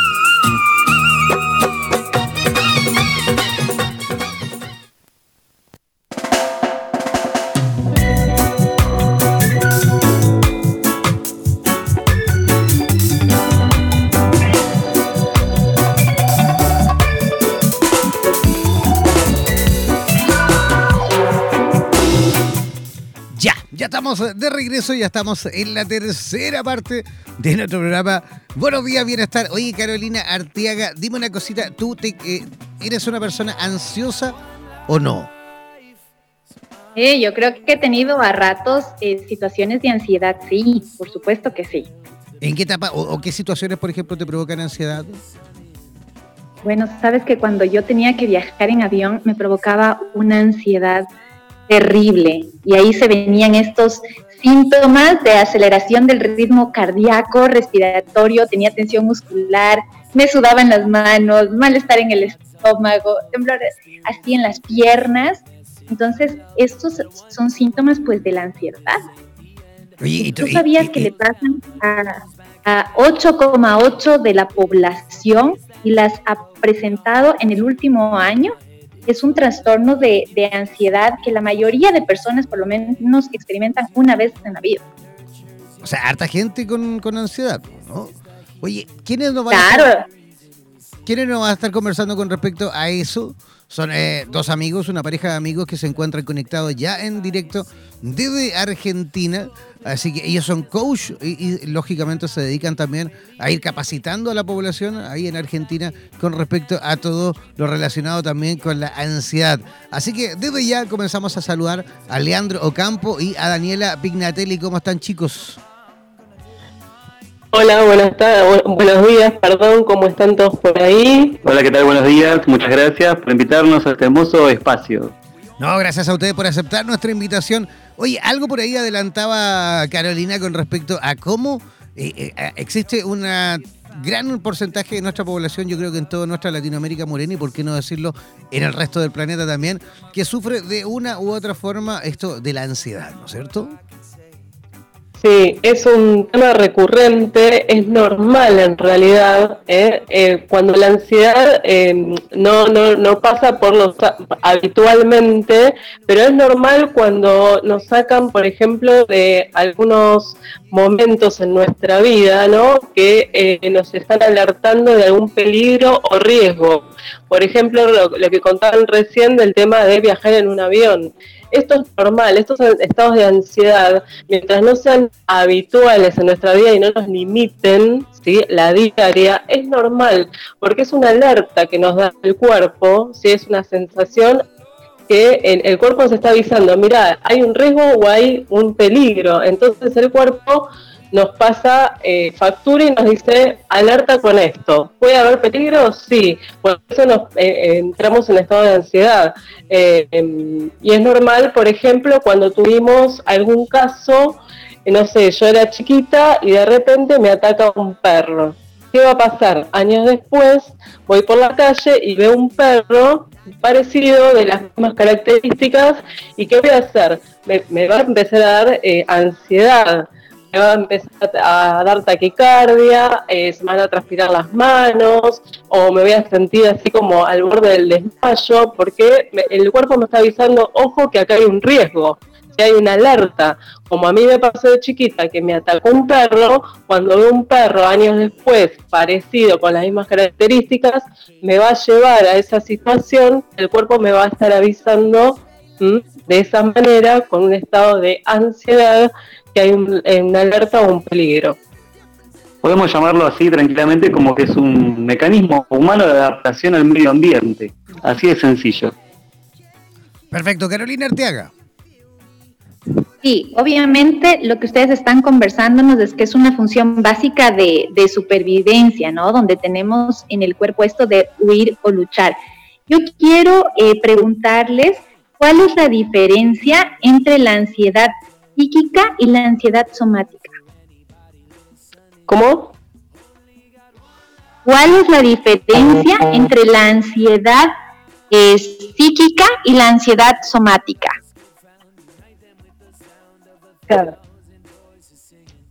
Estamos 24.01 24.35
de 24.35 24.49
regreso, 24.49 24.95
ya 24.95 25.05
estamos 25.05 25.45
en 25.45 25.75
la 25.75 25.85
tercera 25.85 26.63
parte 26.63 27.03
de 27.37 27.55
nuestro 27.55 27.77
programa. 27.77 28.23
Buenos 28.55 28.83
días, 28.83 29.05
bienestar. 29.05 29.49
Oye, 29.51 29.73
Carolina 29.77 30.21
Arteaga, 30.21 30.93
dime 30.97 31.17
una 31.17 31.29
cosita. 31.29 31.69
¿Tú 31.69 31.95
te, 31.95 32.07
eh, 32.25 32.43
eres 32.83 33.05
una 33.05 33.19
persona 33.19 33.55
ansiosa 33.59 34.33
o 34.87 34.99
no? 34.99 35.29
Eh, 36.95 37.21
yo 37.21 37.31
creo 37.35 37.53
que 37.63 37.73
he 37.73 37.77
tenido 37.77 38.19
a 38.19 38.31
ratos 38.31 38.85
eh, 39.01 39.23
situaciones 39.29 39.83
de 39.83 39.89
ansiedad, 39.89 40.35
sí, 40.49 40.81
por 40.97 41.11
supuesto 41.11 41.53
que 41.53 41.63
sí. 41.63 41.85
¿En 42.39 42.55
qué 42.55 42.63
etapa 42.63 42.89
o, 42.89 43.01
o 43.01 43.21
qué 43.21 43.31
situaciones, 43.31 43.77
por 43.77 43.91
ejemplo, 43.91 44.17
te 44.17 44.25
provocan 44.25 44.61
ansiedad? 44.61 45.05
Bueno, 46.63 46.87
sabes 47.01 47.21
que 47.21 47.37
cuando 47.37 47.65
yo 47.65 47.83
tenía 47.83 48.17
que 48.17 48.25
viajar 48.25 48.71
en 48.71 48.81
avión 48.81 49.21
me 49.25 49.35
provocaba 49.35 50.01
una 50.15 50.39
ansiedad 50.39 51.05
terrible 51.71 52.49
y 52.65 52.75
ahí 52.75 52.91
se 52.91 53.07
venían 53.07 53.55
estos 53.55 54.01
síntomas 54.41 55.23
de 55.23 55.31
aceleración 55.31 56.05
del 56.05 56.19
ritmo 56.19 56.73
cardíaco, 56.73 57.47
respiratorio, 57.47 58.45
tenía 58.47 58.71
tensión 58.71 59.05
muscular, 59.05 59.79
me 60.13 60.27
sudaban 60.27 60.67
las 60.67 60.85
manos, 60.85 61.49
malestar 61.51 61.99
en 61.99 62.11
el 62.11 62.23
estómago, 62.23 63.15
temblores 63.31 63.75
así 64.03 64.33
en 64.33 64.41
las 64.41 64.59
piernas. 64.59 65.45
Entonces, 65.89 66.37
estos 66.57 67.01
son 67.29 67.49
síntomas 67.49 68.01
pues 68.05 68.21
de 68.21 68.33
la 68.33 68.43
ansiedad. 68.43 68.99
Oye, 70.01 70.33
¿Tú 70.33 70.47
sabías 70.47 70.89
que 70.89 70.99
le 70.99 71.11
pasan 71.13 71.61
a, 71.81 72.25
a 72.65 72.93
8,8 72.95 74.21
de 74.21 74.33
la 74.33 74.47
población 74.47 75.53
y 75.85 75.91
las 75.91 76.21
ha 76.25 76.49
presentado 76.59 77.35
en 77.39 77.51
el 77.51 77.63
último 77.63 78.17
año? 78.17 78.53
Es 79.07 79.23
un 79.23 79.33
trastorno 79.33 79.95
de, 79.95 80.25
de 80.35 80.45
ansiedad 80.47 81.13
que 81.23 81.31
la 81.31 81.41
mayoría 81.41 81.91
de 81.91 82.01
personas 82.03 82.45
por 82.47 82.59
lo 82.59 82.65
menos 82.65 83.25
experimentan 83.33 83.87
una 83.95 84.15
vez 84.15 84.31
en 84.45 84.53
la 84.53 84.61
vida. 84.61 84.81
O 85.81 85.87
sea, 85.87 86.01
harta 86.07 86.27
gente 86.27 86.67
con, 86.67 86.99
con 86.99 87.17
ansiedad, 87.17 87.61
¿no? 87.87 88.09
Oye, 88.59 88.87
¿quiénes 89.03 89.33
nos 89.33 89.43
van 89.45 89.55
a 89.55 89.59
estar- 89.59 89.75
Claro, 89.77 90.05
¿Quiénes 91.03 91.27
nos 91.27 91.41
van 91.41 91.49
a 91.49 91.53
estar 91.53 91.71
conversando 91.71 92.15
con 92.15 92.29
respecto 92.29 92.69
a 92.73 92.89
eso? 92.89 93.35
Son 93.67 93.89
eh, 93.91 94.25
dos 94.29 94.49
amigos, 94.49 94.87
una 94.87 95.01
pareja 95.01 95.29
de 95.29 95.35
amigos 95.35 95.65
que 95.65 95.77
se 95.77 95.87
encuentran 95.87 96.23
conectados 96.23 96.75
ya 96.75 97.03
en 97.03 97.21
directo 97.23 97.65
desde 98.03 98.55
Argentina. 98.55 99.49
Así 99.83 100.13
que 100.13 100.27
ellos 100.27 100.45
son 100.45 100.61
coach 100.61 101.11
y, 101.21 101.43
y, 101.43 101.65
lógicamente 101.67 102.27
se 102.27 102.41
dedican 102.41 102.75
también 102.75 103.11
a 103.39 103.49
ir 103.49 103.59
capacitando 103.61 104.29
a 104.29 104.35
la 104.35 104.43
población 104.43 104.97
ahí 104.97 105.27
en 105.27 105.35
Argentina 105.35 105.91
con 106.19 106.33
respecto 106.33 106.79
a 106.83 106.97
todo 106.97 107.35
lo 107.57 107.65
relacionado 107.65 108.21
también 108.21 108.59
con 108.59 108.79
la 108.79 108.89
ansiedad. 108.89 109.59
Así 109.89 110.13
que 110.13 110.35
desde 110.35 110.65
ya 110.65 110.85
comenzamos 110.85 111.35
a 111.37 111.41
saludar 111.41 111.83
a 112.09 112.19
Leandro 112.19 112.61
Ocampo 112.61 113.19
y 113.19 113.35
a 113.37 113.49
Daniela 113.49 113.99
Pignatelli. 113.99 114.59
¿Cómo 114.59 114.77
están 114.77 114.99
chicos? 114.99 115.59
Hola, 117.53 117.83
buenas 117.83 118.15
tardes, 118.15 118.63
buenos 118.63 119.05
días, 119.09 119.33
perdón, 119.41 119.83
¿cómo 119.83 120.07
están 120.07 120.37
todos 120.37 120.57
por 120.57 120.81
ahí? 120.81 121.37
Hola, 121.43 121.61
¿qué 121.61 121.69
tal? 121.69 121.83
Buenos 121.83 122.07
días. 122.07 122.39
Muchas 122.47 122.69
gracias 122.69 123.15
por 123.15 123.29
invitarnos 123.29 123.85
a 123.85 123.91
este 123.91 124.05
hermoso 124.05 124.47
espacio. 124.47 125.11
No, 125.59 125.77
gracias 125.77 126.07
a 126.07 126.13
ustedes 126.13 126.33
por 126.33 126.47
aceptar 126.47 126.85
nuestra 126.85 127.11
invitación. 127.11 127.67
Oye, 127.97 128.19
algo 128.21 128.47
por 128.47 128.59
ahí 128.59 128.75
adelantaba 128.75 129.87
Carolina 129.87 130.39
con 130.39 130.53
respecto 130.53 130.99
a 131.01 131.15
cómo 131.15 131.61
eh, 131.95 132.33
eh, 132.35 132.51
existe 132.55 133.03
una 133.03 133.59
gran 134.03 134.39
porcentaje 134.39 134.95
de 134.95 135.01
nuestra 135.01 135.25
población, 135.25 135.67
yo 135.67 135.77
creo 135.77 135.91
que 135.91 135.97
en 135.97 136.07
toda 136.07 136.25
nuestra 136.25 136.49
Latinoamérica 136.51 137.05
morena 137.05 137.33
y 137.33 137.37
por 137.37 137.51
qué 137.51 137.63
no 137.63 137.75
decirlo 137.75 138.15
en 138.49 138.63
el 138.63 138.73
resto 138.73 138.99
del 138.99 139.11
planeta 139.11 139.45
también, 139.45 139.79
que 140.13 140.23
sufre 140.23 140.61
de 140.61 140.85
una 140.85 141.19
u 141.19 141.31
otra 141.31 141.53
forma 141.53 141.99
esto 141.99 142.39
de 142.39 142.53
la 142.53 142.63
ansiedad, 142.63 143.13
¿no 143.15 143.25
es 143.25 143.31
cierto? 143.31 143.69
Sí, 145.23 145.59
es 145.61 145.85
un 145.85 146.29
tema 146.31 146.53
recurrente, 146.53 147.71
es 147.71 147.85
normal 147.85 148.57
en 148.57 148.75
realidad, 148.75 149.59
¿eh? 149.67 150.01
Eh, 150.09 150.47
cuando 150.49 150.73
la 150.73 150.87
ansiedad 150.87 151.61
eh, 151.63 151.93
no, 152.31 152.67
no, 152.67 152.95
no 152.95 153.21
pasa 153.21 153.59
por 153.59 153.75
los 153.75 153.95
habitualmente, 154.41 155.75
pero 156.07 156.21
es 156.21 156.33
normal 156.33 156.91
cuando 156.91 157.61
nos 157.63 157.85
sacan, 157.85 158.31
por 158.31 158.47
ejemplo, 158.47 159.05
de 159.05 159.51
algunos 159.53 160.37
momentos 160.71 161.39
en 161.39 161.53
nuestra 161.53 162.01
vida, 162.01 162.47
¿no? 162.47 162.79
Que 162.95 163.29
eh, 163.31 163.69
nos 163.69 163.93
están 163.93 164.23
alertando 164.23 164.95
de 164.95 165.03
algún 165.03 165.29
peligro 165.29 166.01
o 166.01 166.17
riesgo. 166.17 166.89
Por 167.27 167.43
ejemplo, 167.43 167.85
lo, 167.91 168.09
lo 168.17 168.29
que 168.31 168.39
contaban 168.39 168.87
recién 168.87 169.37
del 169.37 169.53
tema 169.53 169.83
de 169.83 169.99
viajar 169.99 170.33
en 170.33 170.47
un 170.47 170.59
avión 170.59 171.13
esto 171.51 171.75
es 171.75 171.81
normal, 171.97 172.37
estos 172.37 172.59
estados 172.59 173.15
de 173.15 173.25
ansiedad, 173.25 174.03
mientras 174.27 174.61
no 174.61 174.75
sean 174.75 175.11
habituales 175.27 176.17
en 176.17 176.25
nuestra 176.27 176.53
vida 176.53 176.73
y 176.73 176.79
no 176.79 176.91
nos 176.91 177.07
limiten 177.07 178.05
¿sí? 178.23 178.43
la 178.49 178.73
diaria, 178.73 179.43
es 179.47 179.67
normal, 179.67 180.29
porque 180.59 180.83
es 180.83 180.93
una 180.93 181.09
alerta 181.09 181.65
que 181.67 181.79
nos 181.79 181.95
da 181.95 182.13
el 182.23 182.35
cuerpo, 182.35 183.11
¿sí? 183.13 183.31
es 183.31 183.47
una 183.47 183.63
sensación 183.63 184.43
que 185.07 185.41
el, 185.43 185.61
el 185.65 185.77
cuerpo 185.77 186.07
se 186.07 186.15
está 186.15 186.29
avisando, 186.29 186.77
mira, 186.77 187.19
hay 187.23 187.41
un 187.41 187.53
riesgo 187.53 187.81
o 187.81 188.07
hay 188.07 188.45
un 188.49 188.73
peligro, 188.75 189.43
entonces 189.43 189.95
el 189.97 190.11
cuerpo 190.11 190.69
nos 191.11 191.31
pasa 191.31 191.97
eh, 192.03 192.31
factura 192.31 192.85
y 192.85 192.91
nos 192.91 193.05
dice 193.05 193.59
alerta 193.67 194.19
con 194.19 194.39
esto. 194.39 194.91
¿Puede 194.97 195.17
haber 195.17 195.41
peligro? 195.41 195.91
Sí. 195.91 196.39
Por 196.61 196.81
eso 196.87 197.05
nos 197.05 197.21
eh, 197.35 197.77
entramos 197.77 198.29
en 198.29 198.37
estado 198.37 198.63
de 198.63 198.73
ansiedad. 198.75 199.33
Eh, 199.69 200.07
y 200.81 200.91
es 200.91 201.01
normal, 201.01 201.51
por 201.53 201.67
ejemplo, 201.67 202.21
cuando 202.21 202.51
tuvimos 202.51 203.21
algún 203.25 203.67
caso, 203.67 204.37
no 204.85 205.05
sé, 205.05 205.31
yo 205.31 205.47
era 205.47 205.69
chiquita 205.69 206.39
y 206.41 206.51
de 206.51 206.65
repente 206.65 207.19
me 207.19 207.29
ataca 207.29 207.71
un 207.75 207.93
perro. 207.95 208.55
¿Qué 208.91 208.99
va 208.99 209.11
a 209.11 209.17
pasar? 209.17 209.67
Años 209.71 210.05
después 210.05 210.63
voy 211.07 211.21
por 211.23 211.37
la 211.37 211.55
calle 211.55 211.99
y 212.01 212.15
veo 212.15 212.35
un 212.35 212.49
perro 212.49 213.27
parecido, 213.61 214.33
de 214.33 214.45
las 214.45 214.61
mismas 214.63 214.93
características, 214.93 215.95
y 216.35 216.45
¿qué 216.45 216.59
voy 216.59 216.69
a 216.69 216.79
hacer? 216.79 217.21
Me, 217.45 217.63
me 217.69 217.87
va 217.87 217.97
a 217.97 218.01
empezar 218.01 218.41
a 218.41 218.65
dar 218.65 218.81
ansiedad 219.07 220.09
me 220.51 220.59
va 220.59 220.71
a 220.71 220.73
empezar 220.73 221.31
a 221.41 221.83
dar 221.83 222.03
taquicardia, 222.03 223.23
eh, 223.27 223.53
se 223.53 223.63
me 223.63 223.71
van 223.71 223.81
a 223.81 223.87
transpirar 223.87 224.29
las 224.29 224.53
manos, 224.53 225.41
o 225.69 225.91
me 225.91 226.01
voy 226.01 226.11
a 226.11 226.29
sentir 226.29 226.67
así 226.67 226.91
como 226.91 227.25
al 227.25 227.43
borde 227.43 227.69
del 227.69 227.89
desmayo, 227.89 228.73
porque 228.75 229.29
el 229.49 229.71
cuerpo 229.71 229.97
me 229.97 230.05
está 230.05 230.17
avisando, 230.19 230.69
ojo, 230.73 231.09
que 231.09 231.19
acá 231.19 231.35
hay 231.35 231.45
un 231.45 231.61
riesgo, 231.61 232.17
que 232.57 232.63
hay 232.63 232.71
una 232.71 232.93
alerta. 232.93 233.57
Como 233.87 234.07
a 234.07 234.13
mí 234.13 234.25
me 234.25 234.39
pasó 234.39 234.71
de 234.71 234.79
chiquita 234.79 235.29
que 235.29 235.41
me 235.41 235.53
atacó 235.53 235.89
un 235.89 236.05
perro, 236.05 236.61
cuando 236.85 237.17
veo 237.17 237.31
un 237.31 237.45
perro 237.45 237.85
años 237.85 238.17
después 238.17 238.71
parecido 238.89 239.59
con 239.59 239.73
las 239.73 239.83
mismas 239.83 240.07
características, 240.07 241.03
me 241.41 241.59
va 241.59 241.69
a 241.69 241.73
llevar 241.75 242.25
a 242.25 242.35
esa 242.35 242.59
situación, 242.59 243.45
el 243.55 243.69
cuerpo 243.69 243.99
me 243.99 244.11
va 244.11 244.25
a 244.25 244.27
estar 244.27 244.51
avisando. 244.51 245.39
De 246.27 246.39
esa 246.39 246.63
manera, 246.63 247.21
con 247.21 247.43
un 247.43 247.53
estado 247.53 247.99
de 247.99 248.21
ansiedad 248.25 249.11
que 249.53 249.61
hay 249.61 249.71
un, 249.71 250.01
una 250.23 250.41
alerta 250.41 250.81
o 250.81 250.93
un 250.93 251.03
peligro. 251.03 251.57
Podemos 252.61 252.93
llamarlo 252.93 253.25
así 253.25 253.49
tranquilamente 253.49 254.11
como 254.11 254.35
que 254.35 254.43
es 254.43 254.55
un 254.55 255.05
mecanismo 255.05 255.65
humano 255.69 256.05
de 256.05 256.11
adaptación 256.11 256.75
al 256.75 256.85
medio 256.85 257.09
ambiente. 257.09 257.73
Así 258.03 258.27
de 258.27 258.35
sencillo. 258.35 258.93
Perfecto, 260.29 260.69
Carolina 260.69 261.07
Arteaga. 261.07 261.51
Sí, 263.21 263.53
obviamente 263.55 264.39
lo 264.43 264.59
que 264.59 264.65
ustedes 264.65 264.89
están 264.89 265.21
conversándonos 265.21 265.99
es 265.99 266.13
que 266.13 266.23
es 266.23 266.33
una 266.33 266.55
función 266.55 267.03
básica 267.03 267.51
de, 267.51 267.89
de 267.93 268.07
supervivencia, 268.07 269.11
¿no? 269.11 269.31
Donde 269.31 269.55
tenemos 269.57 270.25
en 270.29 270.41
el 270.41 270.55
cuerpo 270.55 270.83
esto 270.83 271.05
de 271.05 271.27
huir 271.39 271.77
o 271.83 271.91
luchar. 271.91 272.35
Yo 272.87 272.97
quiero 273.19 273.65
eh, 273.77 274.01
preguntarles 274.01 274.97
cuál 275.41 275.59
es 275.61 275.75
la 275.75 275.89
diferencia 275.89 276.99
entre 277.01 277.39
la 277.39 277.53
ansiedad 277.53 278.09
psíquica 278.55 279.15
y 279.17 279.25
la 279.25 279.39
ansiedad 279.39 279.87
somática. 279.91 280.51
¿Cómo? 282.27 282.73
¿Cuál 284.63 284.93
es 284.97 285.09
la 285.09 285.21
diferencia 285.21 286.19
entre 286.31 286.65
la 286.65 286.89
ansiedad 286.89 287.65
eh, 288.29 288.55
psíquica 288.59 289.45
y 289.65 289.73
la 289.73 289.87
ansiedad 289.87 290.35
somática? 290.43 291.09
Claro. 293.87 294.17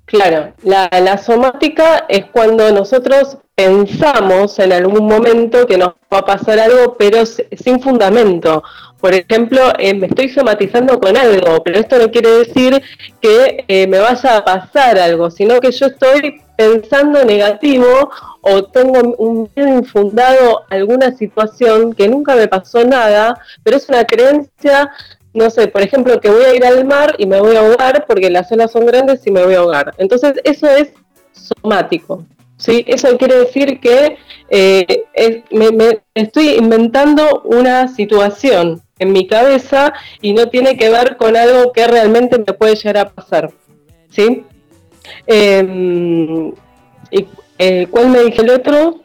Claro, 0.05 0.53
la, 0.65 0.91
la, 0.91 1.17
somática 1.17 2.07
es 2.09 2.25
cuando 2.33 2.73
nosotros 2.73 3.39
pensamos 3.55 4.59
en 4.59 4.73
algún 4.73 5.07
momento 5.07 5.65
que 5.69 5.79
nos 5.79 5.91
va 6.13 6.19
a 6.19 6.25
pasar 6.25 6.59
algo, 6.59 6.97
pero 6.99 7.25
sin 7.25 7.81
fundamento. 7.81 8.65
Por 9.01 9.15
ejemplo, 9.15 9.73
eh, 9.79 9.95
me 9.95 10.07
estoy 10.07 10.29
somatizando 10.29 11.01
con 11.01 11.17
algo, 11.17 11.63
pero 11.63 11.79
esto 11.79 11.99
no 11.99 12.11
quiere 12.11 12.31
decir 12.31 12.83
que 13.21 13.65
eh, 13.67 13.87
me 13.87 13.99
vaya 13.99 14.37
a 14.37 14.45
pasar 14.45 14.99
algo, 14.99 15.31
sino 15.31 15.59
que 15.61 15.73
yo 15.73 15.87
estoy 15.87 16.43
pensando 16.57 17.25
negativo 17.25 18.11
o 18.43 18.65
tengo 18.65 19.15
un 19.17 19.51
miedo 19.57 19.79
infundado 19.79 20.65
alguna 20.69 21.17
situación 21.17 21.95
que 21.95 22.09
nunca 22.09 22.35
me 22.35 22.49
pasó 22.49 22.85
nada, 22.85 23.41
pero 23.63 23.79
es 23.79 23.89
una 23.89 24.05
creencia 24.05 24.91
no 25.33 25.49
sé, 25.49 25.69
por 25.69 25.83
ejemplo, 25.83 26.21
que 26.21 26.29
voy 26.29 26.43
a 26.43 26.55
ir 26.55 26.65
al 26.65 26.85
mar 26.85 27.15
y 27.19 27.27
me 27.27 27.41
voy 27.41 27.55
a 27.55 27.61
ahogar 27.61 28.05
porque 28.07 28.31
las 28.31 28.51
olas 28.51 28.73
son 28.73 28.85
grandes 28.87 29.25
y 29.27 29.31
me 29.31 29.45
voy 29.45 29.55
a 29.55 29.59
ahogar. 29.59 29.95
Entonces, 29.99 30.35
eso 30.45 30.67
es 30.69 30.89
somático. 31.33 32.25
¿Sí? 32.61 32.85
Eso 32.87 33.17
quiere 33.17 33.37
decir 33.39 33.81
que 33.81 34.19
eh, 34.51 35.05
me, 35.51 36.03
estoy 36.15 36.51
inventando 36.51 37.43
una 37.45 37.89
situación 37.89 38.83
en 38.99 39.13
mi 39.13 39.27
cabeza 39.27 39.95
y 40.21 40.35
no 40.35 40.49
tiene 40.51 40.77
que 40.77 40.91
ver 40.91 41.17
con 41.17 41.37
algo 41.37 41.73
que 41.73 41.87
realmente 41.87 42.39
me 42.39 42.53
puede 42.53 42.77
llegar 42.77 42.99
a 42.99 43.09
pasar. 43.09 43.51
¿sí? 44.11 44.45
Em, 45.27 46.53
¿Y 47.11 47.27
eh, 47.59 47.87
cuál 47.91 48.09
me 48.09 48.23
dije 48.25 48.43
el 48.43 48.51
otro? 48.51 49.03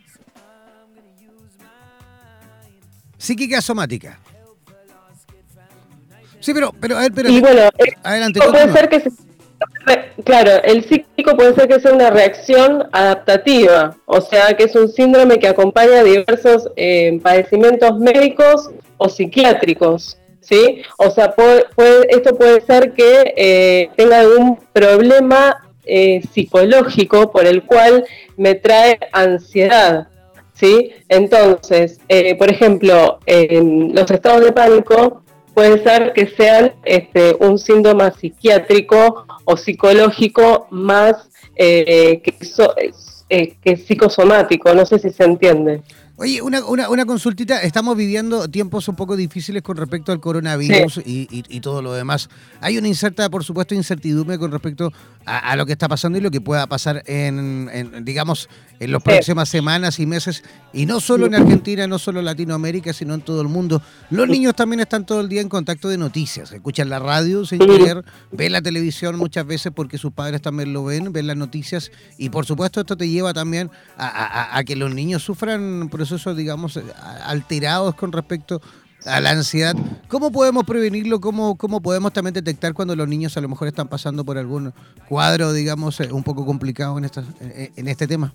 Psíquica 3.17 3.61
somática. 3.61 4.19
Sí, 6.41 6.53
pero, 6.53 6.71
pero, 6.79 6.97
a 6.97 7.01
ver, 7.01 7.11
pero, 7.11 7.29
y 7.29 7.39
bueno, 7.39 7.61
adelante. 8.03 8.39
Puede 8.39 8.71
ser 8.71 8.87
que 8.87 9.09
claro, 10.23 10.51
el 10.63 10.83
psíquico 10.83 11.35
puede 11.35 11.55
ser 11.55 11.67
que 11.67 11.79
sea 11.79 11.93
una 11.93 12.09
reacción 12.09 12.87
adaptativa, 12.91 13.95
o 14.05 14.21
sea, 14.21 14.55
que 14.55 14.63
es 14.63 14.75
un 14.75 14.89
síndrome 14.89 15.39
que 15.39 15.47
acompaña 15.47 16.03
diversos 16.03 16.69
eh, 16.75 17.19
padecimientos 17.21 17.97
médicos 17.99 18.69
o 18.97 19.09
psiquiátricos. 19.09 20.17
¿Sí? 20.41 20.83
O 20.99 21.09
sea, 21.09 21.31
puede, 21.31 21.65
esto 22.09 22.35
puede 22.35 22.61
ser 22.61 22.93
que 22.93 23.33
eh, 23.35 23.89
tenga 23.95 24.19
algún 24.19 24.59
problema 24.73 25.71
eh, 25.85 26.21
psicológico 26.31 27.31
por 27.31 27.47
el 27.47 27.63
cual 27.63 28.05
me 28.37 28.53
trae 28.53 28.99
ansiedad, 29.11 30.07
¿sí? 30.53 30.91
Entonces, 31.09 31.99
por 32.37 32.51
ejemplo, 32.51 33.17
en 33.25 33.95
los 33.95 34.11
estados 34.11 34.45
de 34.45 34.51
pánico 34.51 35.23
puede 35.55 35.81
ser 35.81 36.13
que 36.13 36.27
sean 36.27 36.73
este, 36.83 37.35
un 37.39 37.57
síndrome 37.57 38.11
psiquiátrico 38.11 39.24
o 39.45 39.55
psicológico 39.55 40.67
más 40.71 41.29
eh, 41.55 42.21
que, 42.23 42.35
eh, 43.29 43.55
que 43.61 43.77
psicosomático, 43.77 44.73
no 44.73 44.85
sé 44.85 44.99
si 44.99 45.09
se 45.09 45.23
entiende. 45.23 45.81
Oye, 46.17 46.41
una, 46.41 46.63
una, 46.63 46.89
una, 46.89 47.05
consultita. 47.05 47.61
Estamos 47.61 47.97
viviendo 47.97 48.47
tiempos 48.47 48.87
un 48.87 48.95
poco 48.95 49.17
difíciles 49.17 49.61
con 49.61 49.75
respecto 49.75 50.13
al 50.13 50.21
coronavirus 50.21 50.99
y, 51.05 51.27
y, 51.29 51.59
todo 51.59 51.81
lo 51.81 51.91
demás. 51.91 52.29
Hay 52.61 52.77
una 52.77 52.87
incerta, 52.87 53.29
por 53.29 53.43
supuesto, 53.43 53.75
incertidumbre 53.75 54.39
con 54.39 54.49
respecto 54.49 54.93
a, 55.25 55.53
lo 55.57 55.65
que 55.65 55.73
está 55.73 55.89
pasando 55.89 56.17
y 56.17 56.21
lo 56.21 56.31
que 56.31 56.39
pueda 56.39 56.67
pasar 56.67 57.03
en, 57.05 58.05
digamos, 58.05 58.47
en 58.79 58.93
las 58.93 59.03
próximas 59.03 59.49
semanas 59.49 59.99
y 59.99 60.05
meses. 60.05 60.41
Y 60.71 60.85
no 60.85 61.01
solo 61.01 61.25
en 61.25 61.35
Argentina, 61.35 61.85
no 61.85 61.99
solo 61.99 62.19
en 62.19 62.25
Latinoamérica, 62.25 62.93
sino 62.93 63.13
en 63.13 63.21
todo 63.21 63.41
el 63.41 63.49
mundo. 63.49 63.81
Los 64.09 64.29
niños 64.29 64.55
también 64.55 64.79
están 64.79 65.05
todo 65.05 65.19
el 65.19 65.27
día 65.27 65.41
en 65.41 65.49
contacto 65.49 65.89
de 65.89 65.97
noticias. 65.97 66.49
Escuchan 66.53 66.89
la 66.89 66.99
radio 66.99 67.45
sin 67.45 67.59
querer, 67.59 68.05
ven 68.31 68.53
la 68.53 68.61
televisión 68.61 69.17
muchas 69.17 69.45
veces 69.45 69.73
porque 69.75 69.97
sus 69.97 70.13
padres 70.13 70.41
también 70.41 70.71
lo 70.71 70.85
ven, 70.85 71.11
ven 71.11 71.27
las 71.27 71.35
noticias. 71.35 71.91
Y 72.17 72.29
por 72.29 72.45
supuesto, 72.45 72.79
esto 72.79 72.95
te 72.95 73.09
lleva 73.09 73.33
también 73.33 73.69
a, 73.97 74.57
a 74.57 74.63
que 74.63 74.77
los 74.77 74.93
niños 74.93 75.21
sufran 75.21 75.89
procesos, 76.09 76.37
digamos, 76.37 76.79
alterados 77.25 77.95
con 77.95 78.11
respecto 78.11 78.61
a 79.05 79.19
la 79.19 79.31
ansiedad. 79.31 79.75
¿Cómo 80.07 80.31
podemos 80.31 80.63
prevenirlo? 80.63 81.19
¿Cómo, 81.19 81.57
¿Cómo 81.57 81.81
podemos 81.81 82.13
también 82.13 82.33
detectar 82.33 82.73
cuando 82.73 82.95
los 82.95 83.07
niños 83.07 83.35
a 83.37 83.41
lo 83.41 83.49
mejor 83.49 83.67
están 83.67 83.87
pasando 83.87 84.23
por 84.23 84.37
algún 84.37 84.73
cuadro, 85.07 85.53
digamos, 85.53 85.99
eh, 85.99 86.09
un 86.11 86.23
poco 86.23 86.45
complicado 86.45 86.97
en, 86.97 87.05
esta, 87.05 87.23
en 87.75 87.87
este 87.87 88.07
tema? 88.07 88.33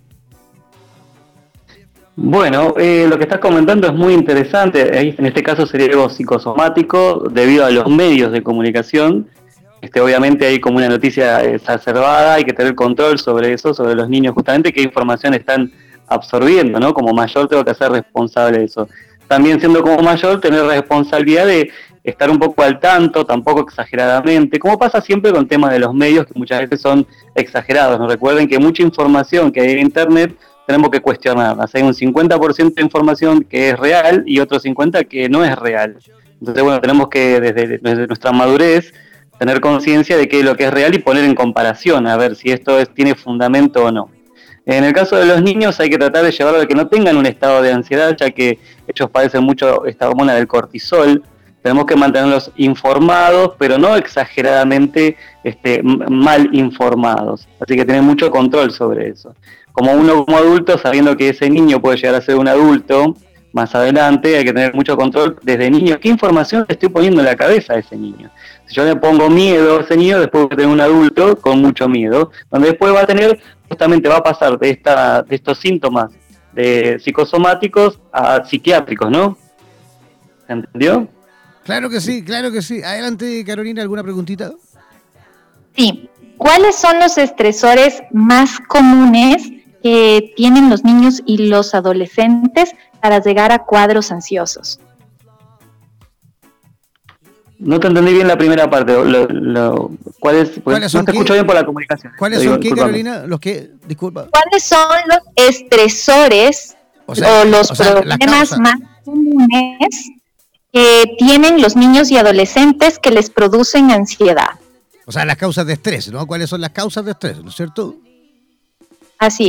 Bueno, 2.16 2.74
eh, 2.76 3.06
lo 3.08 3.16
que 3.16 3.24
estás 3.24 3.38
comentando 3.38 3.86
es 3.86 3.94
muy 3.94 4.14
interesante. 4.14 5.14
En 5.16 5.26
este 5.26 5.42
caso 5.42 5.66
sería 5.66 5.86
algo 5.86 6.10
psicosomático 6.10 7.28
debido 7.30 7.64
a 7.64 7.70
los 7.70 7.88
medios 7.88 8.32
de 8.32 8.42
comunicación. 8.42 9.28
Este, 9.80 10.00
obviamente 10.00 10.46
hay 10.46 10.60
como 10.60 10.76
una 10.76 10.88
noticia 10.88 11.42
exacerbada, 11.44 12.34
hay 12.34 12.44
que 12.44 12.52
tener 12.52 12.74
control 12.74 13.18
sobre 13.18 13.52
eso, 13.52 13.72
sobre 13.72 13.94
los 13.94 14.08
niños, 14.08 14.34
justamente 14.34 14.72
qué 14.72 14.82
información 14.82 15.32
están 15.32 15.72
absorbiendo, 16.10 16.78
¿no? 16.78 16.92
Como 16.92 17.14
mayor 17.14 17.48
tengo 17.48 17.64
que 17.64 17.72
ser 17.72 17.92
responsable 17.92 18.58
de 18.58 18.64
eso. 18.64 18.88
También 19.28 19.60
siendo 19.60 19.80
como 19.80 20.02
mayor, 20.02 20.40
tener 20.40 20.64
responsabilidad 20.64 21.46
de 21.46 21.70
estar 22.02 22.28
un 22.28 22.38
poco 22.38 22.62
al 22.62 22.80
tanto, 22.80 23.24
tampoco 23.24 23.60
exageradamente, 23.60 24.58
como 24.58 24.76
pasa 24.76 25.00
siempre 25.00 25.32
con 25.32 25.46
temas 25.46 25.70
de 25.70 25.78
los 25.78 25.94
medios 25.94 26.26
que 26.26 26.32
muchas 26.34 26.60
veces 26.62 26.80
son 26.80 27.06
exagerados. 27.34 28.00
Recuerden 28.10 28.48
que 28.48 28.58
mucha 28.58 28.82
información 28.82 29.52
que 29.52 29.60
hay 29.60 29.70
en 29.70 29.78
Internet 29.78 30.36
tenemos 30.66 30.90
que 30.90 31.00
cuestionarla. 31.00 31.68
Hay 31.72 31.82
un 31.82 31.94
50% 31.94 32.74
de 32.74 32.82
información 32.82 33.44
que 33.44 33.70
es 33.70 33.78
real 33.78 34.24
y 34.26 34.40
otro 34.40 34.58
50% 34.58 35.06
que 35.06 35.28
no 35.28 35.44
es 35.44 35.56
real. 35.56 35.96
Entonces, 36.40 36.62
bueno, 36.64 36.80
tenemos 36.80 37.08
que 37.08 37.40
desde, 37.40 38.06
nuestra 38.06 38.32
madurez 38.32 38.92
tener 39.38 39.60
conciencia 39.60 40.16
de 40.16 40.26
qué 40.26 40.40
es 40.40 40.44
lo 40.44 40.56
que 40.56 40.64
es 40.64 40.72
real 40.72 40.94
y 40.94 40.98
poner 40.98 41.24
en 41.24 41.34
comparación, 41.34 42.06
a 42.06 42.16
ver 42.16 42.34
si 42.34 42.50
esto 42.50 42.78
es, 42.78 42.92
tiene 42.92 43.14
fundamento 43.14 43.84
o 43.84 43.92
no. 43.92 44.10
En 44.70 44.84
el 44.84 44.92
caso 44.92 45.16
de 45.16 45.26
los 45.26 45.42
niños 45.42 45.80
hay 45.80 45.90
que 45.90 45.98
tratar 45.98 46.24
de 46.24 46.30
llevarlo 46.30 46.60
a 46.60 46.66
que 46.66 46.76
no 46.76 46.86
tengan 46.86 47.16
un 47.16 47.26
estado 47.26 47.60
de 47.60 47.72
ansiedad, 47.72 48.16
ya 48.16 48.30
que 48.30 48.60
ellos 48.86 49.10
padecen 49.10 49.42
mucho 49.42 49.84
esta 49.84 50.08
hormona 50.08 50.34
del 50.34 50.46
cortisol. 50.46 51.24
Tenemos 51.60 51.86
que 51.86 51.96
mantenerlos 51.96 52.52
informados, 52.54 53.54
pero 53.58 53.78
no 53.78 53.96
exageradamente 53.96 55.16
este, 55.42 55.82
mal 55.82 56.50
informados. 56.52 57.48
Así 57.58 57.74
que 57.74 57.84
tener 57.84 58.02
mucho 58.02 58.30
control 58.30 58.70
sobre 58.70 59.08
eso. 59.08 59.34
Como 59.72 59.92
uno 59.92 60.24
como 60.24 60.38
adulto, 60.38 60.78
sabiendo 60.78 61.16
que 61.16 61.30
ese 61.30 61.50
niño 61.50 61.82
puede 61.82 61.96
llegar 61.96 62.14
a 62.14 62.20
ser 62.20 62.36
un 62.36 62.46
adulto 62.46 63.16
más 63.52 63.74
adelante, 63.74 64.36
hay 64.36 64.44
que 64.44 64.52
tener 64.52 64.72
mucho 64.72 64.96
control 64.96 65.36
desde 65.42 65.68
niño. 65.68 65.98
¿Qué 65.98 66.08
información 66.08 66.64
le 66.68 66.74
estoy 66.74 66.90
poniendo 66.90 67.18
en 67.20 67.26
la 67.26 67.34
cabeza 67.34 67.74
a 67.74 67.78
ese 67.78 67.96
niño? 67.96 68.30
Si 68.66 68.76
yo 68.76 68.84
le 68.84 68.94
pongo 68.94 69.28
miedo 69.28 69.78
a 69.78 69.82
ese 69.82 69.96
niño, 69.96 70.20
después 70.20 70.44
voy 70.44 70.52
a 70.52 70.56
tener 70.56 70.72
un 70.72 70.80
adulto 70.80 71.34
con 71.40 71.60
mucho 71.60 71.88
miedo, 71.88 72.30
donde 72.52 72.68
después 72.68 72.94
va 72.94 73.00
a 73.00 73.06
tener 73.06 73.40
justamente 73.70 74.08
va 74.08 74.16
a 74.16 74.22
pasar 74.22 74.58
de, 74.58 74.70
esta, 74.70 75.22
de 75.22 75.36
estos 75.36 75.58
síntomas 75.58 76.10
de 76.52 76.98
psicosomáticos 76.98 78.00
a 78.12 78.44
psiquiátricos, 78.44 79.08
¿no? 79.08 79.38
¿Se 80.46 80.52
entendió? 80.52 81.08
Claro 81.64 81.88
que 81.88 82.00
sí, 82.00 82.24
claro 82.24 82.50
que 82.50 82.62
sí. 82.62 82.82
Adelante, 82.82 83.44
Carolina, 83.46 83.82
¿alguna 83.82 84.02
preguntita? 84.02 84.50
Sí. 85.76 86.10
¿Cuáles 86.36 86.74
son 86.74 86.98
los 86.98 87.16
estresores 87.18 88.02
más 88.12 88.58
comunes 88.60 89.42
que 89.82 90.32
tienen 90.36 90.70
los 90.70 90.84
niños 90.84 91.22
y 91.26 91.48
los 91.48 91.74
adolescentes 91.74 92.74
para 93.00 93.20
llegar 93.20 93.52
a 93.52 93.60
cuadros 93.60 94.10
ansiosos? 94.10 94.80
No 97.60 97.78
te 97.78 97.88
entendí 97.88 98.14
bien 98.14 98.26
la 98.26 98.38
primera 98.38 98.70
parte. 98.70 98.92
Lo, 99.04 99.90
¿cuáles, 100.18 100.50
pues, 100.64 100.94
no 100.94 101.04
te 101.04 101.12
escucho 101.12 101.34
bien 101.34 101.46
por 101.46 101.54
la 101.54 101.64
comunicación. 101.64 102.14
¿Cuáles 102.18 102.42
son 102.42 102.58
qué, 102.58 102.70
Carolina? 102.70 103.26
Los 103.26 103.38
que, 103.38 103.72
disculpa. 103.86 104.28
¿Cuáles 104.30 104.64
son 104.64 104.98
los 105.06 105.18
estresores 105.36 106.76
o, 107.06 107.14
los 107.44 107.70
problemas 107.72 108.58
más 108.58 108.76
comunes 109.04 110.10
que 110.72 111.04
tienen 111.18 111.60
los 111.60 111.76
niños 111.76 112.10
y 112.10 112.16
adolescentes 112.16 112.98
que 112.98 113.10
les 113.10 113.28
producen 113.28 113.90
ansiedad? 113.90 114.58
O 115.04 115.12
sea, 115.12 115.26
las 115.26 115.36
causas 115.36 115.66
de 115.66 115.74
estrés, 115.74 116.10
¿no? 116.10 116.26
¿Cuáles 116.26 116.48
son 116.48 116.62
las 116.62 116.70
causas 116.70 117.04
de 117.04 117.10
estrés, 117.10 117.42
¿no 117.42 117.50
es 117.50 117.56
cierto? 117.56 117.96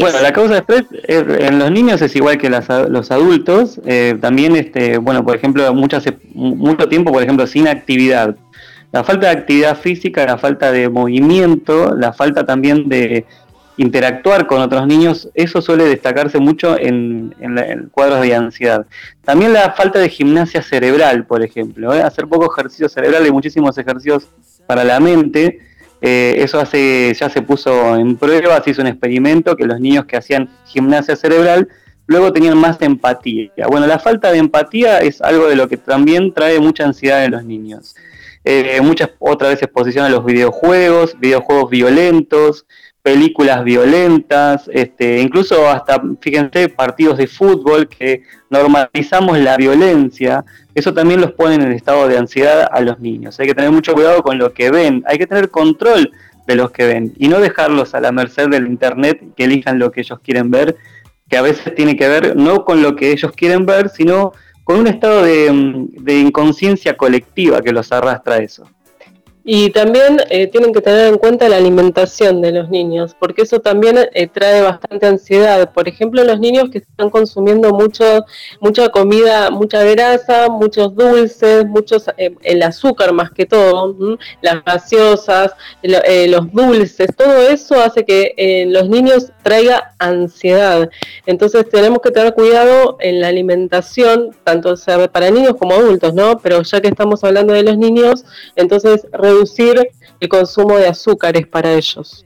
Bueno, 0.02 0.20
la 0.22 0.34
causa 0.34 0.56
de 0.56 0.60
estrés 0.60 0.84
en 1.08 1.58
los 1.58 1.72
niños 1.72 2.02
es 2.02 2.14
igual 2.18 2.38
que 2.38 2.50
los 2.50 3.10
adultos. 3.10 3.80
Eh, 3.86 4.18
también, 4.20 4.58
este, 4.58 4.98
bueno, 4.98 5.24
por 5.24 5.34
ejemplo, 5.38 5.74
muchas, 5.74 6.04
mucho 6.34 6.90
tiempo, 6.90 7.14
por 7.14 7.24
ejemplo, 7.24 7.48
sin 7.48 7.70
actividad. 7.70 8.36
La 8.92 9.06
falta 9.06 9.28
de 9.28 9.40
actividad 9.40 9.78
física, 9.78 10.26
la 10.26 10.38
falta 10.38 10.74
de 10.74 10.90
movimiento, 10.90 11.96
la 11.96 12.12
falta 12.12 12.46
también 12.46 12.90
de 12.90 13.26
interactuar 13.78 14.46
con 14.46 14.62
otros 14.62 14.86
niños, 14.88 15.30
eso 15.36 15.62
suele 15.62 15.86
destacarse 15.86 16.38
mucho 16.40 16.78
en, 16.78 17.34
cuadros 17.92 18.22
de 18.24 18.36
ansiedad. 18.36 18.86
También 19.24 19.54
la 19.54 19.72
falta 19.72 20.00
de 20.00 20.10
gimnasia 20.10 20.62
cerebral, 20.62 21.26
por 21.26 21.46
ejemplo. 21.46 21.94
¿eh? 21.94 22.02
Hacer 22.02 22.28
poco 22.28 22.52
ejercicio 22.52 22.90
cerebral 22.90 23.26
y 23.26 23.32
muchísimos 23.32 23.78
ejercicios 23.78 24.28
para 24.68 24.84
la 24.84 25.00
mente 25.00 25.71
eh, 26.02 26.36
eso 26.39 26.60
hace, 26.60 27.14
ya 27.14 27.30
se 27.30 27.43
puso 27.43 27.95
en 27.95 28.18
prueba, 28.18 28.62
se 28.64 28.72
hizo 28.72 28.82
un 28.82 28.88
experimento 28.88 29.56
que 29.56 29.66
los 29.66 29.80
niños 29.80 30.06
que 30.06 30.18
hacían 30.18 30.49
gimnasia 30.66 31.16
cerebral 31.16 31.70
luego 32.08 32.34
tenían 32.34 32.58
más 32.58 32.82
empatía. 32.82 33.52
Bueno, 33.70 33.88
la 33.88 33.99
falta 33.99 34.32
de 34.32 34.39
empatía 34.39 34.97
es 34.97 35.22
algo 35.22 35.47
de 35.47 35.56
lo 35.56 35.70
que 35.70 35.78
también 35.78 36.34
trae 36.34 36.60
mucha 36.60 36.86
ansiedad 36.86 37.24
en 37.24 37.32
los 37.32 37.45
niños. 37.45 37.95
Eh, 38.43 38.82
muchas 38.82 39.12
otras 39.20 39.52
veces 39.52 39.64
exposición 39.64 40.06
a 40.06 40.10
los 40.10 40.26
videojuegos, 40.26 41.16
videojuegos 41.20 41.70
violentos, 41.70 42.66
películas 43.02 43.64
violentas, 43.64 44.70
este, 44.72 45.20
incluso 45.20 45.68
hasta, 45.68 46.02
fíjense, 46.20 46.70
partidos 46.70 47.18
de 47.18 47.28
fútbol 47.28 47.88
que 47.88 48.24
normalizamos 48.49 49.39
la 49.39 49.58
violencia, 49.58 50.45
eso 50.76 50.93
también 50.93 51.22
los 51.22 51.32
pone 51.32 51.56
en 51.56 51.72
estado 51.72 52.08
de 52.08 52.18
ansiedad 52.18 52.70
a 52.72 52.82
los 52.82 52.99
niños. 52.99 53.39
Hay 53.39 53.47
que 53.47 53.56
tener 53.56 53.72
mucho 53.72 53.93
cuidado 53.93 54.22
con 54.22 54.38
lo 54.38 54.54
que 54.54 54.70
ven, 54.70 55.04
hay 55.08 55.18
que 55.18 55.28
tener 55.28 55.49
control 55.49 56.12
de 56.45 56.56
los 56.56 56.72
que 56.72 56.86
ven 56.86 57.14
y 57.18 57.28
no 57.28 57.39
dejarlos 57.39 57.95
a 57.95 58.02
la 58.02 58.12
merced 58.12 58.49
del 58.49 58.68
Internet 58.68 59.22
que 59.36 59.45
elijan 59.45 59.80
lo 59.80 59.91
que 59.91 60.02
ellos 60.02 60.20
quieren 60.20 60.52
ver, 60.52 60.78
que 61.28 61.38
a 61.38 61.41
veces 61.41 61.74
tiene 61.76 61.95
que 61.95 62.08
ver 62.08 62.36
no 62.36 62.66
con 62.66 62.84
lo 62.84 62.95
que 62.95 63.12
ellos 63.12 63.32
quieren 63.32 63.66
ver, 63.66 63.89
sino 63.89 64.34
con 64.64 64.80
un 64.80 64.88
estado 64.88 65.24
de, 65.24 65.52
mm, 65.52 66.04
de 66.04 66.20
inconsciencia 66.20 66.95
colectiva 66.95 67.62
que 67.62 67.72
los 67.72 67.91
arrastra 67.91 68.36
a 68.36 68.39
eso. 68.39 68.68
Y 69.44 69.72
también 69.72 70.22
eh, 70.30 70.48
tienen 70.48 70.72
que 70.72 70.82
tener 70.82 71.08
en 71.08 71.18
cuenta 71.18 71.50
la 71.50 71.58
alimentación 71.58 72.42
de 72.42 72.52
los 72.52 72.70
niños, 72.70 73.16
porque 73.20 73.42
eso 73.42 73.60
también 73.60 73.98
eh, 74.14 74.28
trae 74.28 74.62
bastante 74.62 75.08
ansiedad. 75.08 75.72
Por 75.74 75.88
ejemplo, 75.88 76.24
los 76.24 76.39
niños 76.39 76.70
que 76.70 76.80
están 76.80 77.10
consumiendo 77.10 77.74
mucho, 77.74 78.26
mucha 78.60 78.89
comida, 78.89 79.50
mucha 79.50 79.84
grasa, 79.84 80.50
muchos 80.50 80.96
dulces, 80.96 81.66
muchos 81.66 82.08
eh, 82.18 82.36
el 82.44 82.62
azúcar 82.64 83.14
más 83.14 83.32
que 83.32 83.46
todo, 83.46 84.18
las 84.42 84.64
gaseosas, 84.64 85.54
eh, 85.82 86.28
los 86.28 86.52
dulces, 86.52 87.10
todo 87.16 87.38
eso 87.38 87.82
hace 87.82 88.06
que 88.06 88.34
eh, 88.38 88.66
los 88.68 88.89
niños 88.89 89.32
traiga 89.44 89.94
ansiedad. 90.00 90.89
Entonces 91.26 91.70
tenemos 91.70 92.00
que 92.02 92.12
tener 92.12 92.34
cuidado 92.34 92.98
en 93.00 93.20
la 93.20 93.28
alimentación, 93.28 94.36
tanto 94.44 94.76
sea 94.78 95.12
para 95.12 95.32
niños 95.32 95.56
como 95.58 95.74
adultos, 95.74 96.14
¿no? 96.14 96.39
Pero 96.39 96.62
ya 96.62 96.82
que 96.82 96.88
estamos 96.88 97.24
hablando 97.24 97.54
de 97.54 97.64
los 97.64 97.78
niños, 97.78 98.24
entonces 98.56 99.08
reducir 99.32 99.76
el 100.20 100.30
consumo 100.30 100.78
de 100.78 100.88
azúcares 100.88 101.48
para 101.48 101.74
ellos. 101.74 102.26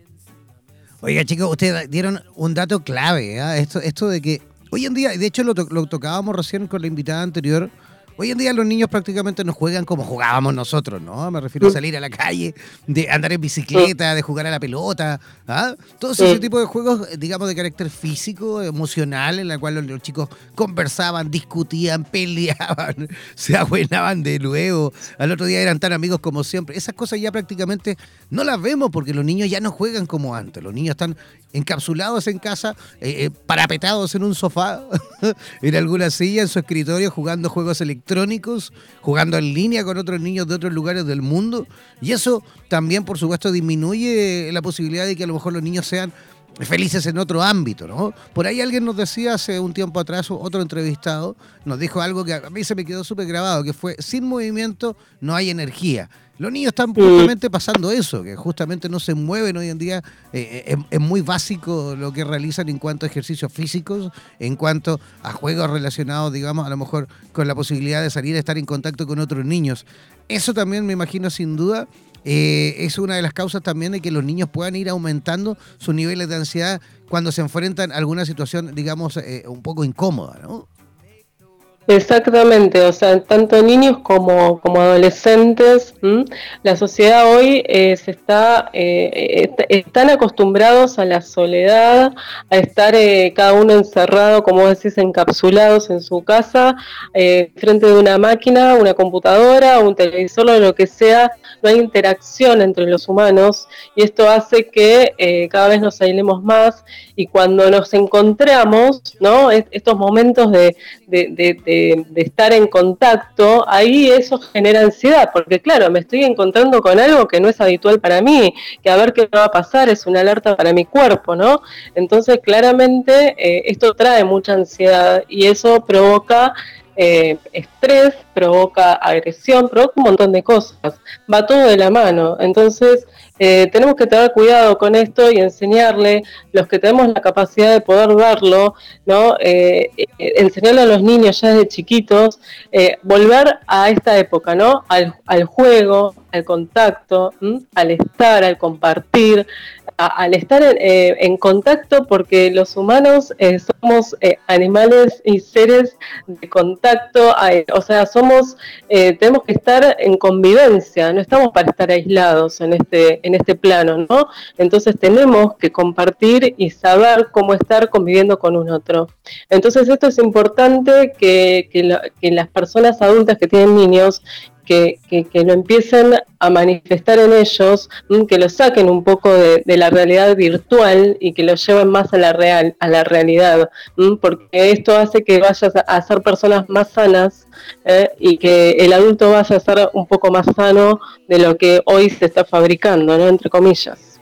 Oiga, 1.01 1.23
chicos, 1.23 1.49
ustedes 1.49 1.89
dieron 1.89 2.21
un 2.35 2.53
dato 2.53 2.83
clave, 2.83 3.39
¿ah? 3.39 3.57
esto, 3.57 3.79
esto 3.79 4.07
de 4.07 4.21
que 4.21 4.41
hoy 4.71 4.85
en 4.85 4.93
día, 4.93 5.09
de 5.17 5.25
hecho 5.25 5.43
lo, 5.43 5.53
to- 5.53 5.67
lo 5.69 5.85
tocábamos 5.85 6.35
recién 6.35 6.67
con 6.67 6.81
la 6.81 6.87
invitada 6.87 7.21
anterior, 7.21 7.69
hoy 8.17 8.31
en 8.31 8.37
día 8.37 8.53
los 8.53 8.65
niños 8.65 8.89
prácticamente 8.89 9.43
no 9.43 9.53
juegan 9.53 9.85
como 9.85 10.03
jugábamos 10.03 10.53
nosotros, 10.53 11.01
¿no? 11.01 11.29
Me 11.31 11.41
refiero 11.41 11.67
a 11.67 11.71
salir 11.71 11.95
a 11.97 11.99
la 11.99 12.09
calle, 12.09 12.55
de 12.87 13.09
andar 13.09 13.33
en 13.33 13.41
bicicleta, 13.41 14.15
de 14.15 14.21
jugar 14.21 14.47
a 14.47 14.51
la 14.51 14.59
pelota, 14.59 15.19
¿ah? 15.47 15.75
Todo 15.99 16.11
ese 16.11 16.39
tipo 16.39 16.59
de 16.59 16.65
juegos, 16.65 17.07
eh, 17.09 17.17
digamos, 17.17 17.47
de 17.47 17.55
carácter 17.55 17.89
físico, 17.89 18.61
emocional, 18.61 19.39
en 19.39 19.47
la 19.47 19.57
cual 19.57 19.75
los, 19.75 19.85
los 19.85 20.01
chicos 20.01 20.29
conversaban, 20.55 21.29
discutían, 21.29 22.03
peleaban, 22.11 23.07
se 23.35 23.57
abuenaban 23.57 24.23
de 24.23 24.39
nuevo, 24.39 24.93
al 25.17 25.31
otro 25.31 25.45
día 25.45 25.61
eran 25.61 25.79
tan 25.79 25.93
amigos 25.93 26.19
como 26.19 26.43
siempre. 26.43 26.77
Esas 26.77 26.95
cosas 26.95 27.19
ya 27.19 27.31
prácticamente 27.31 27.97
no 28.29 28.43
las 28.43 28.61
vemos 28.61 28.89
porque 28.91 29.13
los 29.13 29.25
niños 29.25 29.49
ya 29.49 29.59
no 29.59 29.71
juegan 29.71 30.05
como 30.05 30.35
antes. 30.35 30.63
Los 30.63 30.73
niños 30.73 30.91
están 30.91 31.15
encapsulados 31.53 32.27
en 32.27 32.39
casa, 32.39 32.75
eh, 32.99 33.25
eh, 33.25 33.29
parapetados 33.29 34.13
en 34.15 34.23
un 34.23 34.35
sofá, 34.35 34.83
en 35.61 35.75
alguna 35.75 36.09
silla, 36.09 36.41
en 36.41 36.47
su 36.47 36.59
escritorio, 36.59 37.09
jugando 37.09 37.49
juegos 37.49 37.81
electrónicos, 37.81 38.04
jugando 39.01 39.37
en 39.37 39.53
línea 39.53 39.83
con 39.83 39.97
otros 39.97 40.21
niños 40.21 40.47
de 40.47 40.55
otros 40.55 40.73
lugares 40.73 41.05
del 41.05 41.21
mundo. 41.21 41.67
Y 42.01 42.11
eso 42.11 42.43
también, 42.67 43.03
por 43.03 43.17
supuesto, 43.17 43.51
disminuye 43.51 44.49
la 44.51 44.61
posibilidad 44.61 45.05
de 45.05 45.15
que 45.15 45.23
a 45.23 45.27
lo 45.27 45.33
mejor 45.33 45.53
los 45.53 45.63
niños 45.63 45.87
sean 45.87 46.13
felices 46.61 47.05
en 47.05 47.17
otro 47.17 47.41
ámbito, 47.41 47.87
¿no? 47.87 48.13
Por 48.33 48.47
ahí 48.47 48.61
alguien 48.61 48.85
nos 48.85 48.95
decía 48.95 49.33
hace 49.33 49.59
un 49.59 49.73
tiempo 49.73 49.99
atrás, 49.99 50.31
otro 50.31 50.61
entrevistado, 50.61 51.35
nos 51.65 51.79
dijo 51.79 52.01
algo 52.01 52.23
que 52.23 52.33
a 52.33 52.49
mí 52.49 52.63
se 52.63 52.75
me 52.75 52.85
quedó 52.85 53.03
súper 53.03 53.27
grabado, 53.27 53.63
que 53.63 53.73
fue, 53.73 53.95
sin 53.99 54.25
movimiento 54.25 54.95
no 55.19 55.35
hay 55.35 55.49
energía. 55.49 56.09
Los 56.37 56.51
niños 56.51 56.69
están 56.69 56.93
justamente 56.93 57.49
pasando 57.49 57.91
eso, 57.91 58.21
que 58.21 58.35
justamente 58.35 58.89
no 58.89 58.99
se 58.99 59.13
mueven 59.13 59.55
hoy 59.55 59.69
en 59.69 59.77
día. 59.77 60.03
eh, 60.33 60.41
eh, 60.51 60.63
es, 60.67 60.77
es 60.91 60.99
muy 60.99 61.21
básico 61.21 61.95
lo 61.97 62.11
que 62.11 62.25
realizan 62.25 62.67
en 62.67 62.77
cuanto 62.77 63.05
a 63.05 63.09
ejercicios 63.09 63.51
físicos, 63.53 64.11
en 64.39 64.57
cuanto 64.57 64.99
a 65.23 65.31
juegos 65.31 65.69
relacionados, 65.69 66.33
digamos, 66.33 66.65
a 66.65 66.69
lo 66.69 66.75
mejor 66.75 67.07
con 67.31 67.47
la 67.47 67.55
posibilidad 67.55 68.01
de 68.01 68.09
salir 68.09 68.35
a 68.35 68.39
estar 68.39 68.57
en 68.57 68.65
contacto 68.65 69.07
con 69.07 69.19
otros 69.19 69.45
niños. 69.45 69.85
Eso 70.27 70.53
también 70.53 70.85
me 70.85 70.93
imagino 70.93 71.29
sin 71.29 71.55
duda 71.55 71.87
eh, 72.25 72.75
es 72.79 72.97
una 72.97 73.15
de 73.15 73.21
las 73.21 73.33
causas 73.33 73.61
también 73.61 73.91
de 73.91 74.01
que 74.01 74.11
los 74.11 74.23
niños 74.23 74.49
puedan 74.51 74.75
ir 74.75 74.89
aumentando 74.89 75.57
sus 75.77 75.93
niveles 75.93 76.27
de 76.27 76.35
ansiedad 76.35 76.81
cuando 77.07 77.31
se 77.31 77.41
enfrentan 77.41 77.91
a 77.91 77.97
alguna 77.97 78.25
situación, 78.25 78.73
digamos, 78.73 79.17
eh, 79.17 79.43
un 79.47 79.61
poco 79.61 79.83
incómoda, 79.83 80.39
¿no? 80.41 80.67
Exactamente, 81.87 82.81
o 82.81 82.91
sea, 82.91 83.21
tanto 83.23 83.61
niños 83.61 83.99
como, 83.99 84.59
como 84.59 84.81
adolescentes, 84.81 85.93
¿m? 86.01 86.25
la 86.63 86.75
sociedad 86.75 87.31
hoy 87.31 87.61
eh, 87.67 87.95
se 87.95 88.09
está, 88.09 88.71
eh, 88.73 89.43
est- 89.43 89.61
están 89.69 90.09
acostumbrados 90.09 90.97
a 90.97 91.05
la 91.05 91.21
soledad, 91.21 92.11
a 92.49 92.57
estar 92.57 92.95
eh, 92.95 93.33
cada 93.35 93.53
uno 93.53 93.73
encerrado, 93.73 94.41
como 94.41 94.67
decís, 94.67 94.97
encapsulados 94.97 95.91
en 95.91 96.01
su 96.01 96.23
casa, 96.23 96.75
eh, 97.13 97.51
frente 97.55 97.85
de 97.85 97.99
una 97.99 98.17
máquina, 98.17 98.73
una 98.73 98.95
computadora, 98.95 99.77
un 99.79 99.93
televisor 99.93 100.49
o 100.49 100.59
lo 100.59 100.73
que 100.73 100.87
sea, 100.87 101.31
no 101.61 101.69
hay 101.69 101.77
interacción 101.77 102.63
entre 102.63 102.87
los 102.87 103.07
humanos 103.07 103.67
y 103.95 104.01
esto 104.03 104.27
hace 104.27 104.69
que 104.71 105.13
eh, 105.19 105.47
cada 105.49 105.67
vez 105.67 105.81
nos 105.81 106.01
aislemos 106.01 106.41
más 106.41 106.83
y 107.15 107.27
cuando 107.27 107.69
nos 107.69 107.93
encontramos, 107.93 109.01
¿no? 109.19 109.51
Es- 109.51 109.65
estos 109.71 109.95
momentos 109.97 110.51
de- 110.51 110.75
de 112.09 112.21
estar 112.21 112.53
en 112.53 112.67
contacto, 112.67 113.65
ahí 113.67 114.09
eso 114.09 114.39
genera 114.39 114.81
ansiedad, 114.81 115.29
porque 115.33 115.61
claro, 115.61 115.89
me 115.89 115.99
estoy 115.99 116.23
encontrando 116.23 116.81
con 116.81 116.99
algo 116.99 117.27
que 117.27 117.39
no 117.39 117.49
es 117.49 117.59
habitual 117.61 117.99
para 117.99 118.21
mí, 118.21 118.53
que 118.83 118.89
a 118.89 118.95
ver 118.95 119.13
qué 119.13 119.27
va 119.33 119.45
a 119.45 119.51
pasar 119.51 119.89
es 119.89 120.05
una 120.05 120.21
alerta 120.21 120.55
para 120.55 120.73
mi 120.73 120.85
cuerpo, 120.85 121.35
¿no? 121.35 121.61
Entonces, 121.95 122.39
claramente, 122.43 123.35
eh, 123.37 123.63
esto 123.65 123.93
trae 123.93 124.23
mucha 124.23 124.53
ansiedad 124.53 125.23
y 125.27 125.45
eso 125.45 125.85
provoca 125.85 126.53
eh, 126.97 127.37
estrés, 127.51 128.13
provoca 128.33 128.93
agresión, 128.93 129.67
provoca 129.67 129.93
un 129.97 130.03
montón 130.03 130.31
de 130.31 130.43
cosas, 130.43 130.93
va 131.31 131.45
todo 131.45 131.67
de 131.67 131.77
la 131.77 131.89
mano. 131.89 132.37
Entonces, 132.39 133.05
eh, 133.37 133.69
tenemos 133.71 133.95
que 133.95 134.07
tener 134.07 134.31
cuidado 134.31 134.77
con 134.77 134.95
esto 134.95 135.29
y 135.29 135.37
enseñarle, 135.37 136.23
los 136.53 136.67
que 136.67 136.79
tenemos 136.79 137.07
la 137.09 137.21
capacidad 137.21 137.73
de 137.73 137.81
poder 137.81 138.15
verlo, 138.15 138.75
¿no? 139.05 139.35
Eh, 139.39 139.91
enseñarle 140.17 140.81
a 140.81 140.85
los 140.85 141.01
niños 141.01 141.41
ya 141.41 141.49
desde 141.49 141.67
chiquitos, 141.67 142.39
eh, 142.71 142.97
volver 143.03 143.59
a 143.67 143.89
esta 143.89 144.17
época, 144.17 144.55
¿no? 144.55 144.85
Al, 144.87 145.43
juego, 145.43 146.15
al 146.31 146.45
contacto, 146.45 147.33
al 147.75 147.91
estar, 147.91 148.43
al 148.43 148.57
compartir, 148.57 149.45
al 149.97 150.33
estar 150.33 150.61
en, 150.61 150.77
eh, 150.79 151.15
en 151.21 151.37
contacto, 151.37 152.05
porque 152.05 152.51
los 152.51 152.75
humanos 152.75 153.33
eh, 153.37 153.59
somos 153.59 154.15
eh, 154.21 154.37
animales 154.47 155.21
y 155.23 155.39
seres 155.39 155.97
de 156.27 156.49
contacto, 156.49 157.33
o 157.73 157.81
sea, 157.81 158.05
somos, 158.05 158.57
eh, 158.89 159.13
tenemos 159.17 159.43
que 159.43 159.53
estar 159.53 159.95
en 159.99 160.17
convivencia, 160.17 161.13
no 161.13 161.21
estamos 161.21 161.49
para 161.53 161.69
estar 161.69 161.89
aislados 161.91 162.59
en 162.61 162.73
este, 162.73 163.19
en 163.23 163.35
este 163.35 163.55
plano, 163.55 164.05
¿no? 164.09 164.27
Entonces 164.57 164.95
tenemos 164.99 165.55
que 165.57 165.71
compartir 165.71 166.53
y 166.57 166.69
saber 166.71 167.27
cómo 167.31 167.53
estar 167.53 167.89
conviviendo 167.89 168.37
con 168.37 168.55
un 168.57 168.69
otro. 168.69 169.07
Entonces 169.49 169.87
esto 169.87 170.07
es 170.07 170.17
importante 170.17 171.13
que, 171.17 171.69
que, 171.71 171.83
la- 171.83 172.01
que 172.21 172.31
las 172.31 172.47
personas 172.49 173.01
adultas 173.01 173.37
que 173.37 173.47
tienen 173.47 173.75
niños 173.75 174.21
que, 174.65 174.99
que- 175.09 175.25
que 175.25 175.43
lo 175.43 175.53
empiecen 175.53 176.15
a 176.39 176.49
manifestar 176.49 177.19
en 177.19 177.33
ellos, 177.33 177.89
mm, 178.09 178.23
que 178.23 178.37
lo 178.37 178.49
saquen 178.49 178.89
un 178.89 179.03
poco 179.03 179.31
de, 179.33 179.63
la 179.65 179.89
realidad 179.89 180.35
virtual 180.35 181.17
y 181.19 181.33
que 181.33 181.43
lo 181.43 181.55
lleven 181.55 181.89
más 181.89 182.13
a 182.13 182.17
la 182.17 182.33
real, 182.33 182.75
a 182.79 182.87
la 182.87 183.03
realidad, 183.03 183.69
mm, 183.97 184.15
porque 184.15 184.47
esto 184.51 184.97
hace 184.97 185.23
que 185.23 185.39
vayas 185.39 185.73
a, 185.75 186.01
ser 186.01 186.21
personas 186.21 186.69
más 186.69 186.89
sanas 186.91 187.47
eh, 187.83 188.09
y 188.19 188.37
que 188.37 188.71
el 188.71 188.93
adulto 188.93 189.31
vaya 189.31 189.55
a 189.55 189.59
ser 189.59 189.89
un 189.93 190.05
poco 190.05 190.31
más 190.31 190.45
sano 190.55 190.99
de 191.27 191.39
lo 191.39 191.57
que 191.57 191.81
hoy 191.85 192.09
se 192.09 192.25
está 192.25 192.45
fabricando, 192.45 193.17
¿no? 193.17 193.27
Entre 193.27 193.49
comillas. 193.49 194.19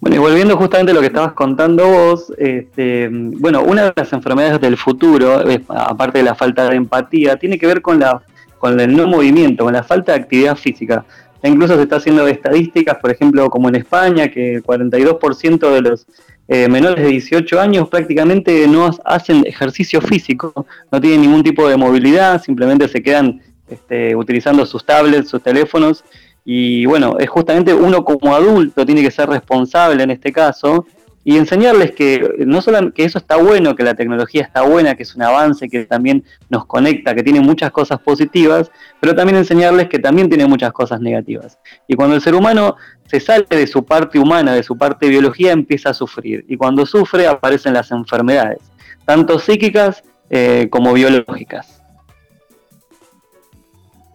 Bueno, 0.00 0.16
y 0.16 0.18
volviendo 0.18 0.56
justamente 0.56 0.92
a 0.92 0.94
lo 0.94 1.00
que 1.00 1.06
estabas 1.06 1.32
contando 1.32 1.86
vos, 1.86 2.32
este, 2.38 3.08
bueno, 3.10 3.62
una 3.62 3.84
de 3.84 3.92
las 3.96 4.12
enfermedades 4.12 4.60
del 4.60 4.76
futuro, 4.76 5.48
eh, 5.48 5.62
aparte 5.68 6.18
de 6.18 6.24
la 6.24 6.34
falta 6.34 6.68
de 6.68 6.76
empatía, 6.76 7.36
tiene 7.36 7.58
que 7.58 7.66
ver 7.66 7.80
con, 7.82 7.98
la, 7.98 8.22
con 8.66 8.80
el 8.80 8.96
no 8.96 9.06
movimiento, 9.06 9.62
con 9.62 9.72
la 9.72 9.84
falta 9.84 10.12
de 10.12 10.18
actividad 10.18 10.56
física. 10.56 11.04
E 11.40 11.48
incluso 11.48 11.76
se 11.76 11.82
está 11.82 11.96
haciendo 11.96 12.26
estadísticas, 12.26 12.96
por 13.00 13.12
ejemplo, 13.12 13.48
como 13.48 13.68
en 13.68 13.76
España, 13.76 14.28
que 14.28 14.56
el 14.56 14.64
42% 14.64 15.70
de 15.70 15.80
los 15.82 16.06
eh, 16.48 16.68
menores 16.68 17.04
de 17.04 17.10
18 17.10 17.60
años 17.60 17.88
prácticamente 17.88 18.66
no 18.66 18.90
hacen 19.04 19.46
ejercicio 19.46 20.00
físico, 20.00 20.66
no 20.90 21.00
tienen 21.00 21.20
ningún 21.20 21.44
tipo 21.44 21.68
de 21.68 21.76
movilidad, 21.76 22.42
simplemente 22.42 22.88
se 22.88 23.00
quedan 23.00 23.40
este, 23.70 24.16
utilizando 24.16 24.66
sus 24.66 24.84
tablets, 24.84 25.28
sus 25.28 25.42
teléfonos 25.42 26.04
y 26.44 26.86
bueno, 26.86 27.16
es 27.18 27.28
justamente 27.28 27.72
uno 27.74 28.04
como 28.04 28.34
adulto 28.34 28.84
tiene 28.86 29.02
que 29.02 29.10
ser 29.10 29.28
responsable 29.28 30.02
en 30.02 30.10
este 30.12 30.32
caso 30.32 30.86
y 31.28 31.36
enseñarles 31.38 31.90
que 31.90 32.36
no 32.46 32.62
solo 32.62 32.92
que 32.94 33.04
eso 33.04 33.18
está 33.18 33.34
bueno, 33.34 33.74
que 33.74 33.82
la 33.82 33.94
tecnología 33.94 34.42
está 34.42 34.62
buena, 34.62 34.94
que 34.94 35.02
es 35.02 35.16
un 35.16 35.22
avance, 35.22 35.68
que 35.68 35.84
también 35.84 36.22
nos 36.48 36.66
conecta, 36.66 37.16
que 37.16 37.24
tiene 37.24 37.40
muchas 37.40 37.72
cosas 37.72 37.98
positivas, 37.98 38.70
pero 39.00 39.12
también 39.12 39.36
enseñarles 39.36 39.88
que 39.88 39.98
también 39.98 40.28
tiene 40.28 40.46
muchas 40.46 40.72
cosas 40.72 41.00
negativas. 41.00 41.58
Y 41.88 41.96
cuando 41.96 42.14
el 42.14 42.22
ser 42.22 42.36
humano 42.36 42.76
se 43.06 43.18
sale 43.18 43.44
de 43.48 43.66
su 43.66 43.84
parte 43.84 44.20
humana, 44.20 44.54
de 44.54 44.62
su 44.62 44.78
parte 44.78 45.08
biología, 45.08 45.50
empieza 45.50 45.90
a 45.90 45.94
sufrir. 45.94 46.44
Y 46.46 46.56
cuando 46.56 46.86
sufre 46.86 47.26
aparecen 47.26 47.72
las 47.72 47.90
enfermedades, 47.90 48.60
tanto 49.04 49.40
psíquicas 49.40 50.04
eh, 50.30 50.68
como 50.70 50.92
biológicas. 50.92 51.82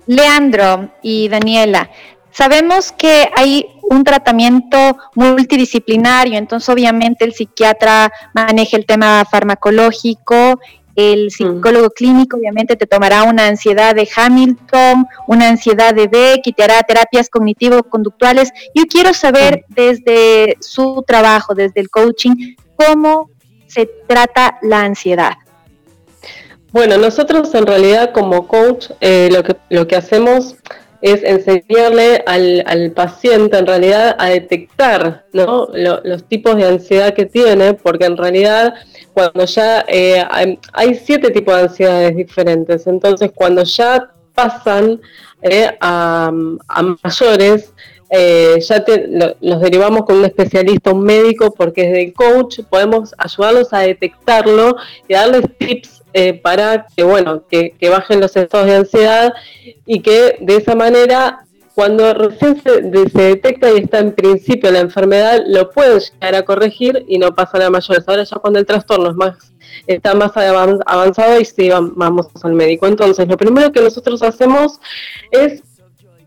Leandro 0.08 0.92
y 1.02 1.28
Daniela, 1.28 1.90
sabemos 2.32 2.94
que 2.94 3.30
hay 3.36 3.66
un 3.92 4.06
tratamiento 4.06 4.78
multidisciplinario, 5.16 6.38
entonces 6.38 6.70
obviamente 6.70 7.26
el 7.26 7.34
psiquiatra 7.34 8.10
maneja 8.34 8.78
el 8.78 8.86
tema 8.86 9.26
farmacológico 9.30 10.62
El 10.96 11.30
psicólogo 11.30 11.90
clínico 11.90 12.38
obviamente 12.38 12.78
te 12.78 12.88
tomará 12.88 13.24
una 13.24 13.48
ansiedad 13.48 13.94
de 13.94 14.08
Hamilton, 14.16 15.08
una 15.28 15.50
ansiedad 15.50 15.94
de 15.94 16.08
Beck 16.08 16.42
y 16.46 16.54
te 16.54 16.64
hará 16.64 16.82
terapias 16.84 17.30
cognitivo-conductuales. 17.30 18.52
Yo 18.74 18.84
quiero 18.90 19.14
saber 19.14 19.66
desde 19.70 20.58
su 20.62 21.04
trabajo, 21.06 21.54
desde 21.54 21.82
el 21.82 21.90
coaching, 21.90 22.56
cómo 22.76 23.30
se 23.68 23.90
trata 24.08 24.58
la 24.62 24.82
ansiedad. 24.84 25.34
Bueno, 26.72 26.98
nosotros 26.98 27.54
en 27.56 27.68
realidad 27.68 28.14
como 28.14 28.48
coach 28.48 28.92
eh, 29.02 29.30
lo, 29.32 29.44
que, 29.44 29.58
lo 29.70 29.88
que 29.88 29.98
hacemos 29.98 30.56
es 31.02 31.24
enseñarle 31.24 32.24
al, 32.26 32.92
paciente 32.96 33.58
en 33.58 33.66
realidad 33.66 34.16
a 34.20 34.30
detectar 34.30 35.26
¿no? 35.34 35.68
los 35.74 36.24
tipos 36.26 36.56
de 36.56 36.66
ansiedad 36.66 37.14
que 37.14 37.26
tiene, 37.26 37.74
porque 37.74 38.06
en 38.06 38.18
realidad 38.18 38.74
cuando 39.14 39.46
ya 39.46 39.84
eh, 39.88 40.24
hay, 40.74 40.96
siete 40.96 41.32
tipos 41.32 41.56
de 41.56 41.62
ansiedades 41.64 42.16
diferentes, 42.16 42.88
entonces 42.88 43.32
cuando 43.34 43.64
ya 43.64 44.12
pasan 44.34 45.02
eh, 45.42 45.76
a, 45.80 46.32
mayores, 47.04 47.74
eh, 48.10 48.60
ya 48.60 48.84
los 49.40 49.62
derivamos 49.62 50.04
con 50.06 50.18
un 50.18 50.26
especialista, 50.26 50.92
un 50.92 51.04
médico, 51.04 51.54
porque 51.54 51.88
desde 51.88 52.04
el 52.04 52.14
coach 52.14 52.60
podemos 52.70 53.16
ayudarlos 53.18 53.74
a 53.74 53.80
detectarlo 53.80 54.76
y 55.08 55.14
darles 55.14 55.46
tips 55.58 56.01
eh, 56.14 56.34
para 56.34 56.88
que, 56.96 57.04
bueno, 57.04 57.44
que, 57.50 57.76
bajen 57.90 58.20
los 58.20 58.36
estados 58.36 58.68
de 58.68 58.76
ansiedad 58.76 59.34
y 59.86 60.02
que 60.02 60.38
de 60.40 60.58
esa 60.58 60.76
manera, 60.76 61.46
cuando 61.76 62.14
recién 62.14 62.62
se, 62.62 62.82
detecta 62.82 63.72
y 63.72 63.80
está 63.80 64.00
en 64.00 64.14
principio 64.14 64.72
la 64.72 64.80
enfermedad, 64.80 65.42
lo 65.48 65.72
pueden 65.72 66.00
llegar 66.00 66.36
a 66.36 66.44
corregir 66.44 67.06
y 67.08 67.18
no 67.18 67.34
pasan 67.34 67.62
a 67.64 67.70
mayores. 67.70 68.04
Ahora 68.08 68.24
ya 68.24 68.38
cuando 68.38 68.60
el 68.60 68.66
trastorno 68.66 69.10
es 69.10 69.16
más 69.16 69.52
está 69.88 70.14
más 70.14 70.32
avanzado 70.36 71.40
y 71.40 71.46
sí 71.46 71.70
vamos 71.70 72.28
al 72.44 72.54
médico. 72.54 72.88
Entonces, 72.88 73.28
lo 73.28 73.38
primero 73.38 73.72
que 73.72 73.82
nosotros 73.82 74.22
hacemos 74.22 74.80
es 75.32 75.64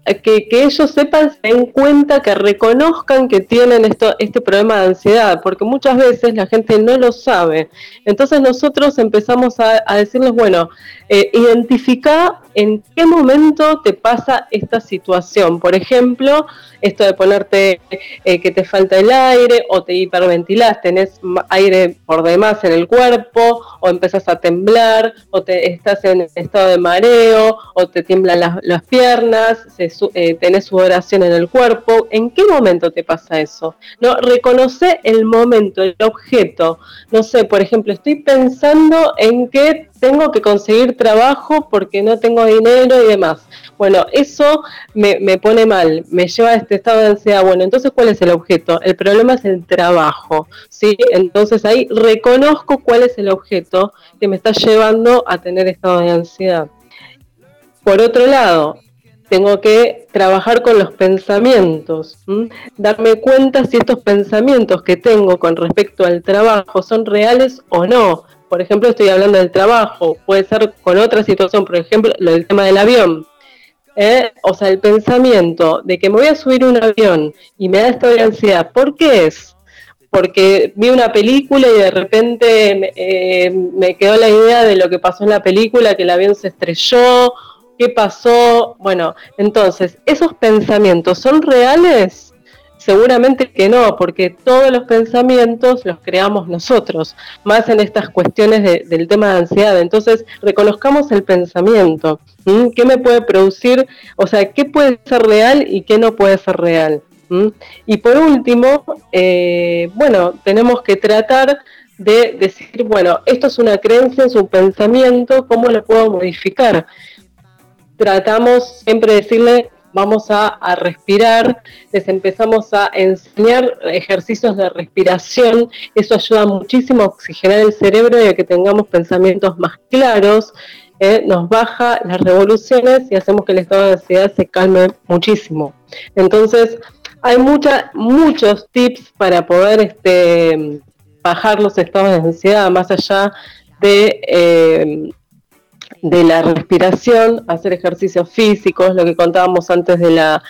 que, 0.05 0.47
ellos 0.51 0.91
sepan, 0.91 1.31
se 1.31 1.39
den 1.43 1.67
cuenta, 1.67 2.21
que 2.21 2.35
reconozcan 2.35 3.27
que 3.27 3.41
tienen 3.41 3.87
esto, 3.87 4.15
este 4.19 4.41
problema 4.41 4.81
de 4.81 4.87
ansiedad, 4.89 5.41
porque 5.43 5.65
muchas 5.65 5.97
veces 5.97 6.35
la 6.35 6.47
gente 6.47 6.79
no 6.79 6.99
lo 6.99 7.11
sabe. 7.11 7.71
Entonces 8.05 8.41
nosotros 8.41 8.99
empezamos 8.99 9.59
a, 9.61 9.83
decirles, 9.97 10.33
bueno, 10.33 10.69
eh, 11.09 11.31
identifica 11.33 12.41
en 12.55 12.83
qué 12.95 13.05
momento 13.05 13.81
te 13.83 13.93
pasa 13.93 14.47
esta 14.51 14.81
situación. 14.81 15.61
Por 15.61 15.75
ejemplo, 15.75 16.47
esto 16.81 17.05
de 17.05 17.15
ponerte 17.15 17.81
eh, 18.25 18.41
que 18.41 18.51
te 18.51 18.65
falta 18.65 18.99
el 18.99 19.11
aire 19.11 19.67
o 19.69 19.83
te 19.83 19.95
hiperventilás, 19.95 20.81
tenés 20.81 21.21
aire 21.49 21.97
por 22.07 22.23
demás 22.23 22.63
en 22.65 22.73
el 22.73 22.87
cuerpo 22.87 23.63
o 23.81 23.89
empezás 23.89 24.29
a 24.29 24.37
temblar 24.37 25.15
o 25.31 25.43
te 25.43 25.73
estás 25.73 26.05
en 26.05 26.27
estado 26.35 26.69
de 26.69 26.79
mareo 26.79 27.59
o 27.75 27.89
te 27.89 28.03
tiemblan 28.03 28.61
las, 28.63 28.83
piernas, 28.85 29.67
eh, 29.79 30.35
tenés 30.35 30.67
sudoración 30.67 31.23
en 31.23 31.33
el 31.33 31.49
cuerpo. 31.49 32.07
¿En 32.11 32.31
qué 32.31 32.45
momento 32.45 32.93
te 32.93 33.03
pasa 33.03 33.41
eso? 33.41 33.75
No, 34.01 34.15
reconoce 34.17 35.01
el 35.03 35.25
momento, 35.25 35.83
el 35.83 35.97
objeto. 36.03 36.79
No 37.11 37.23
sé, 37.23 37.45
por 37.45 37.61
ejemplo, 37.61 37.93
estoy 37.93 38.17
pensando 38.17 39.15
en 39.19 39.49
que 39.49 39.89
tengo 40.01 40.31
que 40.33 40.43
conseguir 40.43 40.97
trabajo 40.97 41.69
porque 41.71 42.03
no 42.03 42.19
tengo 42.19 42.45
dinero 42.45 43.03
y 43.03 43.09
demás. 43.09 43.47
Bueno, 43.77 44.07
eso 44.13 44.63
me, 44.95 45.39
pone 45.39 45.67
mal, 45.67 46.05
me 46.11 46.29
lleva 46.29 46.51
a 46.51 46.55
este 46.55 46.77
estado 46.77 47.01
de 47.01 47.07
ansiedad. 47.09 47.45
Bueno, 47.45 47.65
entonces, 47.65 47.91
¿cuál 47.95 48.09
es 48.09 48.23
el 48.23 48.31
objeto? 48.31 48.81
El 48.83 48.97
problema 48.97 49.35
es 49.35 49.45
el 49.45 49.65
trabajo, 49.65 50.47
¿sí? 50.69 50.97
Entonces 51.11 51.65
ahí 51.65 51.89
reconozco 51.91 52.79
cuál 52.79 53.03
es 53.03 53.19
el 53.19 53.29
objeto 53.31 53.93
que 54.21 54.29
me 54.29 54.37
está 54.37 54.53
llevando 54.53 55.25
a 55.27 55.39
tener 55.39 55.67
estado 55.67 56.01
de 56.01 56.11
ansiedad. 56.11 56.69
Por 57.83 58.01
otro 58.01 58.27
lado, 58.27 58.79
tengo 59.29 59.61
que 59.61 60.07
trabajar 60.13 60.63
con 60.63 60.79
los 60.79 60.93
pensamientos, 60.93 62.19
darme 62.77 63.17
cuenta 63.17 63.65
si 63.65 63.79
estos 63.79 64.01
pensamientos 64.01 64.83
que 64.83 64.97
tengo 64.97 65.39
con 65.39 65.57
respecto 65.57 66.05
al 66.05 66.23
trabajo 66.23 66.83
son 66.83 67.05
reales 67.05 67.63
o 67.69 67.87
no 67.87 68.25
por 68.55 68.63
ejemplo, 68.63 68.89
estoy 68.89 69.09
hablando 69.09 69.37
del 69.37 69.51
trabajo, 69.51 70.17
puede 70.27 70.45
ser 70.45 70.75
con 70.81 70.97
otra 70.97 71.25
situación, 71.25 71.65
por 71.65 71.75
ejemplo, 71.75 72.13
lo 72.21 72.31
del 72.31 72.47
tema 72.47 72.63
del 72.63 72.79
avión. 72.79 73.27
¿eh? 73.97 74.31
O 74.45 74.55
sea, 74.55 74.69
el 74.69 74.79
pensamiento 74.79 75.83
de 75.83 75.99
que 75.99 76.09
me 76.09 76.19
voy 76.19 76.29
a 76.29 76.37
subir 76.37 76.65
un 76.65 76.81
avión 76.81 77.35
y 77.59 77.69
me 77.69 77.79
da 77.79 77.89
esta 77.89 78.11
ansiedad, 78.23 78.71
¿por 78.71 78.95
qué 78.95 79.27
es? 79.27 79.57
Porque 80.09 80.73
vi 80.77 80.91
una 80.91 81.13
película 81.13 81.67
y 81.67 81.81
de 81.81 81.91
repente 81.91 82.93
eh, 82.95 83.51
me 83.51 83.97
quedó 83.97 84.15
la 84.19 84.29
idea 84.29 84.63
de 84.63 84.77
lo 84.77 84.89
que 84.89 85.01
pasó 85.01 85.25
en 85.25 85.31
la 85.31 85.43
película, 85.43 85.97
que 85.97 86.05
el 86.05 86.11
avión 86.11 86.37
se 86.37 86.47
estrelló, 86.47 87.35
qué 87.77 87.89
pasó. 87.89 88.77
Bueno, 88.79 89.17
entonces, 89.37 89.99
¿esos 90.07 90.33
pensamientos 90.35 91.19
son 91.19 91.43
reales? 91.43 92.34
Seguramente 92.85 93.51
que 93.51 93.71
no, 93.71 93.97
porque 93.97 94.29
todos 94.29 94.71
los 94.71 94.85
pensamientos 94.85 95.87
los 95.87 96.01
creamos 96.01 96.49
nosotros, 96.49 97.17
más 97.43 97.67
en 97.71 97.81
estas 97.81 98.11
cuestiones 98.11 98.87
del 98.87 99.09
tema 99.09 99.33
de 99.33 99.39
ansiedad. 99.39 99.81
Entonces, 99.81 100.27
reconozcamos 100.43 101.11
el 101.11 101.23
pensamiento. 101.23 102.21
¿Qué 102.77 102.85
me 102.85 102.99
puede 102.99 103.23
producir? 103.23 103.87
O 104.17 104.27
sea, 104.27 104.53
¿qué 104.53 104.67
puede 104.67 105.01
ser 105.07 105.23
real 105.23 105.65
y 105.67 105.81
qué 105.81 105.97
no 105.97 106.15
puede 106.15 106.37
ser 106.37 106.59
real? 106.59 107.03
Y 107.87 107.97
por 107.97 108.19
último, 108.19 108.85
eh, 109.13 109.91
bueno, 109.95 110.35
tenemos 110.45 110.83
que 110.83 110.97
tratar 110.97 111.61
de 111.97 112.37
decir, 112.39 112.85
bueno, 112.85 113.21
esto 113.25 113.47
es 113.47 113.59
una 113.59 113.79
creencia, 113.79 114.27
es 114.27 114.35
un 114.35 114.47
pensamiento, 114.47 115.47
¿cómo 115.47 115.69
lo 115.69 115.83
puedo 115.87 116.11
modificar? 116.11 116.87
Tratamos 117.97 118.81
siempre 118.81 119.15
de 119.15 119.23
decirle, 119.23 119.71
vamos 119.95 120.27
a, 120.31 120.59
respirar, 120.77 121.63
les 121.93 122.09
empezamos 122.09 122.75
a 122.75 122.91
enseñar 122.93 123.79
ejercicios 123.85 124.57
de 124.57 124.69
respiración, 124.69 125.71
eso 125.95 126.17
ayuda 126.17 126.47
muchísimo 126.47 127.03
a 127.03 127.07
oxigenar 127.07 127.61
el 127.61 127.73
cerebro 127.73 128.23
y 128.23 128.29
a 128.29 128.35
que 128.35 128.45
tengamos 128.45 128.89
pensamientos 128.89 129.59
más 129.59 129.79
claros, 129.91 130.53
¿eh? 130.99 131.23
nos 131.25 131.49
baja 131.49 132.01
las 132.05 132.21
revoluciones 132.21 133.11
y 133.11 133.15
hacemos 133.15 133.45
que 133.45 133.53
el 133.53 133.59
estado 133.59 133.87
de 133.87 133.93
ansiedad 133.93 134.33
se 134.35 134.47
calme 134.47 134.89
muchísimo. 135.07 135.73
Entonces, 136.17 136.79
hay 137.23 137.39
muchos 137.39 138.69
tips 138.71 139.13
para 139.17 139.47
poder 139.47 139.81
este, 139.81 140.81
bajar 141.23 141.61
los 141.61 141.79
estados 141.79 142.11
de 142.11 142.29
ansiedad, 142.29 142.71
más 142.71 142.91
allá 142.91 143.33
de... 143.81 144.21
Eh, 144.27 145.11
de 146.05 146.23
la 146.23 146.43
respiración, 146.43 147.47
hacer 147.49 147.73
ejercicios 147.73 148.29
físicos, 148.29 148.95
lo 148.95 149.07
que 149.07 149.17
contábamos 149.17 149.71
antes 149.71 149.99
de 149.99 150.11
la, 150.11 150.43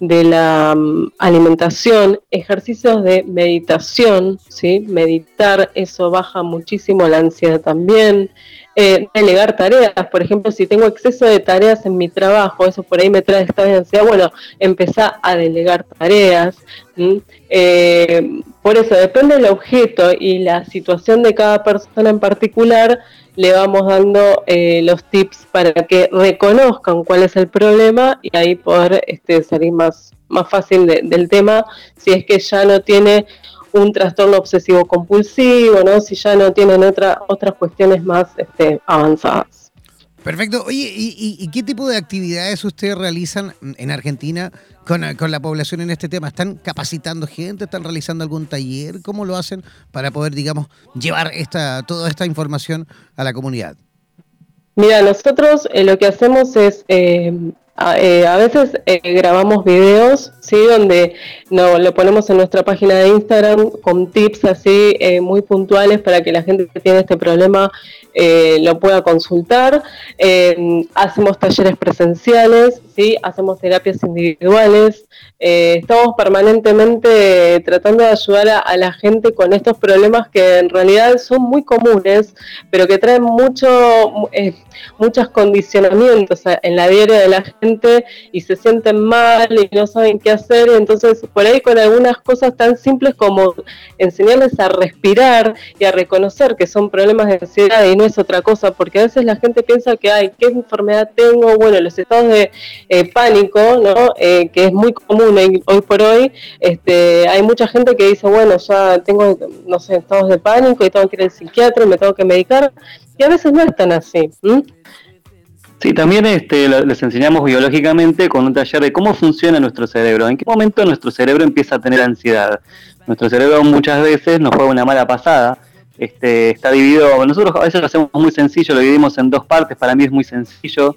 de 0.00 0.24
la 0.24 0.74
mm, 0.74 1.12
alimentación, 1.18 2.18
ejercicios 2.30 3.04
de 3.04 3.22
meditación, 3.24 4.38
¿sí? 4.48 4.80
meditar, 4.88 5.70
eso 5.74 6.10
baja 6.10 6.42
muchísimo 6.42 7.06
la 7.08 7.18
ansiedad 7.18 7.60
también. 7.60 8.30
Eh, 8.74 9.08
delegar 9.12 9.54
tareas, 9.54 9.92
por 10.10 10.22
ejemplo, 10.22 10.50
si 10.50 10.66
tengo 10.66 10.86
exceso 10.86 11.26
de 11.26 11.40
tareas 11.40 11.84
en 11.84 11.96
mi 11.98 12.08
trabajo, 12.08 12.66
eso 12.66 12.82
por 12.82 13.00
ahí 13.00 13.10
me 13.10 13.20
trae 13.20 13.42
esta 13.42 13.64
de 13.64 13.76
ansiedad, 13.76 14.06
bueno, 14.06 14.32
empezar 14.58 15.16
a 15.22 15.36
delegar 15.36 15.84
tareas. 15.84 16.56
Eh, 17.50 18.40
por 18.62 18.78
eso, 18.78 18.94
depende 18.94 19.34
del 19.34 19.46
objeto 19.46 20.12
y 20.18 20.38
la 20.38 20.64
situación 20.64 21.22
de 21.22 21.34
cada 21.34 21.62
persona 21.62 22.08
en 22.08 22.18
particular, 22.18 23.00
le 23.34 23.52
vamos 23.52 23.86
dando 23.86 24.42
eh, 24.46 24.80
los 24.82 25.04
tips 25.04 25.46
para 25.50 25.72
que 25.72 26.08
reconozcan 26.12 27.04
cuál 27.04 27.22
es 27.22 27.36
el 27.36 27.48
problema 27.48 28.18
y 28.22 28.34
ahí 28.36 28.54
poder 28.54 29.02
este, 29.06 29.42
salir 29.42 29.72
más, 29.72 30.12
más 30.28 30.48
fácil 30.48 30.86
del 30.86 31.28
tema 31.28 31.64
si 31.96 32.10
es 32.10 32.26
que 32.26 32.38
ya 32.38 32.64
no 32.64 32.80
tiene 32.80 33.26
un 33.72 33.92
trastorno 33.92 34.36
obsesivo 34.36 34.86
compulsivo, 34.86 35.82
¿no? 35.84 36.00
si 36.00 36.14
ya 36.14 36.36
no 36.36 36.52
tienen 36.52 36.82
otra, 36.82 37.20
otras 37.28 37.54
cuestiones 37.54 38.02
más 38.04 38.28
este, 38.36 38.80
avanzadas. 38.86 39.62
Perfecto. 40.22 40.64
Oye, 40.66 40.92
¿y, 40.94 41.48
qué 41.48 41.62
tipo 41.62 41.88
de 41.88 41.96
actividades 41.96 42.64
ustedes 42.64 42.96
realizan 42.96 43.54
en 43.60 43.90
Argentina 43.90 44.52
con, 44.86 45.00
la 45.00 45.40
población 45.40 45.80
en 45.80 45.90
este 45.90 46.08
tema? 46.08 46.28
¿Están 46.28 46.54
capacitando 46.56 47.26
gente? 47.26 47.64
¿Están 47.64 47.82
realizando 47.82 48.22
algún 48.22 48.46
taller? 48.46 49.02
¿Cómo 49.02 49.24
lo 49.24 49.36
hacen 49.36 49.64
para 49.90 50.12
poder, 50.12 50.32
digamos, 50.34 50.68
llevar 50.94 51.32
esta, 51.34 51.82
toda 51.82 52.08
esta 52.08 52.24
información 52.24 52.86
a 53.16 53.24
la 53.24 53.32
comunidad? 53.32 53.76
Mira, 54.76 55.02
nosotros 55.02 55.68
eh, 55.72 55.82
lo 55.82 55.98
que 55.98 56.06
hacemos 56.06 56.54
es, 56.54 56.84
eh, 56.86 57.32
a, 57.74 57.98
eh, 57.98 58.24
veces 58.38 58.80
grabamos 59.02 59.64
videos 59.64 60.32
¿sí? 60.42 60.56
donde 60.66 61.14
no, 61.48 61.78
lo 61.78 61.94
ponemos 61.94 62.28
en 62.28 62.36
nuestra 62.36 62.62
página 62.62 62.94
de 62.94 63.08
Instagram 63.08 63.70
con 63.80 64.10
tips 64.10 64.44
así 64.44 64.96
eh, 65.00 65.20
muy 65.20 65.40
puntuales 65.40 66.00
para 66.00 66.20
que 66.22 66.32
la 66.32 66.42
gente 66.42 66.66
que 66.66 66.80
tiene 66.80 66.98
este 66.98 67.16
problema 67.16 67.70
eh, 68.14 68.58
lo 68.60 68.78
pueda 68.78 69.02
consultar. 69.02 69.82
Eh, 70.18 70.84
hacemos 70.94 71.38
talleres 71.38 71.76
presenciales, 71.78 72.82
¿sí? 72.94 73.16
hacemos 73.22 73.58
terapias 73.58 74.02
individuales. 74.02 75.06
Eh, 75.38 75.78
estamos 75.80 76.14
permanentemente 76.16 77.60
tratando 77.60 78.04
de 78.04 78.10
ayudar 78.10 78.62
a, 78.64 78.76
la 78.76 78.92
gente 78.92 79.32
con 79.34 79.52
estos 79.52 79.78
problemas 79.78 80.28
que 80.28 80.58
en 80.58 80.68
realidad 80.68 81.18
son 81.18 81.42
muy 81.42 81.64
comunes, 81.64 82.34
pero 82.70 82.86
que 82.86 82.98
traen 82.98 83.22
mucho, 83.22 84.28
muchos 84.98 85.28
condicionamientos 85.28 86.42
en 86.44 86.76
la 86.76 86.88
diaria 86.88 87.18
de 87.18 87.28
la 87.28 87.42
gente 87.60 88.04
y 88.30 88.40
se 88.40 88.56
sienten 88.56 89.00
mal 89.00 89.48
y 89.52 89.74
no 89.74 89.86
saben 89.86 90.18
qué 90.18 90.31
hacer. 90.32 90.68
Entonces, 90.70 91.22
por 91.32 91.46
ahí 91.46 91.60
con 91.60 91.78
algunas 91.78 92.18
cosas 92.18 92.56
tan 92.56 92.76
simples 92.76 93.14
como 93.14 93.54
enseñarles 93.98 94.58
a 94.58 94.68
respirar 94.68 95.54
y 95.78 95.84
a 95.84 95.92
reconocer 95.92 96.56
que 96.56 96.66
son 96.66 96.90
problemas 96.90 97.28
de 97.28 97.38
ansiedad 97.40 97.84
y 97.84 97.96
no 97.96 98.04
es 98.04 98.18
otra 98.18 98.42
cosa, 98.42 98.72
porque 98.72 99.00
a 99.00 99.04
veces 99.04 99.24
la 99.24 99.36
gente 99.36 99.62
piensa 99.62 99.96
que, 99.96 100.10
ay, 100.10 100.32
¿qué 100.38 100.46
enfermedad 100.46 101.10
tengo? 101.14 101.56
Bueno, 101.56 101.80
los 101.80 101.98
estados 101.98 102.28
de 102.28 102.50
eh, 102.88 103.12
pánico, 103.12 103.60
¿no? 103.82 104.14
Eh, 104.16 104.48
que 104.52 104.66
es 104.66 104.72
muy 104.72 104.92
común 104.92 105.36
hoy, 105.36 105.62
hoy, 105.66 105.80
por 105.80 106.02
hoy, 106.02 106.32
este, 106.60 107.28
hay 107.28 107.42
mucha 107.42 107.66
gente 107.66 107.96
que 107.96 108.08
dice, 108.08 108.26
bueno, 108.26 108.56
ya 108.56 108.98
tengo, 108.98 109.38
no 109.66 109.78
sé, 109.78 109.96
estados 109.96 110.28
de 110.28 110.38
pánico 110.38 110.84
y 110.84 110.90
tengo 110.90 111.08
que 111.08 111.16
ir 111.16 111.22
al 111.22 111.30
psiquiatra, 111.30 111.86
me 111.86 111.98
tengo 111.98 112.14
que 112.14 112.24
medicar, 112.24 112.72
y 113.18 113.22
a 113.22 113.28
veces 113.28 113.52
no 113.52 113.62
es 113.62 113.74
tan 113.76 113.92
así. 113.92 114.30
Sí, 115.82 115.92
también 115.92 116.24
este, 116.26 116.68
les 116.68 117.02
enseñamos 117.02 117.42
biológicamente 117.42 118.28
con 118.28 118.46
un 118.46 118.54
taller 118.54 118.80
de 118.80 118.92
cómo 118.92 119.14
funciona 119.14 119.58
nuestro 119.58 119.88
cerebro, 119.88 120.28
en 120.28 120.36
qué 120.36 120.44
momento 120.46 120.84
nuestro 120.84 121.10
cerebro 121.10 121.42
empieza 121.42 121.74
a 121.74 121.80
tener 121.80 122.00
ansiedad. 122.00 122.60
Nuestro 123.08 123.28
cerebro 123.28 123.64
muchas 123.64 124.00
veces 124.00 124.38
nos 124.38 124.54
juega 124.54 124.70
una 124.70 124.84
mala 124.84 125.08
pasada, 125.08 125.58
este, 125.98 126.50
está 126.50 126.70
dividido, 126.70 127.26
nosotros 127.26 127.56
a 127.56 127.64
veces 127.64 127.80
lo 127.80 127.86
hacemos 127.88 128.10
muy 128.12 128.30
sencillo, 128.30 128.76
lo 128.76 128.80
dividimos 128.80 129.18
en 129.18 129.28
dos 129.28 129.44
partes, 129.44 129.76
para 129.76 129.96
mí 129.96 130.04
es 130.04 130.12
muy 130.12 130.22
sencillo. 130.22 130.94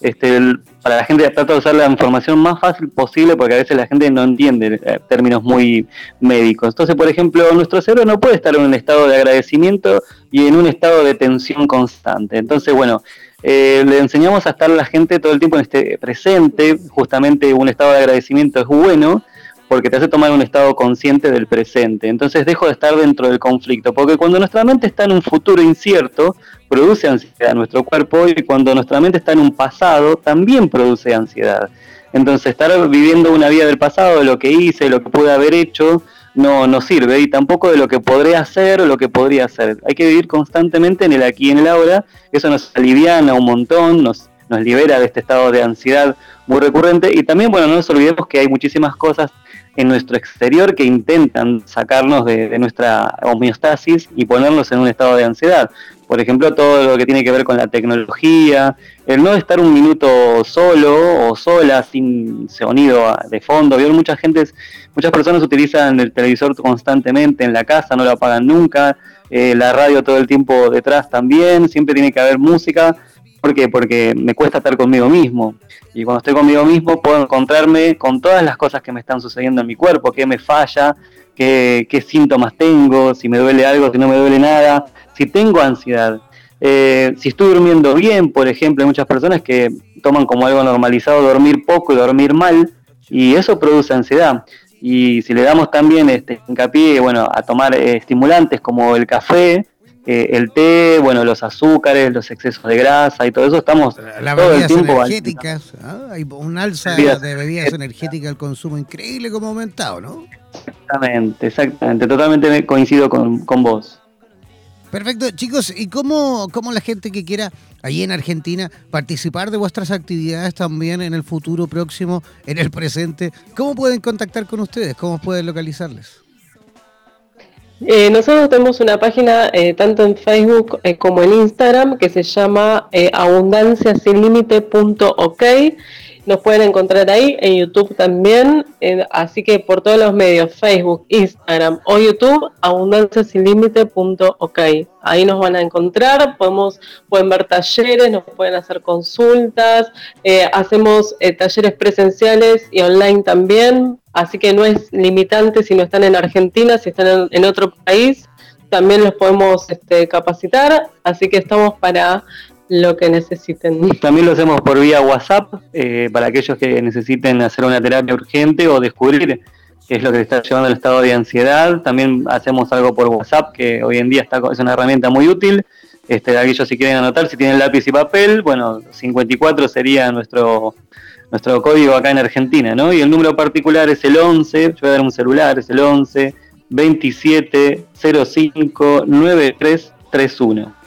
Este, 0.00 0.36
el, 0.36 0.60
para 0.80 0.98
la 0.98 1.04
gente 1.04 1.28
trata 1.30 1.54
de 1.54 1.58
usar 1.58 1.74
la 1.74 1.86
información 1.86 2.38
más 2.38 2.60
fácil 2.60 2.88
posible 2.88 3.36
porque 3.36 3.54
a 3.54 3.58
veces 3.58 3.76
la 3.76 3.88
gente 3.88 4.08
no 4.12 4.22
entiende 4.22 4.80
eh, 4.84 5.00
términos 5.08 5.42
muy 5.42 5.88
médicos. 6.20 6.68
Entonces, 6.68 6.94
por 6.94 7.08
ejemplo, 7.08 7.42
nuestro 7.52 7.82
cerebro 7.82 8.04
no 8.04 8.20
puede 8.20 8.36
estar 8.36 8.54
en 8.54 8.62
un 8.62 8.74
estado 8.74 9.08
de 9.08 9.16
agradecimiento 9.16 10.00
y 10.30 10.46
en 10.46 10.54
un 10.54 10.68
estado 10.68 11.02
de 11.02 11.14
tensión 11.14 11.66
constante. 11.66 12.38
Entonces, 12.38 12.72
bueno, 12.72 13.02
eh, 13.42 13.84
le 13.86 13.98
enseñamos 13.98 14.46
a 14.46 14.50
estar 14.50 14.68
la 14.68 14.84
gente 14.84 15.20
todo 15.20 15.32
el 15.32 15.38
tiempo 15.38 15.56
en 15.56 15.62
este 15.62 15.96
presente, 15.98 16.78
justamente 16.90 17.54
un 17.54 17.68
estado 17.68 17.92
de 17.92 17.98
agradecimiento 17.98 18.60
es 18.60 18.66
bueno, 18.66 19.22
porque 19.68 19.90
te 19.90 19.98
hace 19.98 20.08
tomar 20.08 20.32
un 20.32 20.42
estado 20.42 20.74
consciente 20.74 21.30
del 21.30 21.46
presente. 21.46 22.08
Entonces 22.08 22.44
dejo 22.46 22.66
de 22.66 22.72
estar 22.72 22.96
dentro 22.96 23.28
del 23.28 23.38
conflicto, 23.38 23.92
porque 23.92 24.16
cuando 24.16 24.38
nuestra 24.38 24.64
mente 24.64 24.86
está 24.86 25.04
en 25.04 25.12
un 25.12 25.22
futuro 25.22 25.62
incierto, 25.62 26.34
produce 26.68 27.06
ansiedad 27.06 27.52
en 27.52 27.58
nuestro 27.58 27.84
cuerpo 27.84 28.26
y 28.26 28.42
cuando 28.42 28.74
nuestra 28.74 29.00
mente 29.00 29.18
está 29.18 29.32
en 29.32 29.40
un 29.40 29.54
pasado, 29.54 30.16
también 30.16 30.68
produce 30.68 31.14
ansiedad. 31.14 31.68
Entonces 32.12 32.50
estar 32.50 32.88
viviendo 32.88 33.32
una 33.32 33.48
vida 33.50 33.66
del 33.66 33.78
pasado, 33.78 34.18
de 34.18 34.24
lo 34.24 34.38
que 34.38 34.50
hice, 34.50 34.88
lo 34.88 35.02
que 35.02 35.10
pude 35.10 35.30
haber 35.30 35.54
hecho, 35.54 36.02
no, 36.38 36.68
no 36.68 36.80
sirve 36.80 37.18
y 37.18 37.26
tampoco 37.28 37.68
de 37.68 37.76
lo 37.76 37.88
que 37.88 37.98
podré 37.98 38.36
hacer 38.36 38.80
o 38.80 38.86
lo 38.86 38.96
que 38.96 39.08
podría 39.08 39.46
hacer. 39.46 39.78
Hay 39.84 39.96
que 39.96 40.06
vivir 40.06 40.28
constantemente 40.28 41.04
en 41.04 41.12
el 41.12 41.24
aquí 41.24 41.48
y 41.48 41.50
en 41.50 41.58
el 41.58 41.66
ahora, 41.66 42.04
eso 42.30 42.48
nos 42.48 42.70
aliviana 42.76 43.34
un 43.34 43.44
montón, 43.44 44.04
nos, 44.04 44.30
nos 44.48 44.60
libera 44.60 45.00
de 45.00 45.06
este 45.06 45.18
estado 45.18 45.50
de 45.50 45.64
ansiedad 45.64 46.16
muy 46.46 46.60
recurrente 46.60 47.10
y 47.12 47.24
también, 47.24 47.50
bueno, 47.50 47.66
no 47.66 47.74
nos 47.74 47.90
olvidemos 47.90 48.28
que 48.28 48.38
hay 48.38 48.46
muchísimas 48.46 48.94
cosas 48.94 49.32
en 49.74 49.88
nuestro 49.88 50.16
exterior 50.16 50.76
que 50.76 50.84
intentan 50.84 51.62
sacarnos 51.66 52.24
de, 52.24 52.48
de, 52.48 52.58
nuestra 52.58 53.16
homeostasis 53.22 54.08
y 54.14 54.24
ponernos 54.24 54.70
en 54.70 54.78
un 54.78 54.88
estado 54.88 55.16
de 55.16 55.24
ansiedad. 55.24 55.70
Por 56.08 56.20
ejemplo, 56.20 56.54
todo 56.54 56.84
lo 56.84 56.96
que 56.96 57.04
tiene 57.04 57.22
que 57.22 57.30
ver 57.30 57.44
con 57.44 57.58
la 57.58 57.66
tecnología, 57.66 58.76
el 59.06 59.22
no 59.22 59.34
estar 59.34 59.60
un 59.60 59.74
minuto 59.74 60.42
solo 60.42 61.28
o 61.28 61.36
sola 61.36 61.82
sin 61.82 62.48
sonido 62.48 63.14
de 63.28 63.40
fondo. 63.42 63.76
Vieron 63.76 63.94
mucha 63.94 64.16
gente, 64.16 64.48
muchas 64.98 65.12
personas 65.12 65.40
utilizan 65.44 66.00
el 66.00 66.10
televisor 66.10 66.56
constantemente 66.56 67.44
en 67.44 67.52
la 67.52 67.62
casa, 67.62 67.94
no 67.94 68.02
lo 68.02 68.10
apagan 68.10 68.44
nunca, 68.44 68.98
eh, 69.30 69.54
la 69.54 69.72
radio 69.72 70.02
todo 70.02 70.16
el 70.16 70.26
tiempo 70.26 70.70
detrás 70.70 71.08
también, 71.08 71.68
siempre 71.68 71.94
tiene 71.94 72.10
que 72.10 72.18
haber 72.18 72.36
música. 72.36 72.96
¿Por 73.40 73.54
qué? 73.54 73.68
Porque 73.68 74.12
me 74.16 74.34
cuesta 74.34 74.58
estar 74.58 74.76
conmigo 74.76 75.08
mismo. 75.08 75.54
Y 75.94 76.02
cuando 76.02 76.18
estoy 76.18 76.34
conmigo 76.34 76.64
mismo 76.64 77.00
puedo 77.00 77.22
encontrarme 77.22 77.96
con 77.96 78.20
todas 78.20 78.42
las 78.42 78.56
cosas 78.56 78.82
que 78.82 78.90
me 78.90 78.98
están 78.98 79.20
sucediendo 79.20 79.60
en 79.60 79.68
mi 79.68 79.76
cuerpo, 79.76 80.10
qué 80.10 80.26
me 80.26 80.36
falla, 80.36 80.96
qué, 81.32 81.86
qué 81.88 82.00
síntomas 82.00 82.56
tengo, 82.56 83.14
si 83.14 83.28
me 83.28 83.38
duele 83.38 83.64
algo, 83.64 83.92
si 83.92 83.98
no 83.98 84.08
me 84.08 84.16
duele 84.16 84.40
nada, 84.40 84.84
si 85.16 85.26
tengo 85.26 85.60
ansiedad. 85.60 86.20
Eh, 86.60 87.14
si 87.18 87.28
estoy 87.28 87.54
durmiendo 87.54 87.94
bien, 87.94 88.32
por 88.32 88.48
ejemplo, 88.48 88.82
hay 88.82 88.88
muchas 88.88 89.06
personas 89.06 89.42
que 89.42 89.68
toman 90.02 90.26
como 90.26 90.44
algo 90.44 90.64
normalizado 90.64 91.22
dormir 91.22 91.64
poco 91.64 91.92
y 91.92 91.96
dormir 91.96 92.34
mal, 92.34 92.74
y 93.10 93.36
eso 93.36 93.58
produce 93.60 93.94
ansiedad. 93.94 94.44
Y 94.80 95.22
si 95.22 95.34
le 95.34 95.42
damos 95.42 95.70
también 95.70 96.08
este 96.10 96.40
hincapié 96.48 97.00
bueno, 97.00 97.28
a 97.32 97.42
tomar 97.42 97.74
eh, 97.74 97.96
estimulantes 97.96 98.60
como 98.60 98.94
el 98.96 99.06
café, 99.06 99.66
eh, 100.06 100.30
el 100.32 100.52
té, 100.52 100.98
bueno, 101.02 101.24
los 101.24 101.42
azúcares, 101.42 102.12
los 102.12 102.30
excesos 102.30 102.62
de 102.64 102.76
grasa 102.76 103.26
y 103.26 103.32
todo 103.32 103.46
eso, 103.46 103.58
estamos 103.58 103.96
Las 104.22 104.36
todo 104.36 104.54
el 104.54 104.66
tiempo 104.66 104.92
energéticas, 105.04 105.72
¿ah? 105.82 106.08
hay 106.12 106.24
un 106.30 106.56
alza 106.56 106.94
Bebidas 106.96 107.20
de 107.20 107.34
bebidas 107.34 107.72
energéticas, 107.72 108.30
el 108.30 108.36
consumo 108.36 108.78
increíble 108.78 109.30
como 109.30 109.46
ha 109.46 109.50
aumentado, 109.50 110.00
¿no? 110.00 110.24
Exactamente, 110.54 111.48
exactamente, 111.48 112.06
totalmente 112.06 112.48
me- 112.48 112.64
coincido 112.64 113.10
con, 113.10 113.44
con 113.44 113.62
vos. 113.62 114.00
Perfecto, 114.90 115.30
chicos, 115.32 115.74
¿y 115.76 115.88
cómo, 115.88 116.48
cómo 116.50 116.72
la 116.72 116.80
gente 116.80 117.10
que 117.10 117.22
quiera 117.22 117.52
allí 117.82 118.02
en 118.02 118.12
Argentina 118.12 118.70
participar 118.90 119.50
de 119.50 119.56
vuestras 119.56 119.90
actividades 119.90 120.54
también 120.54 121.02
en 121.02 121.14
el 121.14 121.22
futuro 121.22 121.66
próximo, 121.66 122.22
en 122.46 122.58
el 122.58 122.70
presente, 122.70 123.32
cómo 123.56 123.74
pueden 123.74 124.00
contactar 124.00 124.46
con 124.46 124.60
ustedes? 124.60 124.94
¿Cómo 124.94 125.18
pueden 125.18 125.46
localizarles? 125.46 126.28
Eh, 127.80 128.10
nosotros 128.10 128.48
tenemos 128.48 128.80
una 128.80 128.98
página 128.98 129.50
eh, 129.52 129.72
tanto 129.72 130.04
en 130.04 130.16
Facebook 130.16 130.80
eh, 130.82 130.98
como 130.98 131.22
en 131.22 131.32
Instagram 131.32 131.96
que 131.96 132.08
se 132.08 132.24
llama 132.24 132.88
eh, 132.90 133.08
abundanciasinlimite.ok. 133.12 135.42
Nos 136.28 136.40
pueden 136.40 136.60
encontrar 136.60 137.08
ahí, 137.08 137.38
en 137.40 137.56
YouTube 137.56 137.96
también, 137.96 138.66
así 139.10 139.42
que 139.42 139.60
por 139.60 139.80
todos 139.80 139.96
los 139.96 140.12
medios, 140.12 140.54
Facebook, 140.54 141.06
Instagram 141.08 141.80
o 141.86 141.96
YouTube, 141.96 142.52
abundanciasinlimite.ok. 142.60 144.58
Ahí 145.00 145.24
nos 145.24 145.40
van 145.40 145.56
a 145.56 145.62
encontrar, 145.62 146.36
podemos, 146.36 146.80
pueden 147.08 147.30
ver 147.30 147.44
talleres, 147.44 148.10
nos 148.10 148.24
pueden 148.24 148.56
hacer 148.56 148.82
consultas, 148.82 149.90
eh, 150.22 150.50
hacemos 150.52 151.16
eh, 151.20 151.32
talleres 151.32 151.72
presenciales 151.72 152.68
y 152.70 152.82
online 152.82 153.22
también, 153.22 153.98
así 154.12 154.38
que 154.38 154.52
no 154.52 154.66
es 154.66 154.92
limitante 154.92 155.62
si 155.62 155.74
no 155.74 155.82
están 155.82 156.04
en 156.04 156.14
Argentina, 156.14 156.76
si 156.76 156.90
están 156.90 157.06
en, 157.06 157.28
en 157.30 157.46
otro 157.46 157.72
país, 157.72 158.28
también 158.68 159.02
los 159.02 159.14
podemos 159.14 159.70
este, 159.70 160.06
capacitar, 160.06 160.90
así 161.02 161.30
que 161.30 161.38
estamos 161.38 161.78
para 161.80 162.22
lo 162.68 162.96
que 162.96 163.08
necesiten. 163.08 163.88
También 164.00 164.26
lo 164.26 164.32
hacemos 164.32 164.60
por 164.60 164.78
vía 164.80 165.00
WhatsApp, 165.00 165.54
eh, 165.72 166.08
para 166.12 166.26
aquellos 166.26 166.58
que 166.58 166.80
necesiten 166.82 167.40
hacer 167.42 167.64
una 167.64 167.80
terapia 167.80 168.14
urgente 168.14 168.68
o 168.68 168.80
descubrir 168.80 169.42
qué 169.86 169.94
es 169.94 170.02
lo 170.02 170.12
que 170.12 170.20
está 170.20 170.42
llevando 170.42 170.66
al 170.66 170.74
estado 170.74 171.00
de 171.00 171.12
ansiedad. 171.12 171.80
También 171.82 172.24
hacemos 172.28 172.70
algo 172.72 172.94
por 172.94 173.08
WhatsApp, 173.08 173.52
que 173.52 173.82
hoy 173.82 173.98
en 173.98 174.10
día 174.10 174.22
está, 174.22 174.40
es 174.52 174.58
una 174.58 174.74
herramienta 174.74 175.10
muy 175.10 175.28
útil. 175.28 175.64
Este, 176.08 176.36
aquellos 176.38 176.66
si 176.66 176.78
quieren 176.78 176.96
anotar, 176.96 177.28
si 177.28 177.36
tienen 177.36 177.58
lápiz 177.58 177.86
y 177.86 177.92
papel, 177.92 178.42
bueno, 178.42 178.80
54 178.90 179.68
sería 179.68 180.10
nuestro, 180.10 180.74
nuestro 181.30 181.60
código 181.60 181.94
acá 181.94 182.10
en 182.10 182.18
Argentina, 182.18 182.74
¿no? 182.74 182.92
Y 182.92 183.02
el 183.02 183.10
número 183.10 183.36
particular 183.36 183.90
es 183.90 184.02
el 184.04 184.16
11, 184.16 184.68
yo 184.68 184.74
voy 184.80 184.88
a 184.88 184.92
dar 184.92 185.00
un 185.02 185.12
celular, 185.12 185.58
es 185.58 185.68
el 185.68 185.80
11 185.80 186.34
27 186.70 187.84
05 187.94 189.04
9331. 189.06 190.77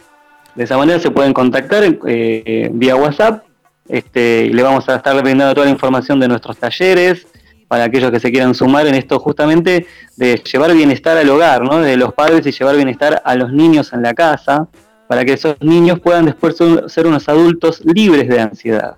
De 0.55 0.63
esa 0.65 0.77
manera 0.77 0.99
se 0.99 1.11
pueden 1.11 1.33
contactar 1.33 1.83
eh, 2.07 2.69
vía 2.73 2.95
WhatsApp 2.95 3.43
este, 3.87 4.45
y 4.45 4.53
le 4.53 4.63
vamos 4.63 4.87
a 4.89 4.95
estar 4.97 5.21
brindando 5.23 5.53
toda 5.53 5.65
la 5.65 5.71
información 5.71 6.19
de 6.19 6.27
nuestros 6.27 6.57
talleres 6.57 7.25
para 7.67 7.85
aquellos 7.85 8.11
que 8.11 8.19
se 8.19 8.31
quieran 8.31 8.53
sumar 8.53 8.85
en 8.87 8.95
esto 8.95 9.17
justamente 9.19 9.87
de 10.17 10.41
llevar 10.51 10.73
bienestar 10.73 11.17
al 11.17 11.29
hogar, 11.29 11.61
¿no? 11.63 11.79
de 11.79 11.95
los 11.95 12.13
padres 12.13 12.45
y 12.45 12.51
llevar 12.51 12.75
bienestar 12.75 13.21
a 13.23 13.35
los 13.35 13.51
niños 13.53 13.93
en 13.93 14.01
la 14.01 14.13
casa, 14.13 14.67
para 15.07 15.23
que 15.25 15.33
esos 15.33 15.55
niños 15.61 15.99
puedan 16.01 16.25
después 16.25 16.57
ser- 16.57 16.89
ser 16.89 17.07
unos 17.07 17.27
adultos 17.29 17.81
libres 17.85 18.27
de 18.27 18.41
ansiedad. 18.41 18.95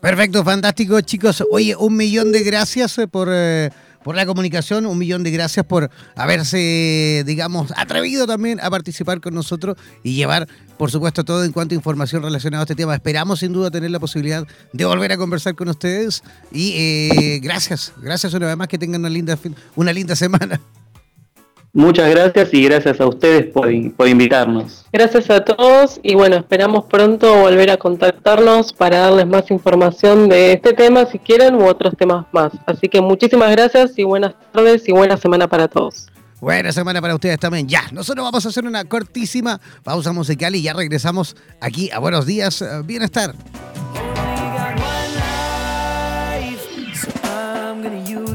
Perfecto, 0.00 0.44
fantástico, 0.44 1.00
chicos. 1.00 1.42
Oye, 1.50 1.74
un 1.76 1.96
millón 1.96 2.30
de 2.30 2.44
gracias 2.44 2.96
eh, 2.98 3.08
por, 3.08 3.28
eh, 3.32 3.70
por 4.08 4.16
la 4.16 4.24
comunicación, 4.24 4.86
un 4.86 4.96
millón 4.96 5.22
de 5.22 5.30
gracias 5.30 5.66
por 5.66 5.90
haberse, 6.16 7.24
digamos, 7.26 7.74
atrevido 7.76 8.26
también 8.26 8.58
a 8.62 8.70
participar 8.70 9.20
con 9.20 9.34
nosotros 9.34 9.76
y 10.02 10.14
llevar, 10.14 10.48
por 10.78 10.90
supuesto, 10.90 11.26
todo 11.26 11.44
en 11.44 11.52
cuanto 11.52 11.74
a 11.74 11.76
información 11.76 12.22
relacionada 12.22 12.62
a 12.62 12.64
este 12.64 12.74
tema. 12.74 12.94
Esperamos 12.94 13.40
sin 13.40 13.52
duda 13.52 13.70
tener 13.70 13.90
la 13.90 14.00
posibilidad 14.00 14.46
de 14.72 14.84
volver 14.86 15.12
a 15.12 15.18
conversar 15.18 15.54
con 15.54 15.68
ustedes 15.68 16.22
y 16.50 16.72
eh, 16.74 17.40
gracias, 17.42 17.92
gracias 18.00 18.32
una 18.32 18.46
vez 18.46 18.56
más 18.56 18.68
que 18.68 18.78
tengan 18.78 19.02
una 19.02 19.10
linda, 19.10 19.38
una 19.76 19.92
linda 19.92 20.16
semana. 20.16 20.58
Muchas 21.72 22.10
gracias 22.10 22.52
y 22.54 22.64
gracias 22.64 23.00
a 23.00 23.06
ustedes 23.06 23.46
por, 23.52 23.68
por, 23.92 24.08
invitarnos. 24.08 24.86
Gracias 24.92 25.30
a 25.30 25.44
todos 25.44 26.00
y 26.02 26.14
bueno, 26.14 26.36
esperamos 26.36 26.86
pronto 26.86 27.40
volver 27.40 27.70
a 27.70 27.76
contactarnos 27.76 28.72
para 28.72 28.98
darles 28.98 29.26
más 29.26 29.50
información 29.50 30.28
de 30.28 30.54
este 30.54 30.72
tema 30.72 31.04
si 31.06 31.18
quieren 31.18 31.54
u 31.54 31.66
otros 31.66 31.94
temas 31.96 32.26
más. 32.32 32.52
Así 32.66 32.88
que 32.88 33.00
muchísimas 33.00 33.50
gracias 33.50 33.98
y 33.98 34.04
buenas 34.04 34.34
tardes 34.52 34.88
y 34.88 34.92
buena 34.92 35.16
semana 35.16 35.46
para 35.46 35.68
todos. 35.68 36.08
Buena 36.40 36.72
semana 36.72 37.00
para 37.00 37.14
ustedes 37.14 37.38
también. 37.38 37.68
Ya, 37.68 37.82
nosotros 37.92 38.24
vamos 38.24 38.46
a 38.46 38.48
hacer 38.48 38.64
una 38.64 38.84
cortísima 38.84 39.60
pausa 39.82 40.12
musical 40.12 40.54
y 40.54 40.62
ya 40.62 40.72
regresamos 40.72 41.36
aquí 41.60 41.90
a 41.90 41.98
Buenos 41.98 42.26
Días, 42.26 42.62
eh, 42.62 42.82
Bienestar. 42.84 43.34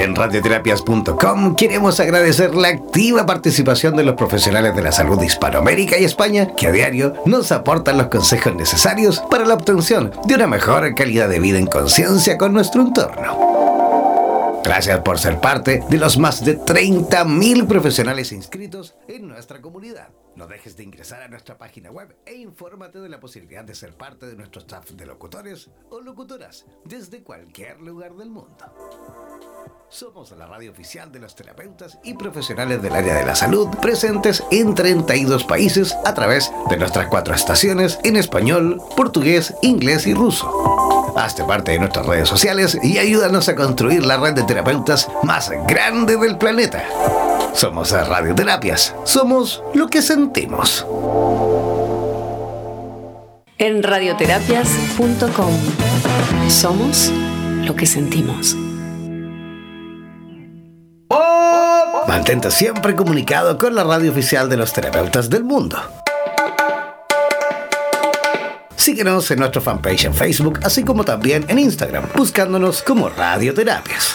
En 0.00 0.16
radioterapias.com 0.16 1.56
queremos 1.56 2.00
agradecer 2.00 2.54
la 2.54 2.68
activa 2.68 3.26
participación 3.26 3.96
de 3.96 4.02
los 4.02 4.14
profesionales 4.14 4.74
de 4.74 4.80
la 4.80 4.92
salud 4.92 5.18
de 5.18 5.26
Hispanoamérica 5.26 5.98
y 5.98 6.04
España 6.04 6.54
que 6.56 6.68
a 6.68 6.72
diario 6.72 7.12
nos 7.26 7.52
aportan 7.52 7.98
los 7.98 8.06
consejos 8.06 8.54
necesarios 8.54 9.22
para 9.30 9.44
la 9.44 9.52
obtención 9.52 10.10
de 10.24 10.36
una 10.36 10.46
mejor 10.46 10.94
calidad 10.94 11.28
de 11.28 11.38
vida 11.38 11.58
en 11.58 11.66
conciencia 11.66 12.38
con 12.38 12.54
nuestro 12.54 12.80
entorno. 12.80 14.60
Gracias 14.64 15.00
por 15.00 15.18
ser 15.18 15.38
parte 15.38 15.84
de 15.90 15.98
los 15.98 16.16
más 16.16 16.42
de 16.46 16.58
30.000 16.58 17.66
profesionales 17.66 18.32
inscritos 18.32 18.94
en 19.06 19.28
nuestra 19.28 19.60
comunidad. 19.60 20.08
No 20.36 20.46
dejes 20.46 20.76
de 20.76 20.84
ingresar 20.84 21.22
a 21.22 21.28
nuestra 21.28 21.58
página 21.58 21.90
web 21.90 22.16
e 22.24 22.34
infórmate 22.34 23.00
de 23.00 23.08
la 23.08 23.20
posibilidad 23.20 23.64
de 23.64 23.74
ser 23.74 23.94
parte 23.94 24.26
de 24.26 24.36
nuestro 24.36 24.60
staff 24.60 24.90
de 24.90 25.06
locutores 25.06 25.70
o 25.90 26.00
locutoras 26.00 26.66
desde 26.84 27.22
cualquier 27.22 27.80
lugar 27.80 28.14
del 28.14 28.30
mundo. 28.30 28.56
Somos 29.88 30.30
la 30.32 30.46
radio 30.46 30.70
oficial 30.70 31.10
de 31.10 31.18
los 31.18 31.34
terapeutas 31.34 31.98
y 32.04 32.14
profesionales 32.14 32.80
del 32.80 32.94
área 32.94 33.16
de 33.16 33.26
la 33.26 33.34
salud 33.34 33.68
presentes 33.82 34.44
en 34.52 34.74
32 34.74 35.44
países 35.44 35.96
a 36.04 36.14
través 36.14 36.52
de 36.70 36.76
nuestras 36.76 37.08
cuatro 37.08 37.34
estaciones 37.34 37.98
en 38.04 38.16
español, 38.16 38.80
portugués, 38.96 39.52
inglés 39.62 40.06
y 40.06 40.14
ruso. 40.14 41.12
Hazte 41.16 41.42
parte 41.42 41.72
de 41.72 41.80
nuestras 41.80 42.06
redes 42.06 42.28
sociales 42.28 42.78
y 42.82 42.98
ayúdanos 42.98 43.48
a 43.48 43.56
construir 43.56 44.06
la 44.06 44.16
red 44.16 44.34
de 44.34 44.44
terapeutas 44.44 45.08
más 45.24 45.50
grande 45.66 46.16
del 46.16 46.38
planeta. 46.38 46.84
Somos 47.52 47.92
Radioterapias. 47.92 48.94
Somos 49.04 49.62
lo 49.74 49.88
que 49.88 50.02
sentimos. 50.02 50.86
En 53.58 53.82
radioterapias.com 53.82 55.52
somos 56.48 57.12
lo 57.64 57.76
que 57.76 57.86
sentimos. 57.86 58.56
Mantente 62.08 62.50
siempre 62.50 62.96
comunicado 62.96 63.58
con 63.58 63.74
la 63.74 63.84
radio 63.84 64.10
oficial 64.10 64.48
de 64.48 64.56
los 64.56 64.72
terapeutas 64.72 65.28
del 65.30 65.44
mundo. 65.44 65.78
Síguenos 68.76 69.30
en 69.30 69.38
nuestro 69.40 69.60
fanpage 69.60 70.06
en 70.06 70.14
Facebook, 70.14 70.58
así 70.64 70.82
como 70.82 71.04
también 71.04 71.44
en 71.48 71.58
Instagram, 71.58 72.06
buscándonos 72.16 72.82
como 72.82 73.10
Radioterapias. 73.10 74.14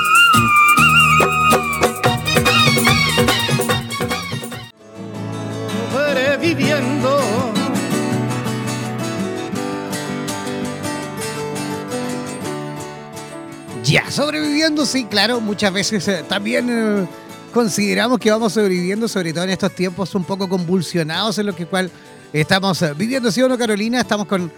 Ya, 13.83 14.09
sobreviviendo, 14.09 14.85
sí, 14.85 15.05
claro, 15.05 15.41
muchas 15.41 15.73
veces 15.73 16.07
eh, 16.07 16.23
también 16.27 16.69
eh, 16.69 17.07
consideramos 17.53 18.19
que 18.19 18.31
vamos 18.31 18.53
sobreviviendo, 18.53 19.07
sobre 19.07 19.33
todo 19.33 19.43
en 19.43 19.49
estos 19.49 19.73
tiempos 19.73 20.15
un 20.15 20.23
poco 20.23 20.47
convulsionados 20.47 21.37
en 21.39 21.47
lo 21.47 21.55
que 21.55 21.65
cual 21.65 21.91
estamos 22.31 22.81
eh, 22.81 22.93
viviendo, 22.95 23.31
¿sí 23.31 23.41
o 23.41 23.49
no, 23.49 23.57
Carolina? 23.57 23.99
Estamos 23.99 24.27
con, 24.27 24.51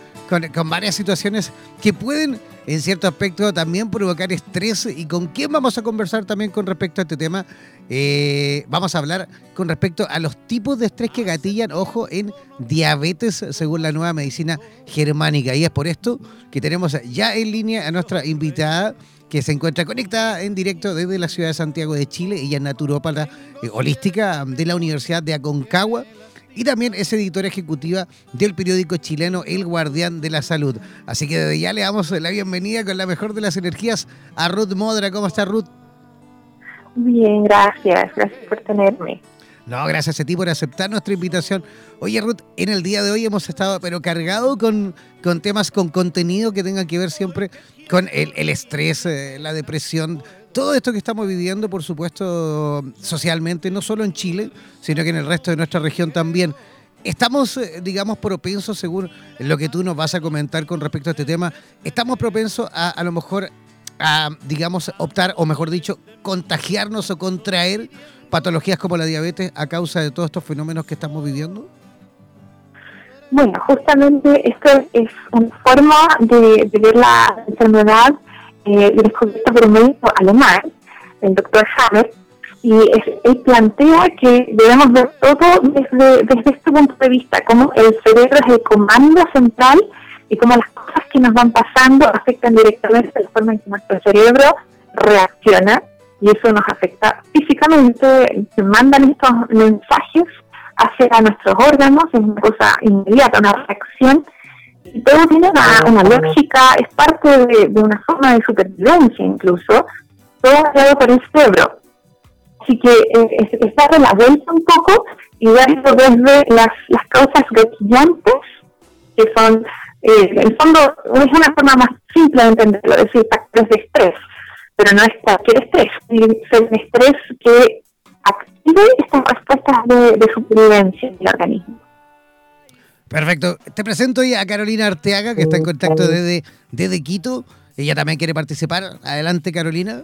con, 0.54 0.70
varias 0.70 0.96
situaciones 0.96 1.52
que 1.82 1.94
pueden 1.94 2.40
en 2.66 2.82
cierto 2.82 3.08
aspecto 3.08 3.54
también 3.54 3.90
provocar 3.90 4.32
estrés. 4.32 4.86
¿Y 4.86 5.06
con 5.06 5.28
quién 5.28 5.52
vamos 5.52 5.78
a 5.78 5.82
conversar 5.82 6.26
también 6.26 6.52
con 6.52 6.66
respecto 6.66 7.02
a 7.02 7.04
este 7.04 7.18
tema? 7.18 7.46
Eh, 7.90 8.66
vamos 8.70 8.96
a 8.96 9.00
hablar 9.00 9.28
con 9.54 9.68
respecto 9.68 10.08
a 10.10 10.20
los 10.20 10.38
tipos 10.48 10.80
de 10.80 10.88
estrés 10.88 11.12
que 11.12 11.24
gatillan, 11.24 11.72
ojo, 11.72 12.08
en 12.10 12.32
diabetes 12.60 13.46
según 13.52 13.82
la 13.82 13.92
nueva 13.92 14.14
medicina 14.14 14.60
germánica. 14.88 15.56
Y 15.56 15.66
es 15.66 15.70
por 15.70 15.88
esto 15.88 16.20
que 16.52 16.62
tenemos 16.62 16.98
ya 17.04 17.36
en 17.36 17.52
línea 17.52 17.88
a 17.88 17.92
nuestra 17.92 18.26
invitada 18.26 18.96
que 19.30 19.42
se 19.42 19.52
encuentra 19.52 19.84
conectada 19.84 20.42
en 20.44 20.54
directo 20.54 20.94
desde 20.94 21.18
la 21.18 21.28
ciudad 21.28 21.50
de 21.50 21.56
Santiago 21.56 21.96
de 21.96 22.06
Chile. 22.06 22.40
Ella 22.40 22.58
es 22.58 22.64
naturópata 22.64 23.28
eh, 23.64 23.70
holística 23.72 24.46
de 24.46 24.66
la 24.66 24.76
Universidad 24.76 25.24
de 25.24 25.34
Aconcagua 25.34 26.06
y 26.56 26.64
también 26.64 26.94
es 26.94 27.12
editora 27.14 27.48
ejecutiva 27.48 28.08
del 28.34 28.54
periódico 28.56 28.98
chileno 28.98 29.44
El 29.46 29.66
Guardián 29.66 30.22
de 30.22 30.30
la 30.30 30.42
Salud. 30.42 30.78
Así 31.06 31.28
que 31.28 31.38
desde 31.38 31.60
ya 31.60 31.74
le 31.74 31.82
damos 31.82 32.12
la 32.12 32.30
bienvenida 32.30 32.84
con 32.84 32.98
la 32.98 33.06
mejor 33.06 33.34
de 33.34 33.42
las 33.42 33.58
energías 33.58 34.08
a 34.36 34.48
Ruth 34.48 34.74
Modra. 34.74 35.12
¿Cómo 35.12 35.28
está 35.28 35.46
Ruth? 35.46 35.66
Bien, 36.96 37.44
gracias. 37.44 38.12
Gracias 38.16 38.46
por 38.48 38.60
tenerme. 38.62 39.22
No, 39.66 39.86
gracias 39.86 40.20
a 40.20 40.26
ti 40.26 40.36
por 40.36 40.50
aceptar 40.50 40.90
nuestra 40.90 41.14
invitación. 41.14 41.64
Oye, 42.00 42.20
Ruth, 42.20 42.42
en 42.58 42.68
el 42.68 42.84
día 42.84 43.02
de 43.02 43.12
hoy 43.12 43.26
hemos 43.26 43.48
estado, 43.48 43.80
pero 43.80 44.02
cargado 44.02 44.58
con, 44.58 44.94
con 45.24 45.40
temas, 45.40 45.72
con 45.72 45.88
contenido 45.88 46.52
que 46.52 46.64
tengan 46.64 46.86
que 46.86 47.00
ver 47.00 47.12
siempre 47.12 47.50
con 47.90 48.10
el, 48.12 48.34
el 48.36 48.50
estrés, 48.50 49.06
eh, 49.06 49.38
la 49.40 49.54
depresión, 49.54 50.22
todo 50.54 50.74
esto 50.74 50.92
que 50.92 50.98
estamos 50.98 51.28
viviendo, 51.28 51.70
por 51.70 51.84
supuesto, 51.84 52.84
socialmente, 53.00 53.70
no 53.72 53.82
solo 53.82 54.04
en 54.04 54.14
Chile, 54.14 54.52
sino 54.80 55.04
que 55.04 55.10
en 55.10 55.18
el 55.18 55.26
resto 55.26 55.52
de 55.52 55.58
nuestra 55.58 55.80
región 55.80 56.12
también. 56.12 56.56
Estamos, 57.04 57.58
eh, 57.58 57.82
digamos, 57.84 58.18
propensos, 58.20 58.80
según 58.80 59.10
lo 59.40 59.58
que 59.58 59.68
tú 59.68 59.84
nos 59.84 59.96
vas 59.96 60.16
a 60.16 60.22
comentar 60.22 60.66
con 60.66 60.80
respecto 60.80 61.10
a 61.10 61.12
este 61.12 61.26
tema, 61.26 61.52
estamos 61.84 62.18
propensos 62.18 62.70
a, 62.72 62.92
a 62.92 63.04
lo 63.04 63.12
mejor 63.12 63.50
a, 64.00 64.30
digamos, 64.48 64.92
optar, 64.98 65.34
o 65.38 65.46
mejor 65.46 65.70
dicho, 65.70 66.00
contagiarnos 66.22 67.10
o 67.12 67.18
contraer 67.18 67.90
patologías 68.30 68.78
como 68.78 68.98
la 68.98 69.06
diabetes 69.06 69.52
a 69.56 69.68
causa 69.68 70.02
de 70.02 70.12
todos 70.12 70.28
estos 70.28 70.44
fenómenos 70.44 70.86
que 70.86 70.94
estamos 70.94 71.24
viviendo? 71.24 71.68
Bueno, 73.32 73.54
justamente 73.68 74.50
esto 74.50 74.86
es 74.94 75.10
una 75.32 75.50
forma 75.66 75.96
de, 76.20 76.70
de 76.72 76.80
ver 76.80 76.96
la 76.96 77.44
enfermedad 77.48 78.14
eh, 78.66 78.92
descubierta 78.96 79.52
por 79.52 79.66
un 79.66 79.74
médico 79.74 80.12
alemán, 80.20 80.62
el 81.22 81.36
doctor 81.36 81.66
Hammer, 81.78 82.12
y 82.62 82.74
es, 82.74 83.04
él 83.24 83.38
plantea 83.44 84.10
que 84.20 84.48
debemos 84.54 84.92
ver 84.94 85.12
todo 85.20 85.60
desde, 85.64 86.24
desde 86.24 86.52
este 86.52 86.72
punto 86.72 86.96
de 87.00 87.10
vista, 87.10 87.44
cómo 87.46 87.72
el 87.76 87.96
cerebro 88.06 88.40
es 88.46 88.54
el 88.54 88.64
comando 88.64 89.22
central 89.34 89.80
y 90.30 90.38
cómo 90.38 90.56
las 90.56 90.70
cosas 90.70 91.04
que 91.12 91.20
nos 91.20 91.34
van 91.34 91.52
pasando 91.52 92.08
afectan 92.08 92.56
directamente 92.56 93.22
la 93.22 93.30
forma 93.30 93.54
en 93.54 93.60
que 93.60 93.70
nuestro 93.70 94.00
cerebro 94.02 94.56
reacciona 94.94 95.84
y 96.22 96.30
eso 96.30 96.54
nos 96.54 96.64
afecta 96.70 97.22
físicamente, 97.34 98.48
se 98.56 98.64
mandan 98.64 99.10
estos 99.12 99.32
mensajes 99.50 100.24
hacia 100.78 101.22
nuestros 101.22 101.56
órganos, 101.68 102.06
es 102.14 102.20
una 102.20 102.40
cosa 102.40 102.78
inmediata, 102.82 103.40
una 103.40 103.52
reacción 103.52 104.26
todo 105.06 105.26
tiene 105.28 105.50
una, 105.50 105.82
una 105.88 106.04
lógica, 106.04 106.60
es 106.78 106.94
parte 106.96 107.30
de, 107.46 107.68
de 107.70 107.82
una 107.82 108.02
forma 108.06 108.34
de 108.34 108.42
supervivencia 108.46 109.26
incluso, 109.26 109.86
todo 110.42 110.64
creado 110.74 110.96
por 111.00 111.12
el 111.12 111.22
cerebro. 111.32 111.80
Así 112.62 112.80
que 112.80 112.90
eh, 112.92 113.28
es- 113.40 113.60
de 113.92 114.00
la 114.00 114.14
vuelta 114.14 114.52
un 114.52 114.64
poco 114.64 115.06
y 115.40 115.48
verlo 115.50 115.92
desde 115.96 116.46
las, 116.56 116.68
las 116.88 117.06
causas 117.10 117.44
gatillantes, 117.52 118.34
que 119.18 119.24
son, 119.36 119.66
eh, 120.02 120.30
en 120.32 120.40
el 120.40 120.58
fondo, 120.58 120.80
es 121.16 121.26
una 121.26 121.54
forma 121.54 121.74
más 121.78 121.90
simple 122.14 122.44
de 122.44 122.50
entenderlo, 122.50 122.96
es 122.96 123.04
decir, 123.06 123.28
factores 123.30 123.70
de 123.70 123.84
estrés, 123.84 124.16
pero 124.76 124.96
no 124.96 125.04
es 125.04 125.10
cualquier 125.22 125.64
estrés, 125.64 125.88
es 126.10 126.60
un 126.60 126.70
estrés 126.80 127.14
que 127.40 127.82
active 128.24 128.82
estas 128.98 129.24
respuestas 129.26 129.78
de, 129.86 130.12
de 130.18 130.34
supervivencia 130.34 131.10
del 131.12 131.28
organismo. 131.28 131.80
Perfecto. 133.14 133.58
Te 133.76 133.84
presento 133.84 134.22
hoy 134.22 134.34
a 134.34 134.44
Carolina 134.44 134.88
Arteaga, 134.88 135.36
que 135.36 135.44
está 135.44 135.56
en 135.58 135.64
contacto 135.64 136.08
desde, 136.08 136.44
desde 136.72 137.04
Quito. 137.04 137.46
Ella 137.78 137.94
también 137.94 138.18
quiere 138.18 138.34
participar. 138.34 138.98
Adelante, 139.04 139.52
Carolina. 139.52 140.02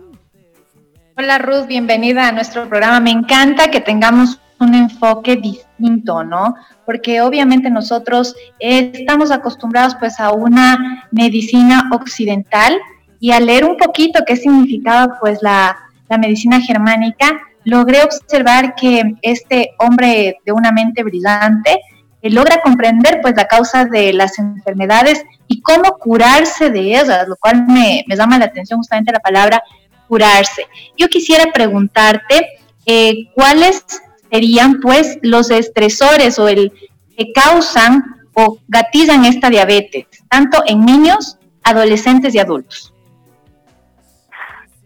Hola 1.18 1.40
Ruth, 1.40 1.66
bienvenida 1.66 2.28
a 2.28 2.32
nuestro 2.32 2.70
programa. 2.70 3.00
Me 3.00 3.10
encanta 3.10 3.72
que 3.72 3.82
tengamos 3.82 4.40
un 4.60 4.76
enfoque 4.76 5.38
distinto, 5.38 6.24
¿no? 6.24 6.54
Porque 6.86 7.20
obviamente 7.22 7.72
nosotros 7.72 8.36
estamos 8.60 9.32
acostumbrados 9.32 9.96
pues 9.96 10.20
a 10.20 10.32
una 10.32 11.08
medicina 11.10 11.90
occidental 11.92 12.78
y 13.20 13.32
al 13.32 13.48
leer 13.48 13.66
un 13.66 13.78
poquito 13.78 14.20
qué 14.28 14.36
significaba 14.36 15.18
pues 15.20 15.40
la, 15.42 15.76
la 16.10 16.18
medicina 16.20 16.62
germánica, 16.62 17.42
logré 17.64 18.04
observar 18.04 18.76
que 18.76 19.16
este 19.24 19.72
hombre 19.80 20.38
de 20.46 20.52
una 20.52 20.72
mente 20.72 21.02
brillante 21.02 21.80
logra 22.22 22.62
comprender 22.62 23.20
pues 23.22 23.36
la 23.36 23.48
causa 23.48 23.86
de 23.86 24.12
las 24.14 24.38
enfermedades 24.40 25.24
y 25.48 25.62
cómo 25.62 25.98
curarse 25.98 26.70
de 26.70 26.80
ellas, 26.80 27.28
lo 27.28 27.36
cual 27.38 27.66
me, 27.68 28.04
llama 28.08 28.38
la 28.38 28.46
atención 28.46 28.78
justamente 28.78 29.12
la 29.12 29.20
palabra 29.20 29.64
curarse. 30.08 30.68
Yo 30.98 31.08
quisiera 31.08 31.52
preguntarte 31.52 32.48
eh, 32.86 33.30
cuáles 33.34 33.84
serían 34.32 34.80
pues 34.82 35.18
los 35.22 35.50
estresores 35.52 36.38
o 36.40 36.48
el 36.48 36.72
que 37.18 37.32
causan 37.32 38.04
o 38.34 38.60
gatillan 38.68 39.26
esta 39.26 39.50
diabetes, 39.50 40.06
tanto 40.30 40.64
en 40.66 40.86
niños, 40.86 41.38
adolescentes 41.64 42.34
y 42.36 42.40
adultos. 42.40 42.94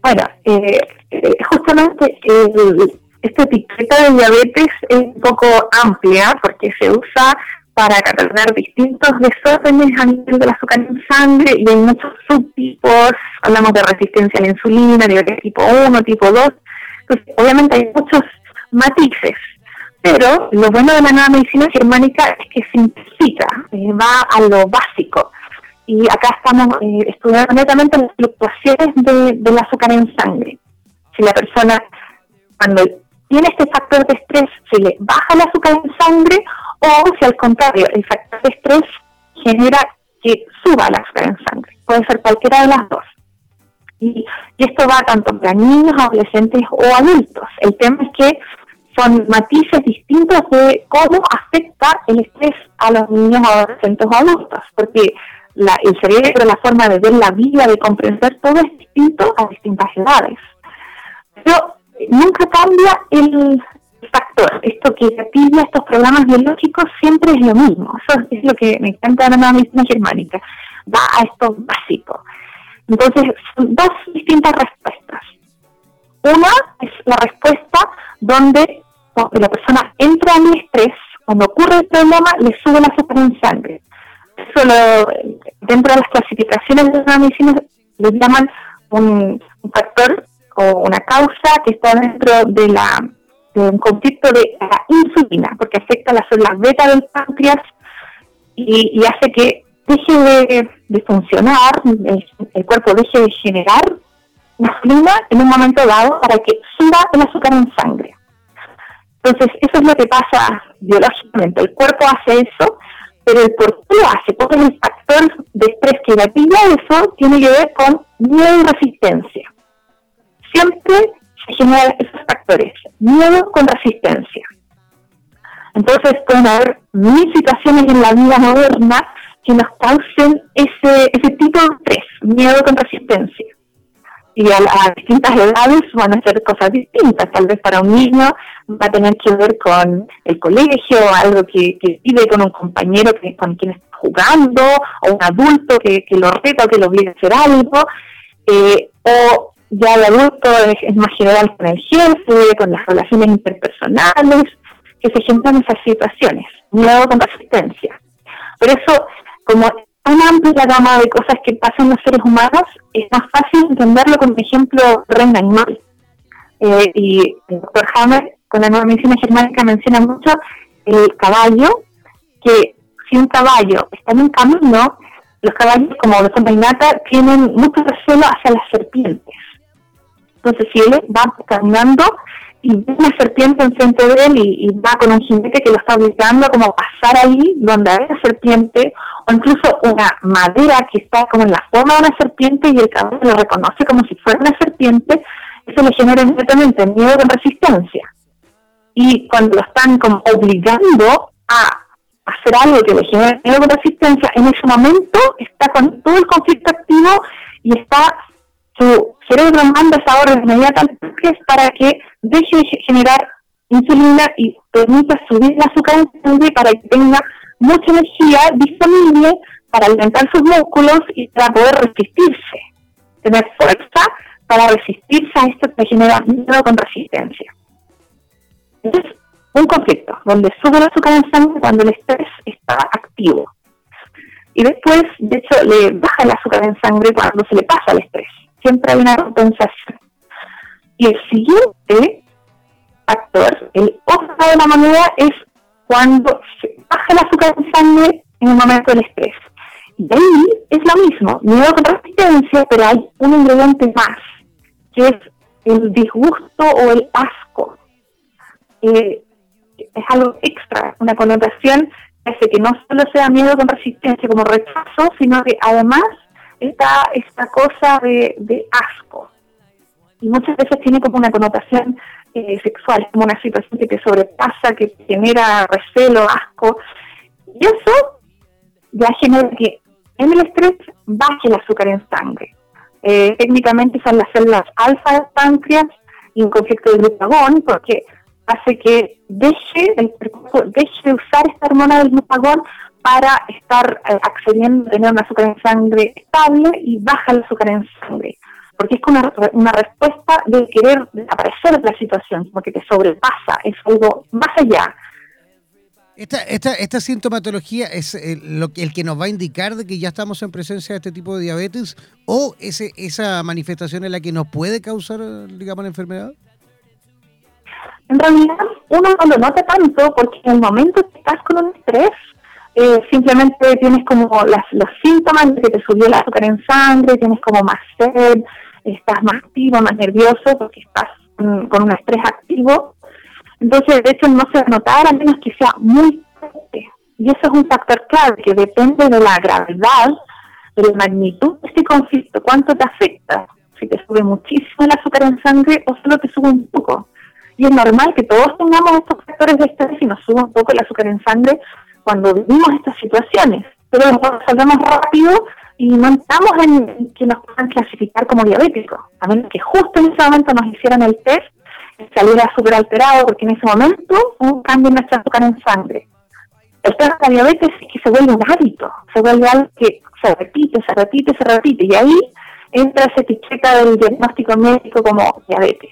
Bueno, 0.02 0.22
eh, 0.44 0.80
eh, 1.10 1.30
justamente 1.48 2.18
esta 3.28 3.42
etiqueta 3.44 4.02
de 4.04 4.16
diabetes 4.16 4.66
es 4.88 4.98
un 4.98 5.20
poco 5.20 5.46
amplia 5.82 6.34
porque 6.42 6.72
se 6.80 6.90
usa 6.90 7.36
para 7.74 8.00
catalogar 8.00 8.54
distintos 8.54 9.10
desórdenes 9.18 9.98
a 10.00 10.06
nivel 10.06 10.38
del 10.38 10.48
azúcar 10.50 10.80
en 10.80 11.02
sangre 11.10 11.54
y 11.58 11.68
hay 11.68 11.76
muchos 11.76 12.12
subtipos, 12.28 13.10
hablamos 13.42 13.72
de 13.72 13.82
resistencia 13.82 14.38
a 14.38 14.42
la 14.42 14.48
insulina, 14.50 15.06
diabetes 15.06 15.40
tipo 15.42 15.62
1, 15.64 16.02
tipo 16.02 16.30
2, 16.30 16.48
entonces 17.00 17.34
obviamente 17.36 17.76
hay 17.76 17.90
muchos 17.94 18.22
matices, 18.70 19.34
pero 20.00 20.48
lo 20.52 20.68
bueno 20.70 20.92
de 20.92 21.02
la 21.02 21.10
nueva 21.10 21.28
medicina 21.30 21.66
germánica 21.72 22.36
es 22.38 22.46
que 22.54 22.62
simplifica, 22.72 23.46
eh, 23.72 23.92
va 23.92 24.20
a 24.30 24.40
lo 24.42 24.66
básico. 24.68 25.32
Y 25.86 26.04
acá 26.06 26.38
estamos 26.42 26.76
eh, 26.80 26.98
estudiando 27.08 27.52
netamente 27.54 27.98
las 27.98 28.10
fluctuaciones 28.16 28.88
de- 28.96 29.32
del 29.38 29.58
azúcar 29.58 29.92
en 29.92 30.14
sangre. 30.16 30.58
Si 31.16 31.22
la 31.22 31.32
persona 31.32 31.82
cuando 32.58 32.82
tiene 33.28 33.48
este 33.48 33.66
factor 33.70 34.06
de 34.06 34.14
estrés 34.18 34.50
se 34.70 34.80
le 34.80 34.96
baja 35.00 35.34
el 35.34 35.40
azúcar 35.40 35.74
en 35.82 35.92
sangre 35.98 36.44
o 36.80 37.04
si 37.18 37.24
al 37.24 37.36
contrario 37.36 37.86
el 37.92 38.04
factor 38.04 38.42
de 38.42 38.48
estrés 38.54 38.82
genera 39.44 39.78
que 40.22 40.46
suba 40.64 40.86
el 40.88 40.94
azúcar 40.94 41.28
en 41.28 41.38
sangre. 41.46 41.78
Puede 41.86 42.06
ser 42.06 42.20
cualquiera 42.22 42.62
de 42.62 42.68
las 42.68 42.88
dos. 42.88 43.04
Y, 44.00 44.24
y 44.56 44.64
esto 44.64 44.86
va 44.88 45.00
tanto 45.06 45.38
para 45.38 45.54
niños, 45.54 45.94
adolescentes 45.98 46.62
o 46.70 46.82
adultos. 46.96 47.48
El 47.60 47.76
tema 47.76 48.02
es 48.02 48.10
que 48.16 48.38
son 48.96 49.26
matices 49.28 49.80
distintos 49.84 50.40
de 50.50 50.84
cómo 50.88 51.20
afecta 51.30 52.00
el 52.06 52.20
estrés 52.20 52.54
a 52.78 52.90
los 52.92 53.08
niños, 53.10 53.40
adolescentes 53.46 54.06
o 54.06 54.14
adultos, 54.14 54.60
porque 54.74 55.12
la- 55.54 55.78
el 55.82 55.98
cerebro, 56.00 56.44
la 56.44 56.56
forma 56.62 56.88
de 56.88 56.98
ver 57.00 57.12
la 57.14 57.30
vida, 57.30 57.66
de 57.66 57.76
comprender 57.78 58.38
todo 58.40 58.54
es 58.56 58.78
distinto 58.78 59.34
a 59.36 59.46
distintas 59.46 59.88
edades. 59.96 60.38
Pero 61.44 61.73
nunca 62.10 62.46
cambia 62.48 63.00
el 63.10 63.62
factor. 64.12 64.60
Esto 64.62 64.94
que 64.94 65.14
gatilla 65.14 65.62
estos 65.62 65.84
programas 65.84 66.24
biológicos 66.26 66.84
siempre 67.00 67.32
es 67.32 67.46
lo 67.46 67.54
mismo. 67.54 67.92
Eso 68.08 68.20
es 68.30 68.44
lo 68.44 68.54
que 68.54 68.78
me 68.80 68.88
encanta 68.90 69.28
de 69.28 69.36
la 69.38 69.52
medicina 69.52 69.82
germánica. 69.88 70.40
Va 70.92 71.00
a 71.18 71.22
esto 71.22 71.54
básico. 71.58 72.22
Entonces, 72.88 73.24
son 73.56 73.74
dos 73.74 73.88
distintas 74.12 74.52
respuestas. 74.52 75.22
Una 76.22 76.48
es 76.80 76.90
la 77.06 77.16
respuesta 77.16 77.90
donde 78.20 78.82
la 79.16 79.48
persona 79.48 79.92
entra 79.98 80.32
en 80.36 80.58
estrés, 80.58 80.94
cuando 81.24 81.46
ocurre 81.46 81.76
el 81.76 81.86
problema, 81.86 82.32
le 82.40 82.54
sube 82.62 82.78
el 82.78 82.84
azúcar 82.84 83.18
en 83.18 83.40
sangre. 83.40 83.80
Eso 84.36 84.66
lo- 84.66 85.06
dentro 85.62 85.94
de 85.94 86.00
las 86.00 86.08
clasificaciones 86.10 86.92
de 86.92 87.04
la 87.06 87.18
medicina 87.18 87.54
le 87.98 88.10
llaman 88.18 88.50
un 88.90 89.42
factor 89.72 90.24
o 90.56 90.78
una 90.86 91.00
causa 91.00 91.62
que 91.64 91.74
está 91.74 91.94
dentro 91.94 92.44
de 92.46 92.68
la 92.68 92.98
de 93.54 93.68
un 93.68 93.78
conflicto 93.78 94.30
de 94.32 94.56
la 94.60 94.84
insulina, 94.88 95.54
porque 95.58 95.78
afecta 95.78 96.12
las 96.12 96.26
células 96.28 96.58
beta 96.58 96.88
del 96.88 97.04
páncreas 97.04 97.58
y, 98.56 99.02
hace 99.04 99.32
que 99.32 99.64
deje 99.86 100.68
de, 100.88 101.04
funcionar, 101.06 101.72
el, 101.84 102.66
cuerpo 102.66 102.94
deje 102.94 103.20
de 103.20 103.30
generar 103.42 103.82
insulina 104.58 105.12
en 105.30 105.40
un 105.40 105.48
momento 105.48 105.86
dado 105.86 106.20
para 106.20 106.38
que 106.38 106.60
suba 106.78 106.98
el 107.12 107.22
azúcar 107.22 107.52
en 107.52 107.72
sangre. 107.76 108.14
Entonces, 109.22 109.48
eso 109.60 109.80
es 109.80 109.88
lo 109.88 109.94
que 109.94 110.06
pasa 110.06 110.62
biológicamente. 110.80 111.62
El 111.62 111.72
cuerpo 111.74 112.04
hace 112.06 112.40
eso, 112.40 112.78
pero 113.24 113.40
el 113.40 113.54
por 113.54 113.80
qué 113.88 113.96
lo 113.96 114.06
hace, 114.06 114.36
cuál 114.36 114.60
es 114.60 114.68
el 114.68 114.80
factor 114.80 115.46
de 115.52 115.66
estrés 115.72 116.00
que 116.06 116.14
gatilla 116.14 116.58
eso, 116.68 117.14
tiene 117.16 117.40
que 117.40 117.48
ver 117.48 117.72
con 117.74 118.06
miedo 118.18 118.60
y 118.60 118.64
resistencia. 118.64 119.53
Siempre 120.54 121.12
se 121.46 121.54
generan 121.56 121.94
esos 121.98 122.20
factores, 122.28 122.72
miedo 123.00 123.50
con 123.52 123.66
resistencia. 123.66 124.46
Entonces 125.74 126.14
pueden 126.26 126.46
haber 126.46 126.78
mil 126.92 127.32
situaciones 127.34 127.84
en 127.88 128.00
la 128.00 128.12
vida 128.12 128.38
moderna 128.38 129.06
que 129.44 129.52
nos 129.52 129.66
causen 129.78 130.40
ese, 130.54 131.10
ese 131.12 131.30
tipo 131.36 131.58
de 131.60 131.66
estrés, 131.74 132.04
miedo 132.22 132.62
con 132.64 132.76
resistencia. 132.76 133.46
Y 134.36 134.50
a, 134.50 134.92
distintas 134.96 135.32
edades 135.32 135.82
van 135.94 136.12
a 136.12 136.22
ser 136.22 136.42
cosas 136.42 136.70
distintas. 136.72 137.30
Tal 137.30 137.46
vez 137.46 137.60
para 137.60 137.80
un 137.80 137.94
niño 137.94 138.30
va 138.70 138.86
a 138.86 138.90
tener 138.90 139.14
que 139.16 139.34
ver 139.36 139.56
con 139.58 140.08
el 140.24 140.38
colegio, 140.40 140.98
algo 141.22 141.42
que, 141.44 141.78
que 141.78 142.00
vive 142.02 142.26
con 142.28 142.42
un 142.42 142.50
compañero 142.50 143.12
con 143.38 143.54
quien 143.54 143.72
está 143.72 143.96
jugando, 143.98 144.62
o 145.02 145.12
un 145.12 145.22
adulto 145.22 145.78
que, 145.78 146.04
que 146.04 146.16
lo 146.16 146.30
reta 146.30 146.64
o 146.64 146.68
que 146.68 146.78
lo 146.78 146.86
obliga 146.86 147.12
a 147.12 147.14
hacer 147.14 147.32
algo. 147.32 147.78
Eh, 148.46 148.90
o 149.02 149.53
ya 149.76 149.94
el 149.94 150.04
adulto 150.04 150.50
es, 150.82 150.96
más 150.96 151.08
general 151.18 151.56
con 151.56 151.66
el 151.66 151.78
jefe, 151.78 152.56
con 152.56 152.70
las 152.70 152.86
relaciones 152.86 153.28
interpersonales, 153.28 154.44
que 155.00 155.12
se 155.12 155.22
generan 155.22 155.62
esas 155.62 155.82
situaciones, 155.84 156.46
miedo 156.70 157.06
con 157.08 157.20
resistencia. 157.20 158.00
Por 158.58 158.68
eso, 158.68 159.06
como 159.44 159.68
tan 160.02 160.20
amplia 160.22 160.64
gama 160.66 160.98
de 160.98 161.08
cosas 161.08 161.36
que 161.44 161.54
pasan 161.54 161.90
los 161.90 161.98
seres 162.04 162.20
humanos, 162.24 162.62
es 162.92 163.04
más 163.10 163.22
fácil 163.32 163.66
entenderlo 163.70 164.16
con 164.16 164.30
un 164.30 164.40
ejemplo 164.40 165.04
reino 165.08 165.38
animal. 165.38 165.80
Eh, 166.60 166.90
y 166.94 167.36
el 167.48 167.60
doctor 167.60 167.86
Hammer, 167.94 168.36
con 168.48 168.60
la 168.60 168.68
nueva 168.68 168.84
medicina 168.84 169.16
germánica, 169.20 169.64
menciona 169.64 170.00
mucho 170.00 170.30
el 170.86 171.16
caballo, 171.16 171.82
que 172.42 172.76
si 173.10 173.16
un 173.18 173.26
caballo 173.26 173.88
está 173.90 174.12
en 174.12 174.20
un 174.20 174.28
camino, 174.28 174.98
los 175.42 175.54
caballos, 175.54 175.90
como 176.00 176.22
de 176.22 176.30
forma 176.30 176.52
innata, 176.52 176.92
tienen 177.10 177.52
mucho 177.54 177.82
recelo 177.82 178.24
hacia 178.24 178.52
las 178.52 178.62
serpientes. 178.70 179.34
Entonces, 180.44 180.70
si 180.74 180.80
él 180.80 181.00
va 181.14 181.34
caminando 181.46 182.04
y 182.60 182.76
ve 182.76 182.94
una 182.98 183.10
serpiente 183.18 183.64
enfrente 183.64 184.06
de 184.06 184.26
él 184.26 184.32
y, 184.36 184.68
va 184.74 184.92
con 184.98 185.12
un 185.12 185.20
jinete 185.20 185.60
que 185.60 185.70
lo 185.70 185.76
está 185.76 185.94
obligando 185.96 186.46
a 186.46 186.48
como 186.48 186.74
pasar 186.74 187.26
ahí 187.26 187.54
donde 187.56 187.90
hay 187.90 187.98
una 188.08 188.20
serpiente, 188.22 188.92
o 189.26 189.32
incluso 189.32 189.78
una 189.82 190.16
madera 190.22 190.86
que 190.90 191.02
está 191.02 191.26
como 191.26 191.44
en 191.44 191.50
la 191.50 191.62
forma 191.70 191.94
de 191.94 192.00
una 192.00 192.16
serpiente 192.18 192.70
y 192.70 192.78
el 192.78 192.88
caballo 192.88 193.20
lo 193.22 193.34
reconoce 193.34 193.84
como 193.86 194.00
si 194.08 194.14
fuera 194.16 194.40
una 194.40 194.58
serpiente, 194.58 195.22
eso 195.66 195.82
le 195.82 195.94
genera 195.94 196.22
inmediatamente 196.22 196.86
miedo 196.86 197.16
con 197.16 197.28
resistencia. 197.28 198.14
Y 198.94 199.26
cuando 199.28 199.56
lo 199.56 199.62
están 199.66 199.98
como 199.98 200.22
obligando 200.34 201.32
a 201.48 201.84
hacer 202.26 202.54
algo 202.62 202.82
que 202.82 202.94
le 202.94 203.04
genera 203.04 203.40
miedo 203.44 203.60
con 203.60 203.70
resistencia, 203.70 204.30
en 204.34 204.44
ese 204.44 204.66
momento 204.66 205.18
está 205.38 205.68
con 205.68 206.02
todo 206.02 206.16
el 206.16 206.26
conflicto 206.26 206.70
activo 206.70 207.10
y 207.62 207.78
está 207.78 208.14
su 208.78 209.16
cerebro 209.28 209.62
manda 209.64 209.98
esa 210.04 210.20
orden 210.20 210.42
inmediatamente 210.44 211.38
para 211.46 211.68
que 211.70 212.00
deje 212.22 212.56
de 212.56 212.82
generar 212.86 213.28
insulina 213.68 214.26
y 214.36 214.56
permita 214.70 215.18
subir 215.28 215.52
el 215.52 215.58
azúcar 215.58 216.00
en 216.00 216.22
sangre 216.22 216.50
para 216.52 216.70
que 216.70 216.88
tenga 216.88 217.20
mucha 217.60 217.92
energía 217.92 218.40
disponible 218.54 219.32
para 219.70 219.86
alimentar 219.86 220.28
sus 220.32 220.42
músculos 220.42 221.00
y 221.14 221.28
para 221.28 221.52
poder 221.52 221.74
resistirse, 221.74 222.58
tener 223.22 223.44
fuerza 223.58 224.06
para 224.46 224.68
resistirse 224.68 225.32
a 225.36 225.46
esto 225.46 225.74
que 225.76 225.86
genera 225.86 226.20
miedo 226.20 226.62
con 226.62 226.76
resistencia. 226.76 227.52
Es 228.82 229.00
un 229.54 229.66
conflicto 229.66 230.18
donde 230.24 230.50
sube 230.62 230.78
el 230.78 230.84
azúcar 230.84 231.14
en 231.14 231.30
sangre 231.32 231.60
cuando 231.60 231.82
el 231.84 231.90
estrés 231.90 232.28
está 232.44 232.74
activo. 232.92 233.50
Y 234.52 234.62
después, 234.62 235.02
de 235.18 235.38
hecho, 235.38 235.64
le 235.64 235.90
baja 235.98 236.22
el 236.22 236.30
azúcar 236.30 236.64
en 236.64 236.76
sangre 236.80 237.12
cuando 237.12 237.44
se 237.48 237.56
le 237.56 237.62
pasa 237.62 237.92
el 237.92 237.98
estrés. 237.98 238.28
Siempre 238.64 238.92
hay 238.92 239.00
una 239.00 239.16
compensación. 239.16 240.00
Y 240.96 241.06
el 241.06 241.16
siguiente 241.30 242.24
factor, 243.06 243.70
el 243.74 244.00
otro 244.06 244.50
de 244.50 244.56
la 244.56 244.66
moneda, 244.66 245.12
es 245.18 245.32
cuando 245.86 246.40
se 246.60 246.74
baja 246.88 247.06
el 247.10 247.18
azúcar 247.18 247.54
en 247.58 247.72
sangre 247.72 248.24
en 248.40 248.48
el 248.48 248.54
momento 248.54 248.92
del 248.92 249.04
estrés. 249.04 249.34
Y 249.98 250.08
ahí 250.10 250.64
es 250.70 250.78
lo 250.78 251.08
mismo, 251.08 251.40
miedo 251.42 251.72
con 251.74 251.84
resistencia, 251.84 252.64
pero 252.70 252.84
hay 252.86 253.10
un 253.18 253.34
ingrediente 253.34 253.92
más, 253.94 254.18
que 254.94 255.08
es 255.08 255.14
el 255.66 255.92
disgusto 255.92 256.64
o 256.64 256.92
el 256.92 257.10
asco. 257.12 257.76
Eh, 258.82 259.22
es 259.76 260.04
algo 260.08 260.38
extra, 260.42 260.96
una 261.00 261.14
connotación 261.14 261.90
que 262.24 262.32
hace 262.32 262.48
que 262.50 262.60
no 262.60 262.70
solo 262.88 263.04
sea 263.12 263.28
miedo 263.28 263.56
con 263.56 263.68
resistencia 263.68 264.28
como 264.28 264.44
rechazo, 264.44 265.12
sino 265.18 265.42
que 265.42 265.56
además 265.60 266.02
está 266.68 267.10
esta 267.14 267.46
cosa 267.46 268.00
de, 268.02 268.66
asco. 268.70 269.30
Y 270.20 270.28
muchas 270.28 270.56
veces 270.56 270.80
tiene 270.82 271.00
como 271.00 271.18
una 271.18 271.30
connotación 271.30 271.98
eh, 272.34 272.58
sexual, 272.62 273.08
como 273.12 273.24
una 273.24 273.40
situación 273.40 273.78
que 273.78 273.86
te 273.86 274.00
sobrepasa, 274.02 274.74
que 274.76 274.94
genera 275.06 275.66
recelo, 275.66 276.26
asco. 276.28 276.78
Y 277.60 277.64
eso 277.64 278.20
ya 278.92 279.08
genera 279.20 279.50
que 279.50 279.80
en 280.18 280.32
el 280.32 280.46
estrés 280.46 280.74
baje 281.06 281.48
el 281.48 281.54
azúcar 281.54 281.88
en 281.88 282.06
sangre. 282.08 282.54
Eh, 283.02 283.36
técnicamente 283.38 284.00
son 284.04 284.16
las 284.16 284.28
células 284.32 284.62
alfa 284.76 285.12
del 285.12 285.26
páncreas 285.34 285.86
y 286.34 286.42
un 286.42 286.50
conflicto 286.50 286.92
de 286.92 286.98
glutagón, 286.98 287.62
porque 287.66 288.04
hace 288.46 288.78
que 288.78 289.20
deje 289.28 289.94
el 289.96 290.12
deje 290.66 291.02
de 291.04 291.14
usar 291.14 291.46
esta 291.52 291.66
hormona 291.66 291.98
del 291.98 292.10
glutagón 292.10 292.62
para 293.04 293.44
estar 293.48 294.00
eh, 294.08 294.18
accediendo 294.22 294.88
a 294.88 294.90
tener 294.92 295.12
un 295.12 295.18
azúcar 295.18 295.48
en 295.48 295.62
sangre 295.62 296.14
estable 296.16 296.70
y 296.82 296.98
baja 297.02 297.32
el 297.32 297.44
azúcar 297.44 297.68
en 297.68 297.86
sangre. 298.00 298.38
Porque 298.78 298.94
es 298.94 299.00
una, 299.06 299.30
una 299.52 299.72
respuesta 299.72 300.42
de 300.46 300.66
querer 300.68 301.06
desaparecer 301.12 301.82
de 301.82 301.92
la 301.92 301.98
situación, 301.98 302.50
porque 302.50 302.72
te 302.72 302.82
sobrepasa, 302.88 303.58
es 303.62 303.74
algo 303.84 304.24
más 304.32 304.48
allá. 304.56 304.96
Esta, 306.16 306.38
esta, 306.44 306.72
esta 306.74 306.98
sintomatología 306.98 307.88
es 307.88 308.14
el, 308.14 308.58
lo, 308.58 308.68
el 308.74 308.94
que 308.94 309.04
nos 309.04 309.20
va 309.20 309.26
a 309.26 309.28
indicar 309.28 309.74
de 309.74 309.86
que 309.86 309.98
ya 309.98 310.08
estamos 310.08 310.42
en 310.42 310.50
presencia 310.50 310.94
de 310.94 310.96
este 310.96 311.12
tipo 311.12 311.36
de 311.36 311.42
diabetes 311.42 311.96
o 312.24 312.54
ese, 312.58 312.90
esa 312.96 313.42
manifestación 313.42 314.04
es 314.04 314.12
la 314.12 314.20
que 314.20 314.32
nos 314.32 314.48
puede 314.48 314.80
causar, 314.80 315.20
digamos, 315.48 315.84
la 315.84 315.88
enfermedad? 315.88 316.32
En 318.08 318.18
realidad, 318.18 318.56
uno 318.88 319.10
no 319.20 319.26
lo 319.26 319.38
nota 319.38 319.62
tanto 319.62 320.14
porque 320.14 320.40
en 320.44 320.52
el 320.52 320.60
momento 320.60 321.02
que 321.10 321.18
estás 321.18 321.42
con 321.44 321.66
un 321.66 321.76
estrés, 321.76 322.10
eh, 322.74 323.00
simplemente 323.10 323.76
tienes 323.76 324.04
como 324.04 324.28
las, 324.46 324.64
los 324.72 324.88
síntomas 325.02 325.54
de 325.54 325.62
que 325.62 325.70
te 325.70 325.82
subió 325.82 326.06
el 326.06 326.14
azúcar 326.14 326.44
en 326.44 326.64
sangre, 326.66 327.16
tienes 327.16 327.40
como 327.40 327.62
más 327.62 327.80
sed, 327.98 328.42
estás 328.84 329.22
más 329.22 329.36
activo, 329.36 329.80
más 329.80 329.96
nervioso 329.96 330.58
porque 330.58 330.80
estás 330.80 331.08
con 331.36 331.82
un 331.82 331.92
estrés 331.92 332.20
activo 332.24 332.94
entonces, 333.64 334.02
de 334.02 334.10
hecho, 334.10 334.28
no 334.28 334.42
se 334.52 334.58
va 334.58 334.64
a 334.66 334.70
notar 334.70 335.06
a 335.06 335.12
menos 335.12 335.36
que 335.42 335.54
sea 335.58 335.72
muy 335.78 336.22
fuerte. 336.38 336.86
Y 337.16 337.28
eso 337.28 337.38
es 337.42 337.50
un 337.50 337.66
factor 337.66 338.06
clave 338.08 338.42
que 338.42 338.52
depende 338.52 339.08
de 339.08 339.20
la 339.20 339.38
gravedad, 339.38 340.10
de 340.76 340.82
la 340.82 340.92
magnitud 340.96 341.58
de 341.60 341.68
este 341.68 341.82
conflicto, 341.82 342.42
cuánto 342.42 342.74
te 342.74 342.84
afecta. 342.84 343.46
Si 343.80 343.88
te 343.88 344.04
sube 344.06 344.22
muchísimo 344.22 344.80
el 344.80 344.98
azúcar 344.98 345.22
en 345.22 345.40
sangre 345.42 345.82
o 345.86 345.96
solo 346.02 346.18
te 346.18 346.28
sube 346.28 346.50
un 346.50 346.66
poco. 346.66 347.08
Y 347.56 347.64
es 347.64 347.70
normal 347.70 348.12
que 348.14 348.24
todos 348.24 348.58
tengamos 348.58 348.98
estos 348.98 349.24
factores 349.24 349.56
de 349.56 349.64
estrés 349.64 350.02
y 350.02 350.06
nos 350.06 350.22
suba 350.24 350.44
un 350.44 350.52
poco 350.52 350.72
el 350.72 350.80
azúcar 350.80 351.06
en 351.06 351.22
sangre 351.24 351.58
cuando 352.04 352.34
vivimos 352.34 352.68
estas 352.76 352.96
situaciones. 352.98 353.64
Pero 353.90 354.12
nos 354.12 354.20
resolvemos 354.20 354.76
rápido 354.76 355.46
y 355.76 355.88
no 355.88 356.08
estamos 356.08 356.52
en 356.62 357.12
que 357.14 357.26
nos 357.26 357.44
puedan 357.44 357.68
clasificar 357.68 358.26
como 358.26 358.44
diabéticos. 358.44 359.00
A 359.20 359.28
menos 359.28 359.48
que 359.50 359.58
justo 359.58 360.00
en 360.00 360.12
ese 360.12 360.22
momento 360.22 360.54
nos 360.54 360.72
hicieran 360.72 361.02
el 361.02 361.16
test 361.24 361.54
saliera 362.14 362.50
súper 362.56 362.74
alterado 362.74 363.26
porque 363.26 363.44
en 363.44 363.56
ese 363.56 363.66
momento 363.66 364.36
un 364.40 364.62
cambio 364.62 364.88
en 364.88 364.94
nuestra 364.94 365.20
azúcar 365.20 365.42
en 365.44 365.60
sangre. 365.60 366.08
El 366.82 366.96
tema 366.96 367.16
de 367.20 367.28
la 367.28 367.42
diabetes 367.42 367.70
es 367.80 367.88
que 367.92 368.00
se 368.00 368.10
vuelve 368.10 368.34
un 368.34 368.42
hábito, 368.50 368.92
se 369.12 369.20
vuelve 369.20 369.48
algo 369.48 369.70
que 369.76 370.02
se 370.22 370.34
repite, 370.34 370.80
se 370.86 370.94
repite, 370.94 371.32
se 371.38 371.44
repite, 371.44 371.86
y 371.86 371.94
ahí 371.94 372.20
entra 372.72 373.04
esa 373.04 373.22
etiqueta 373.22 373.82
del 373.82 373.96
diagnóstico 373.96 374.56
médico 374.56 375.02
como 375.02 375.42
diabetes. 375.48 375.90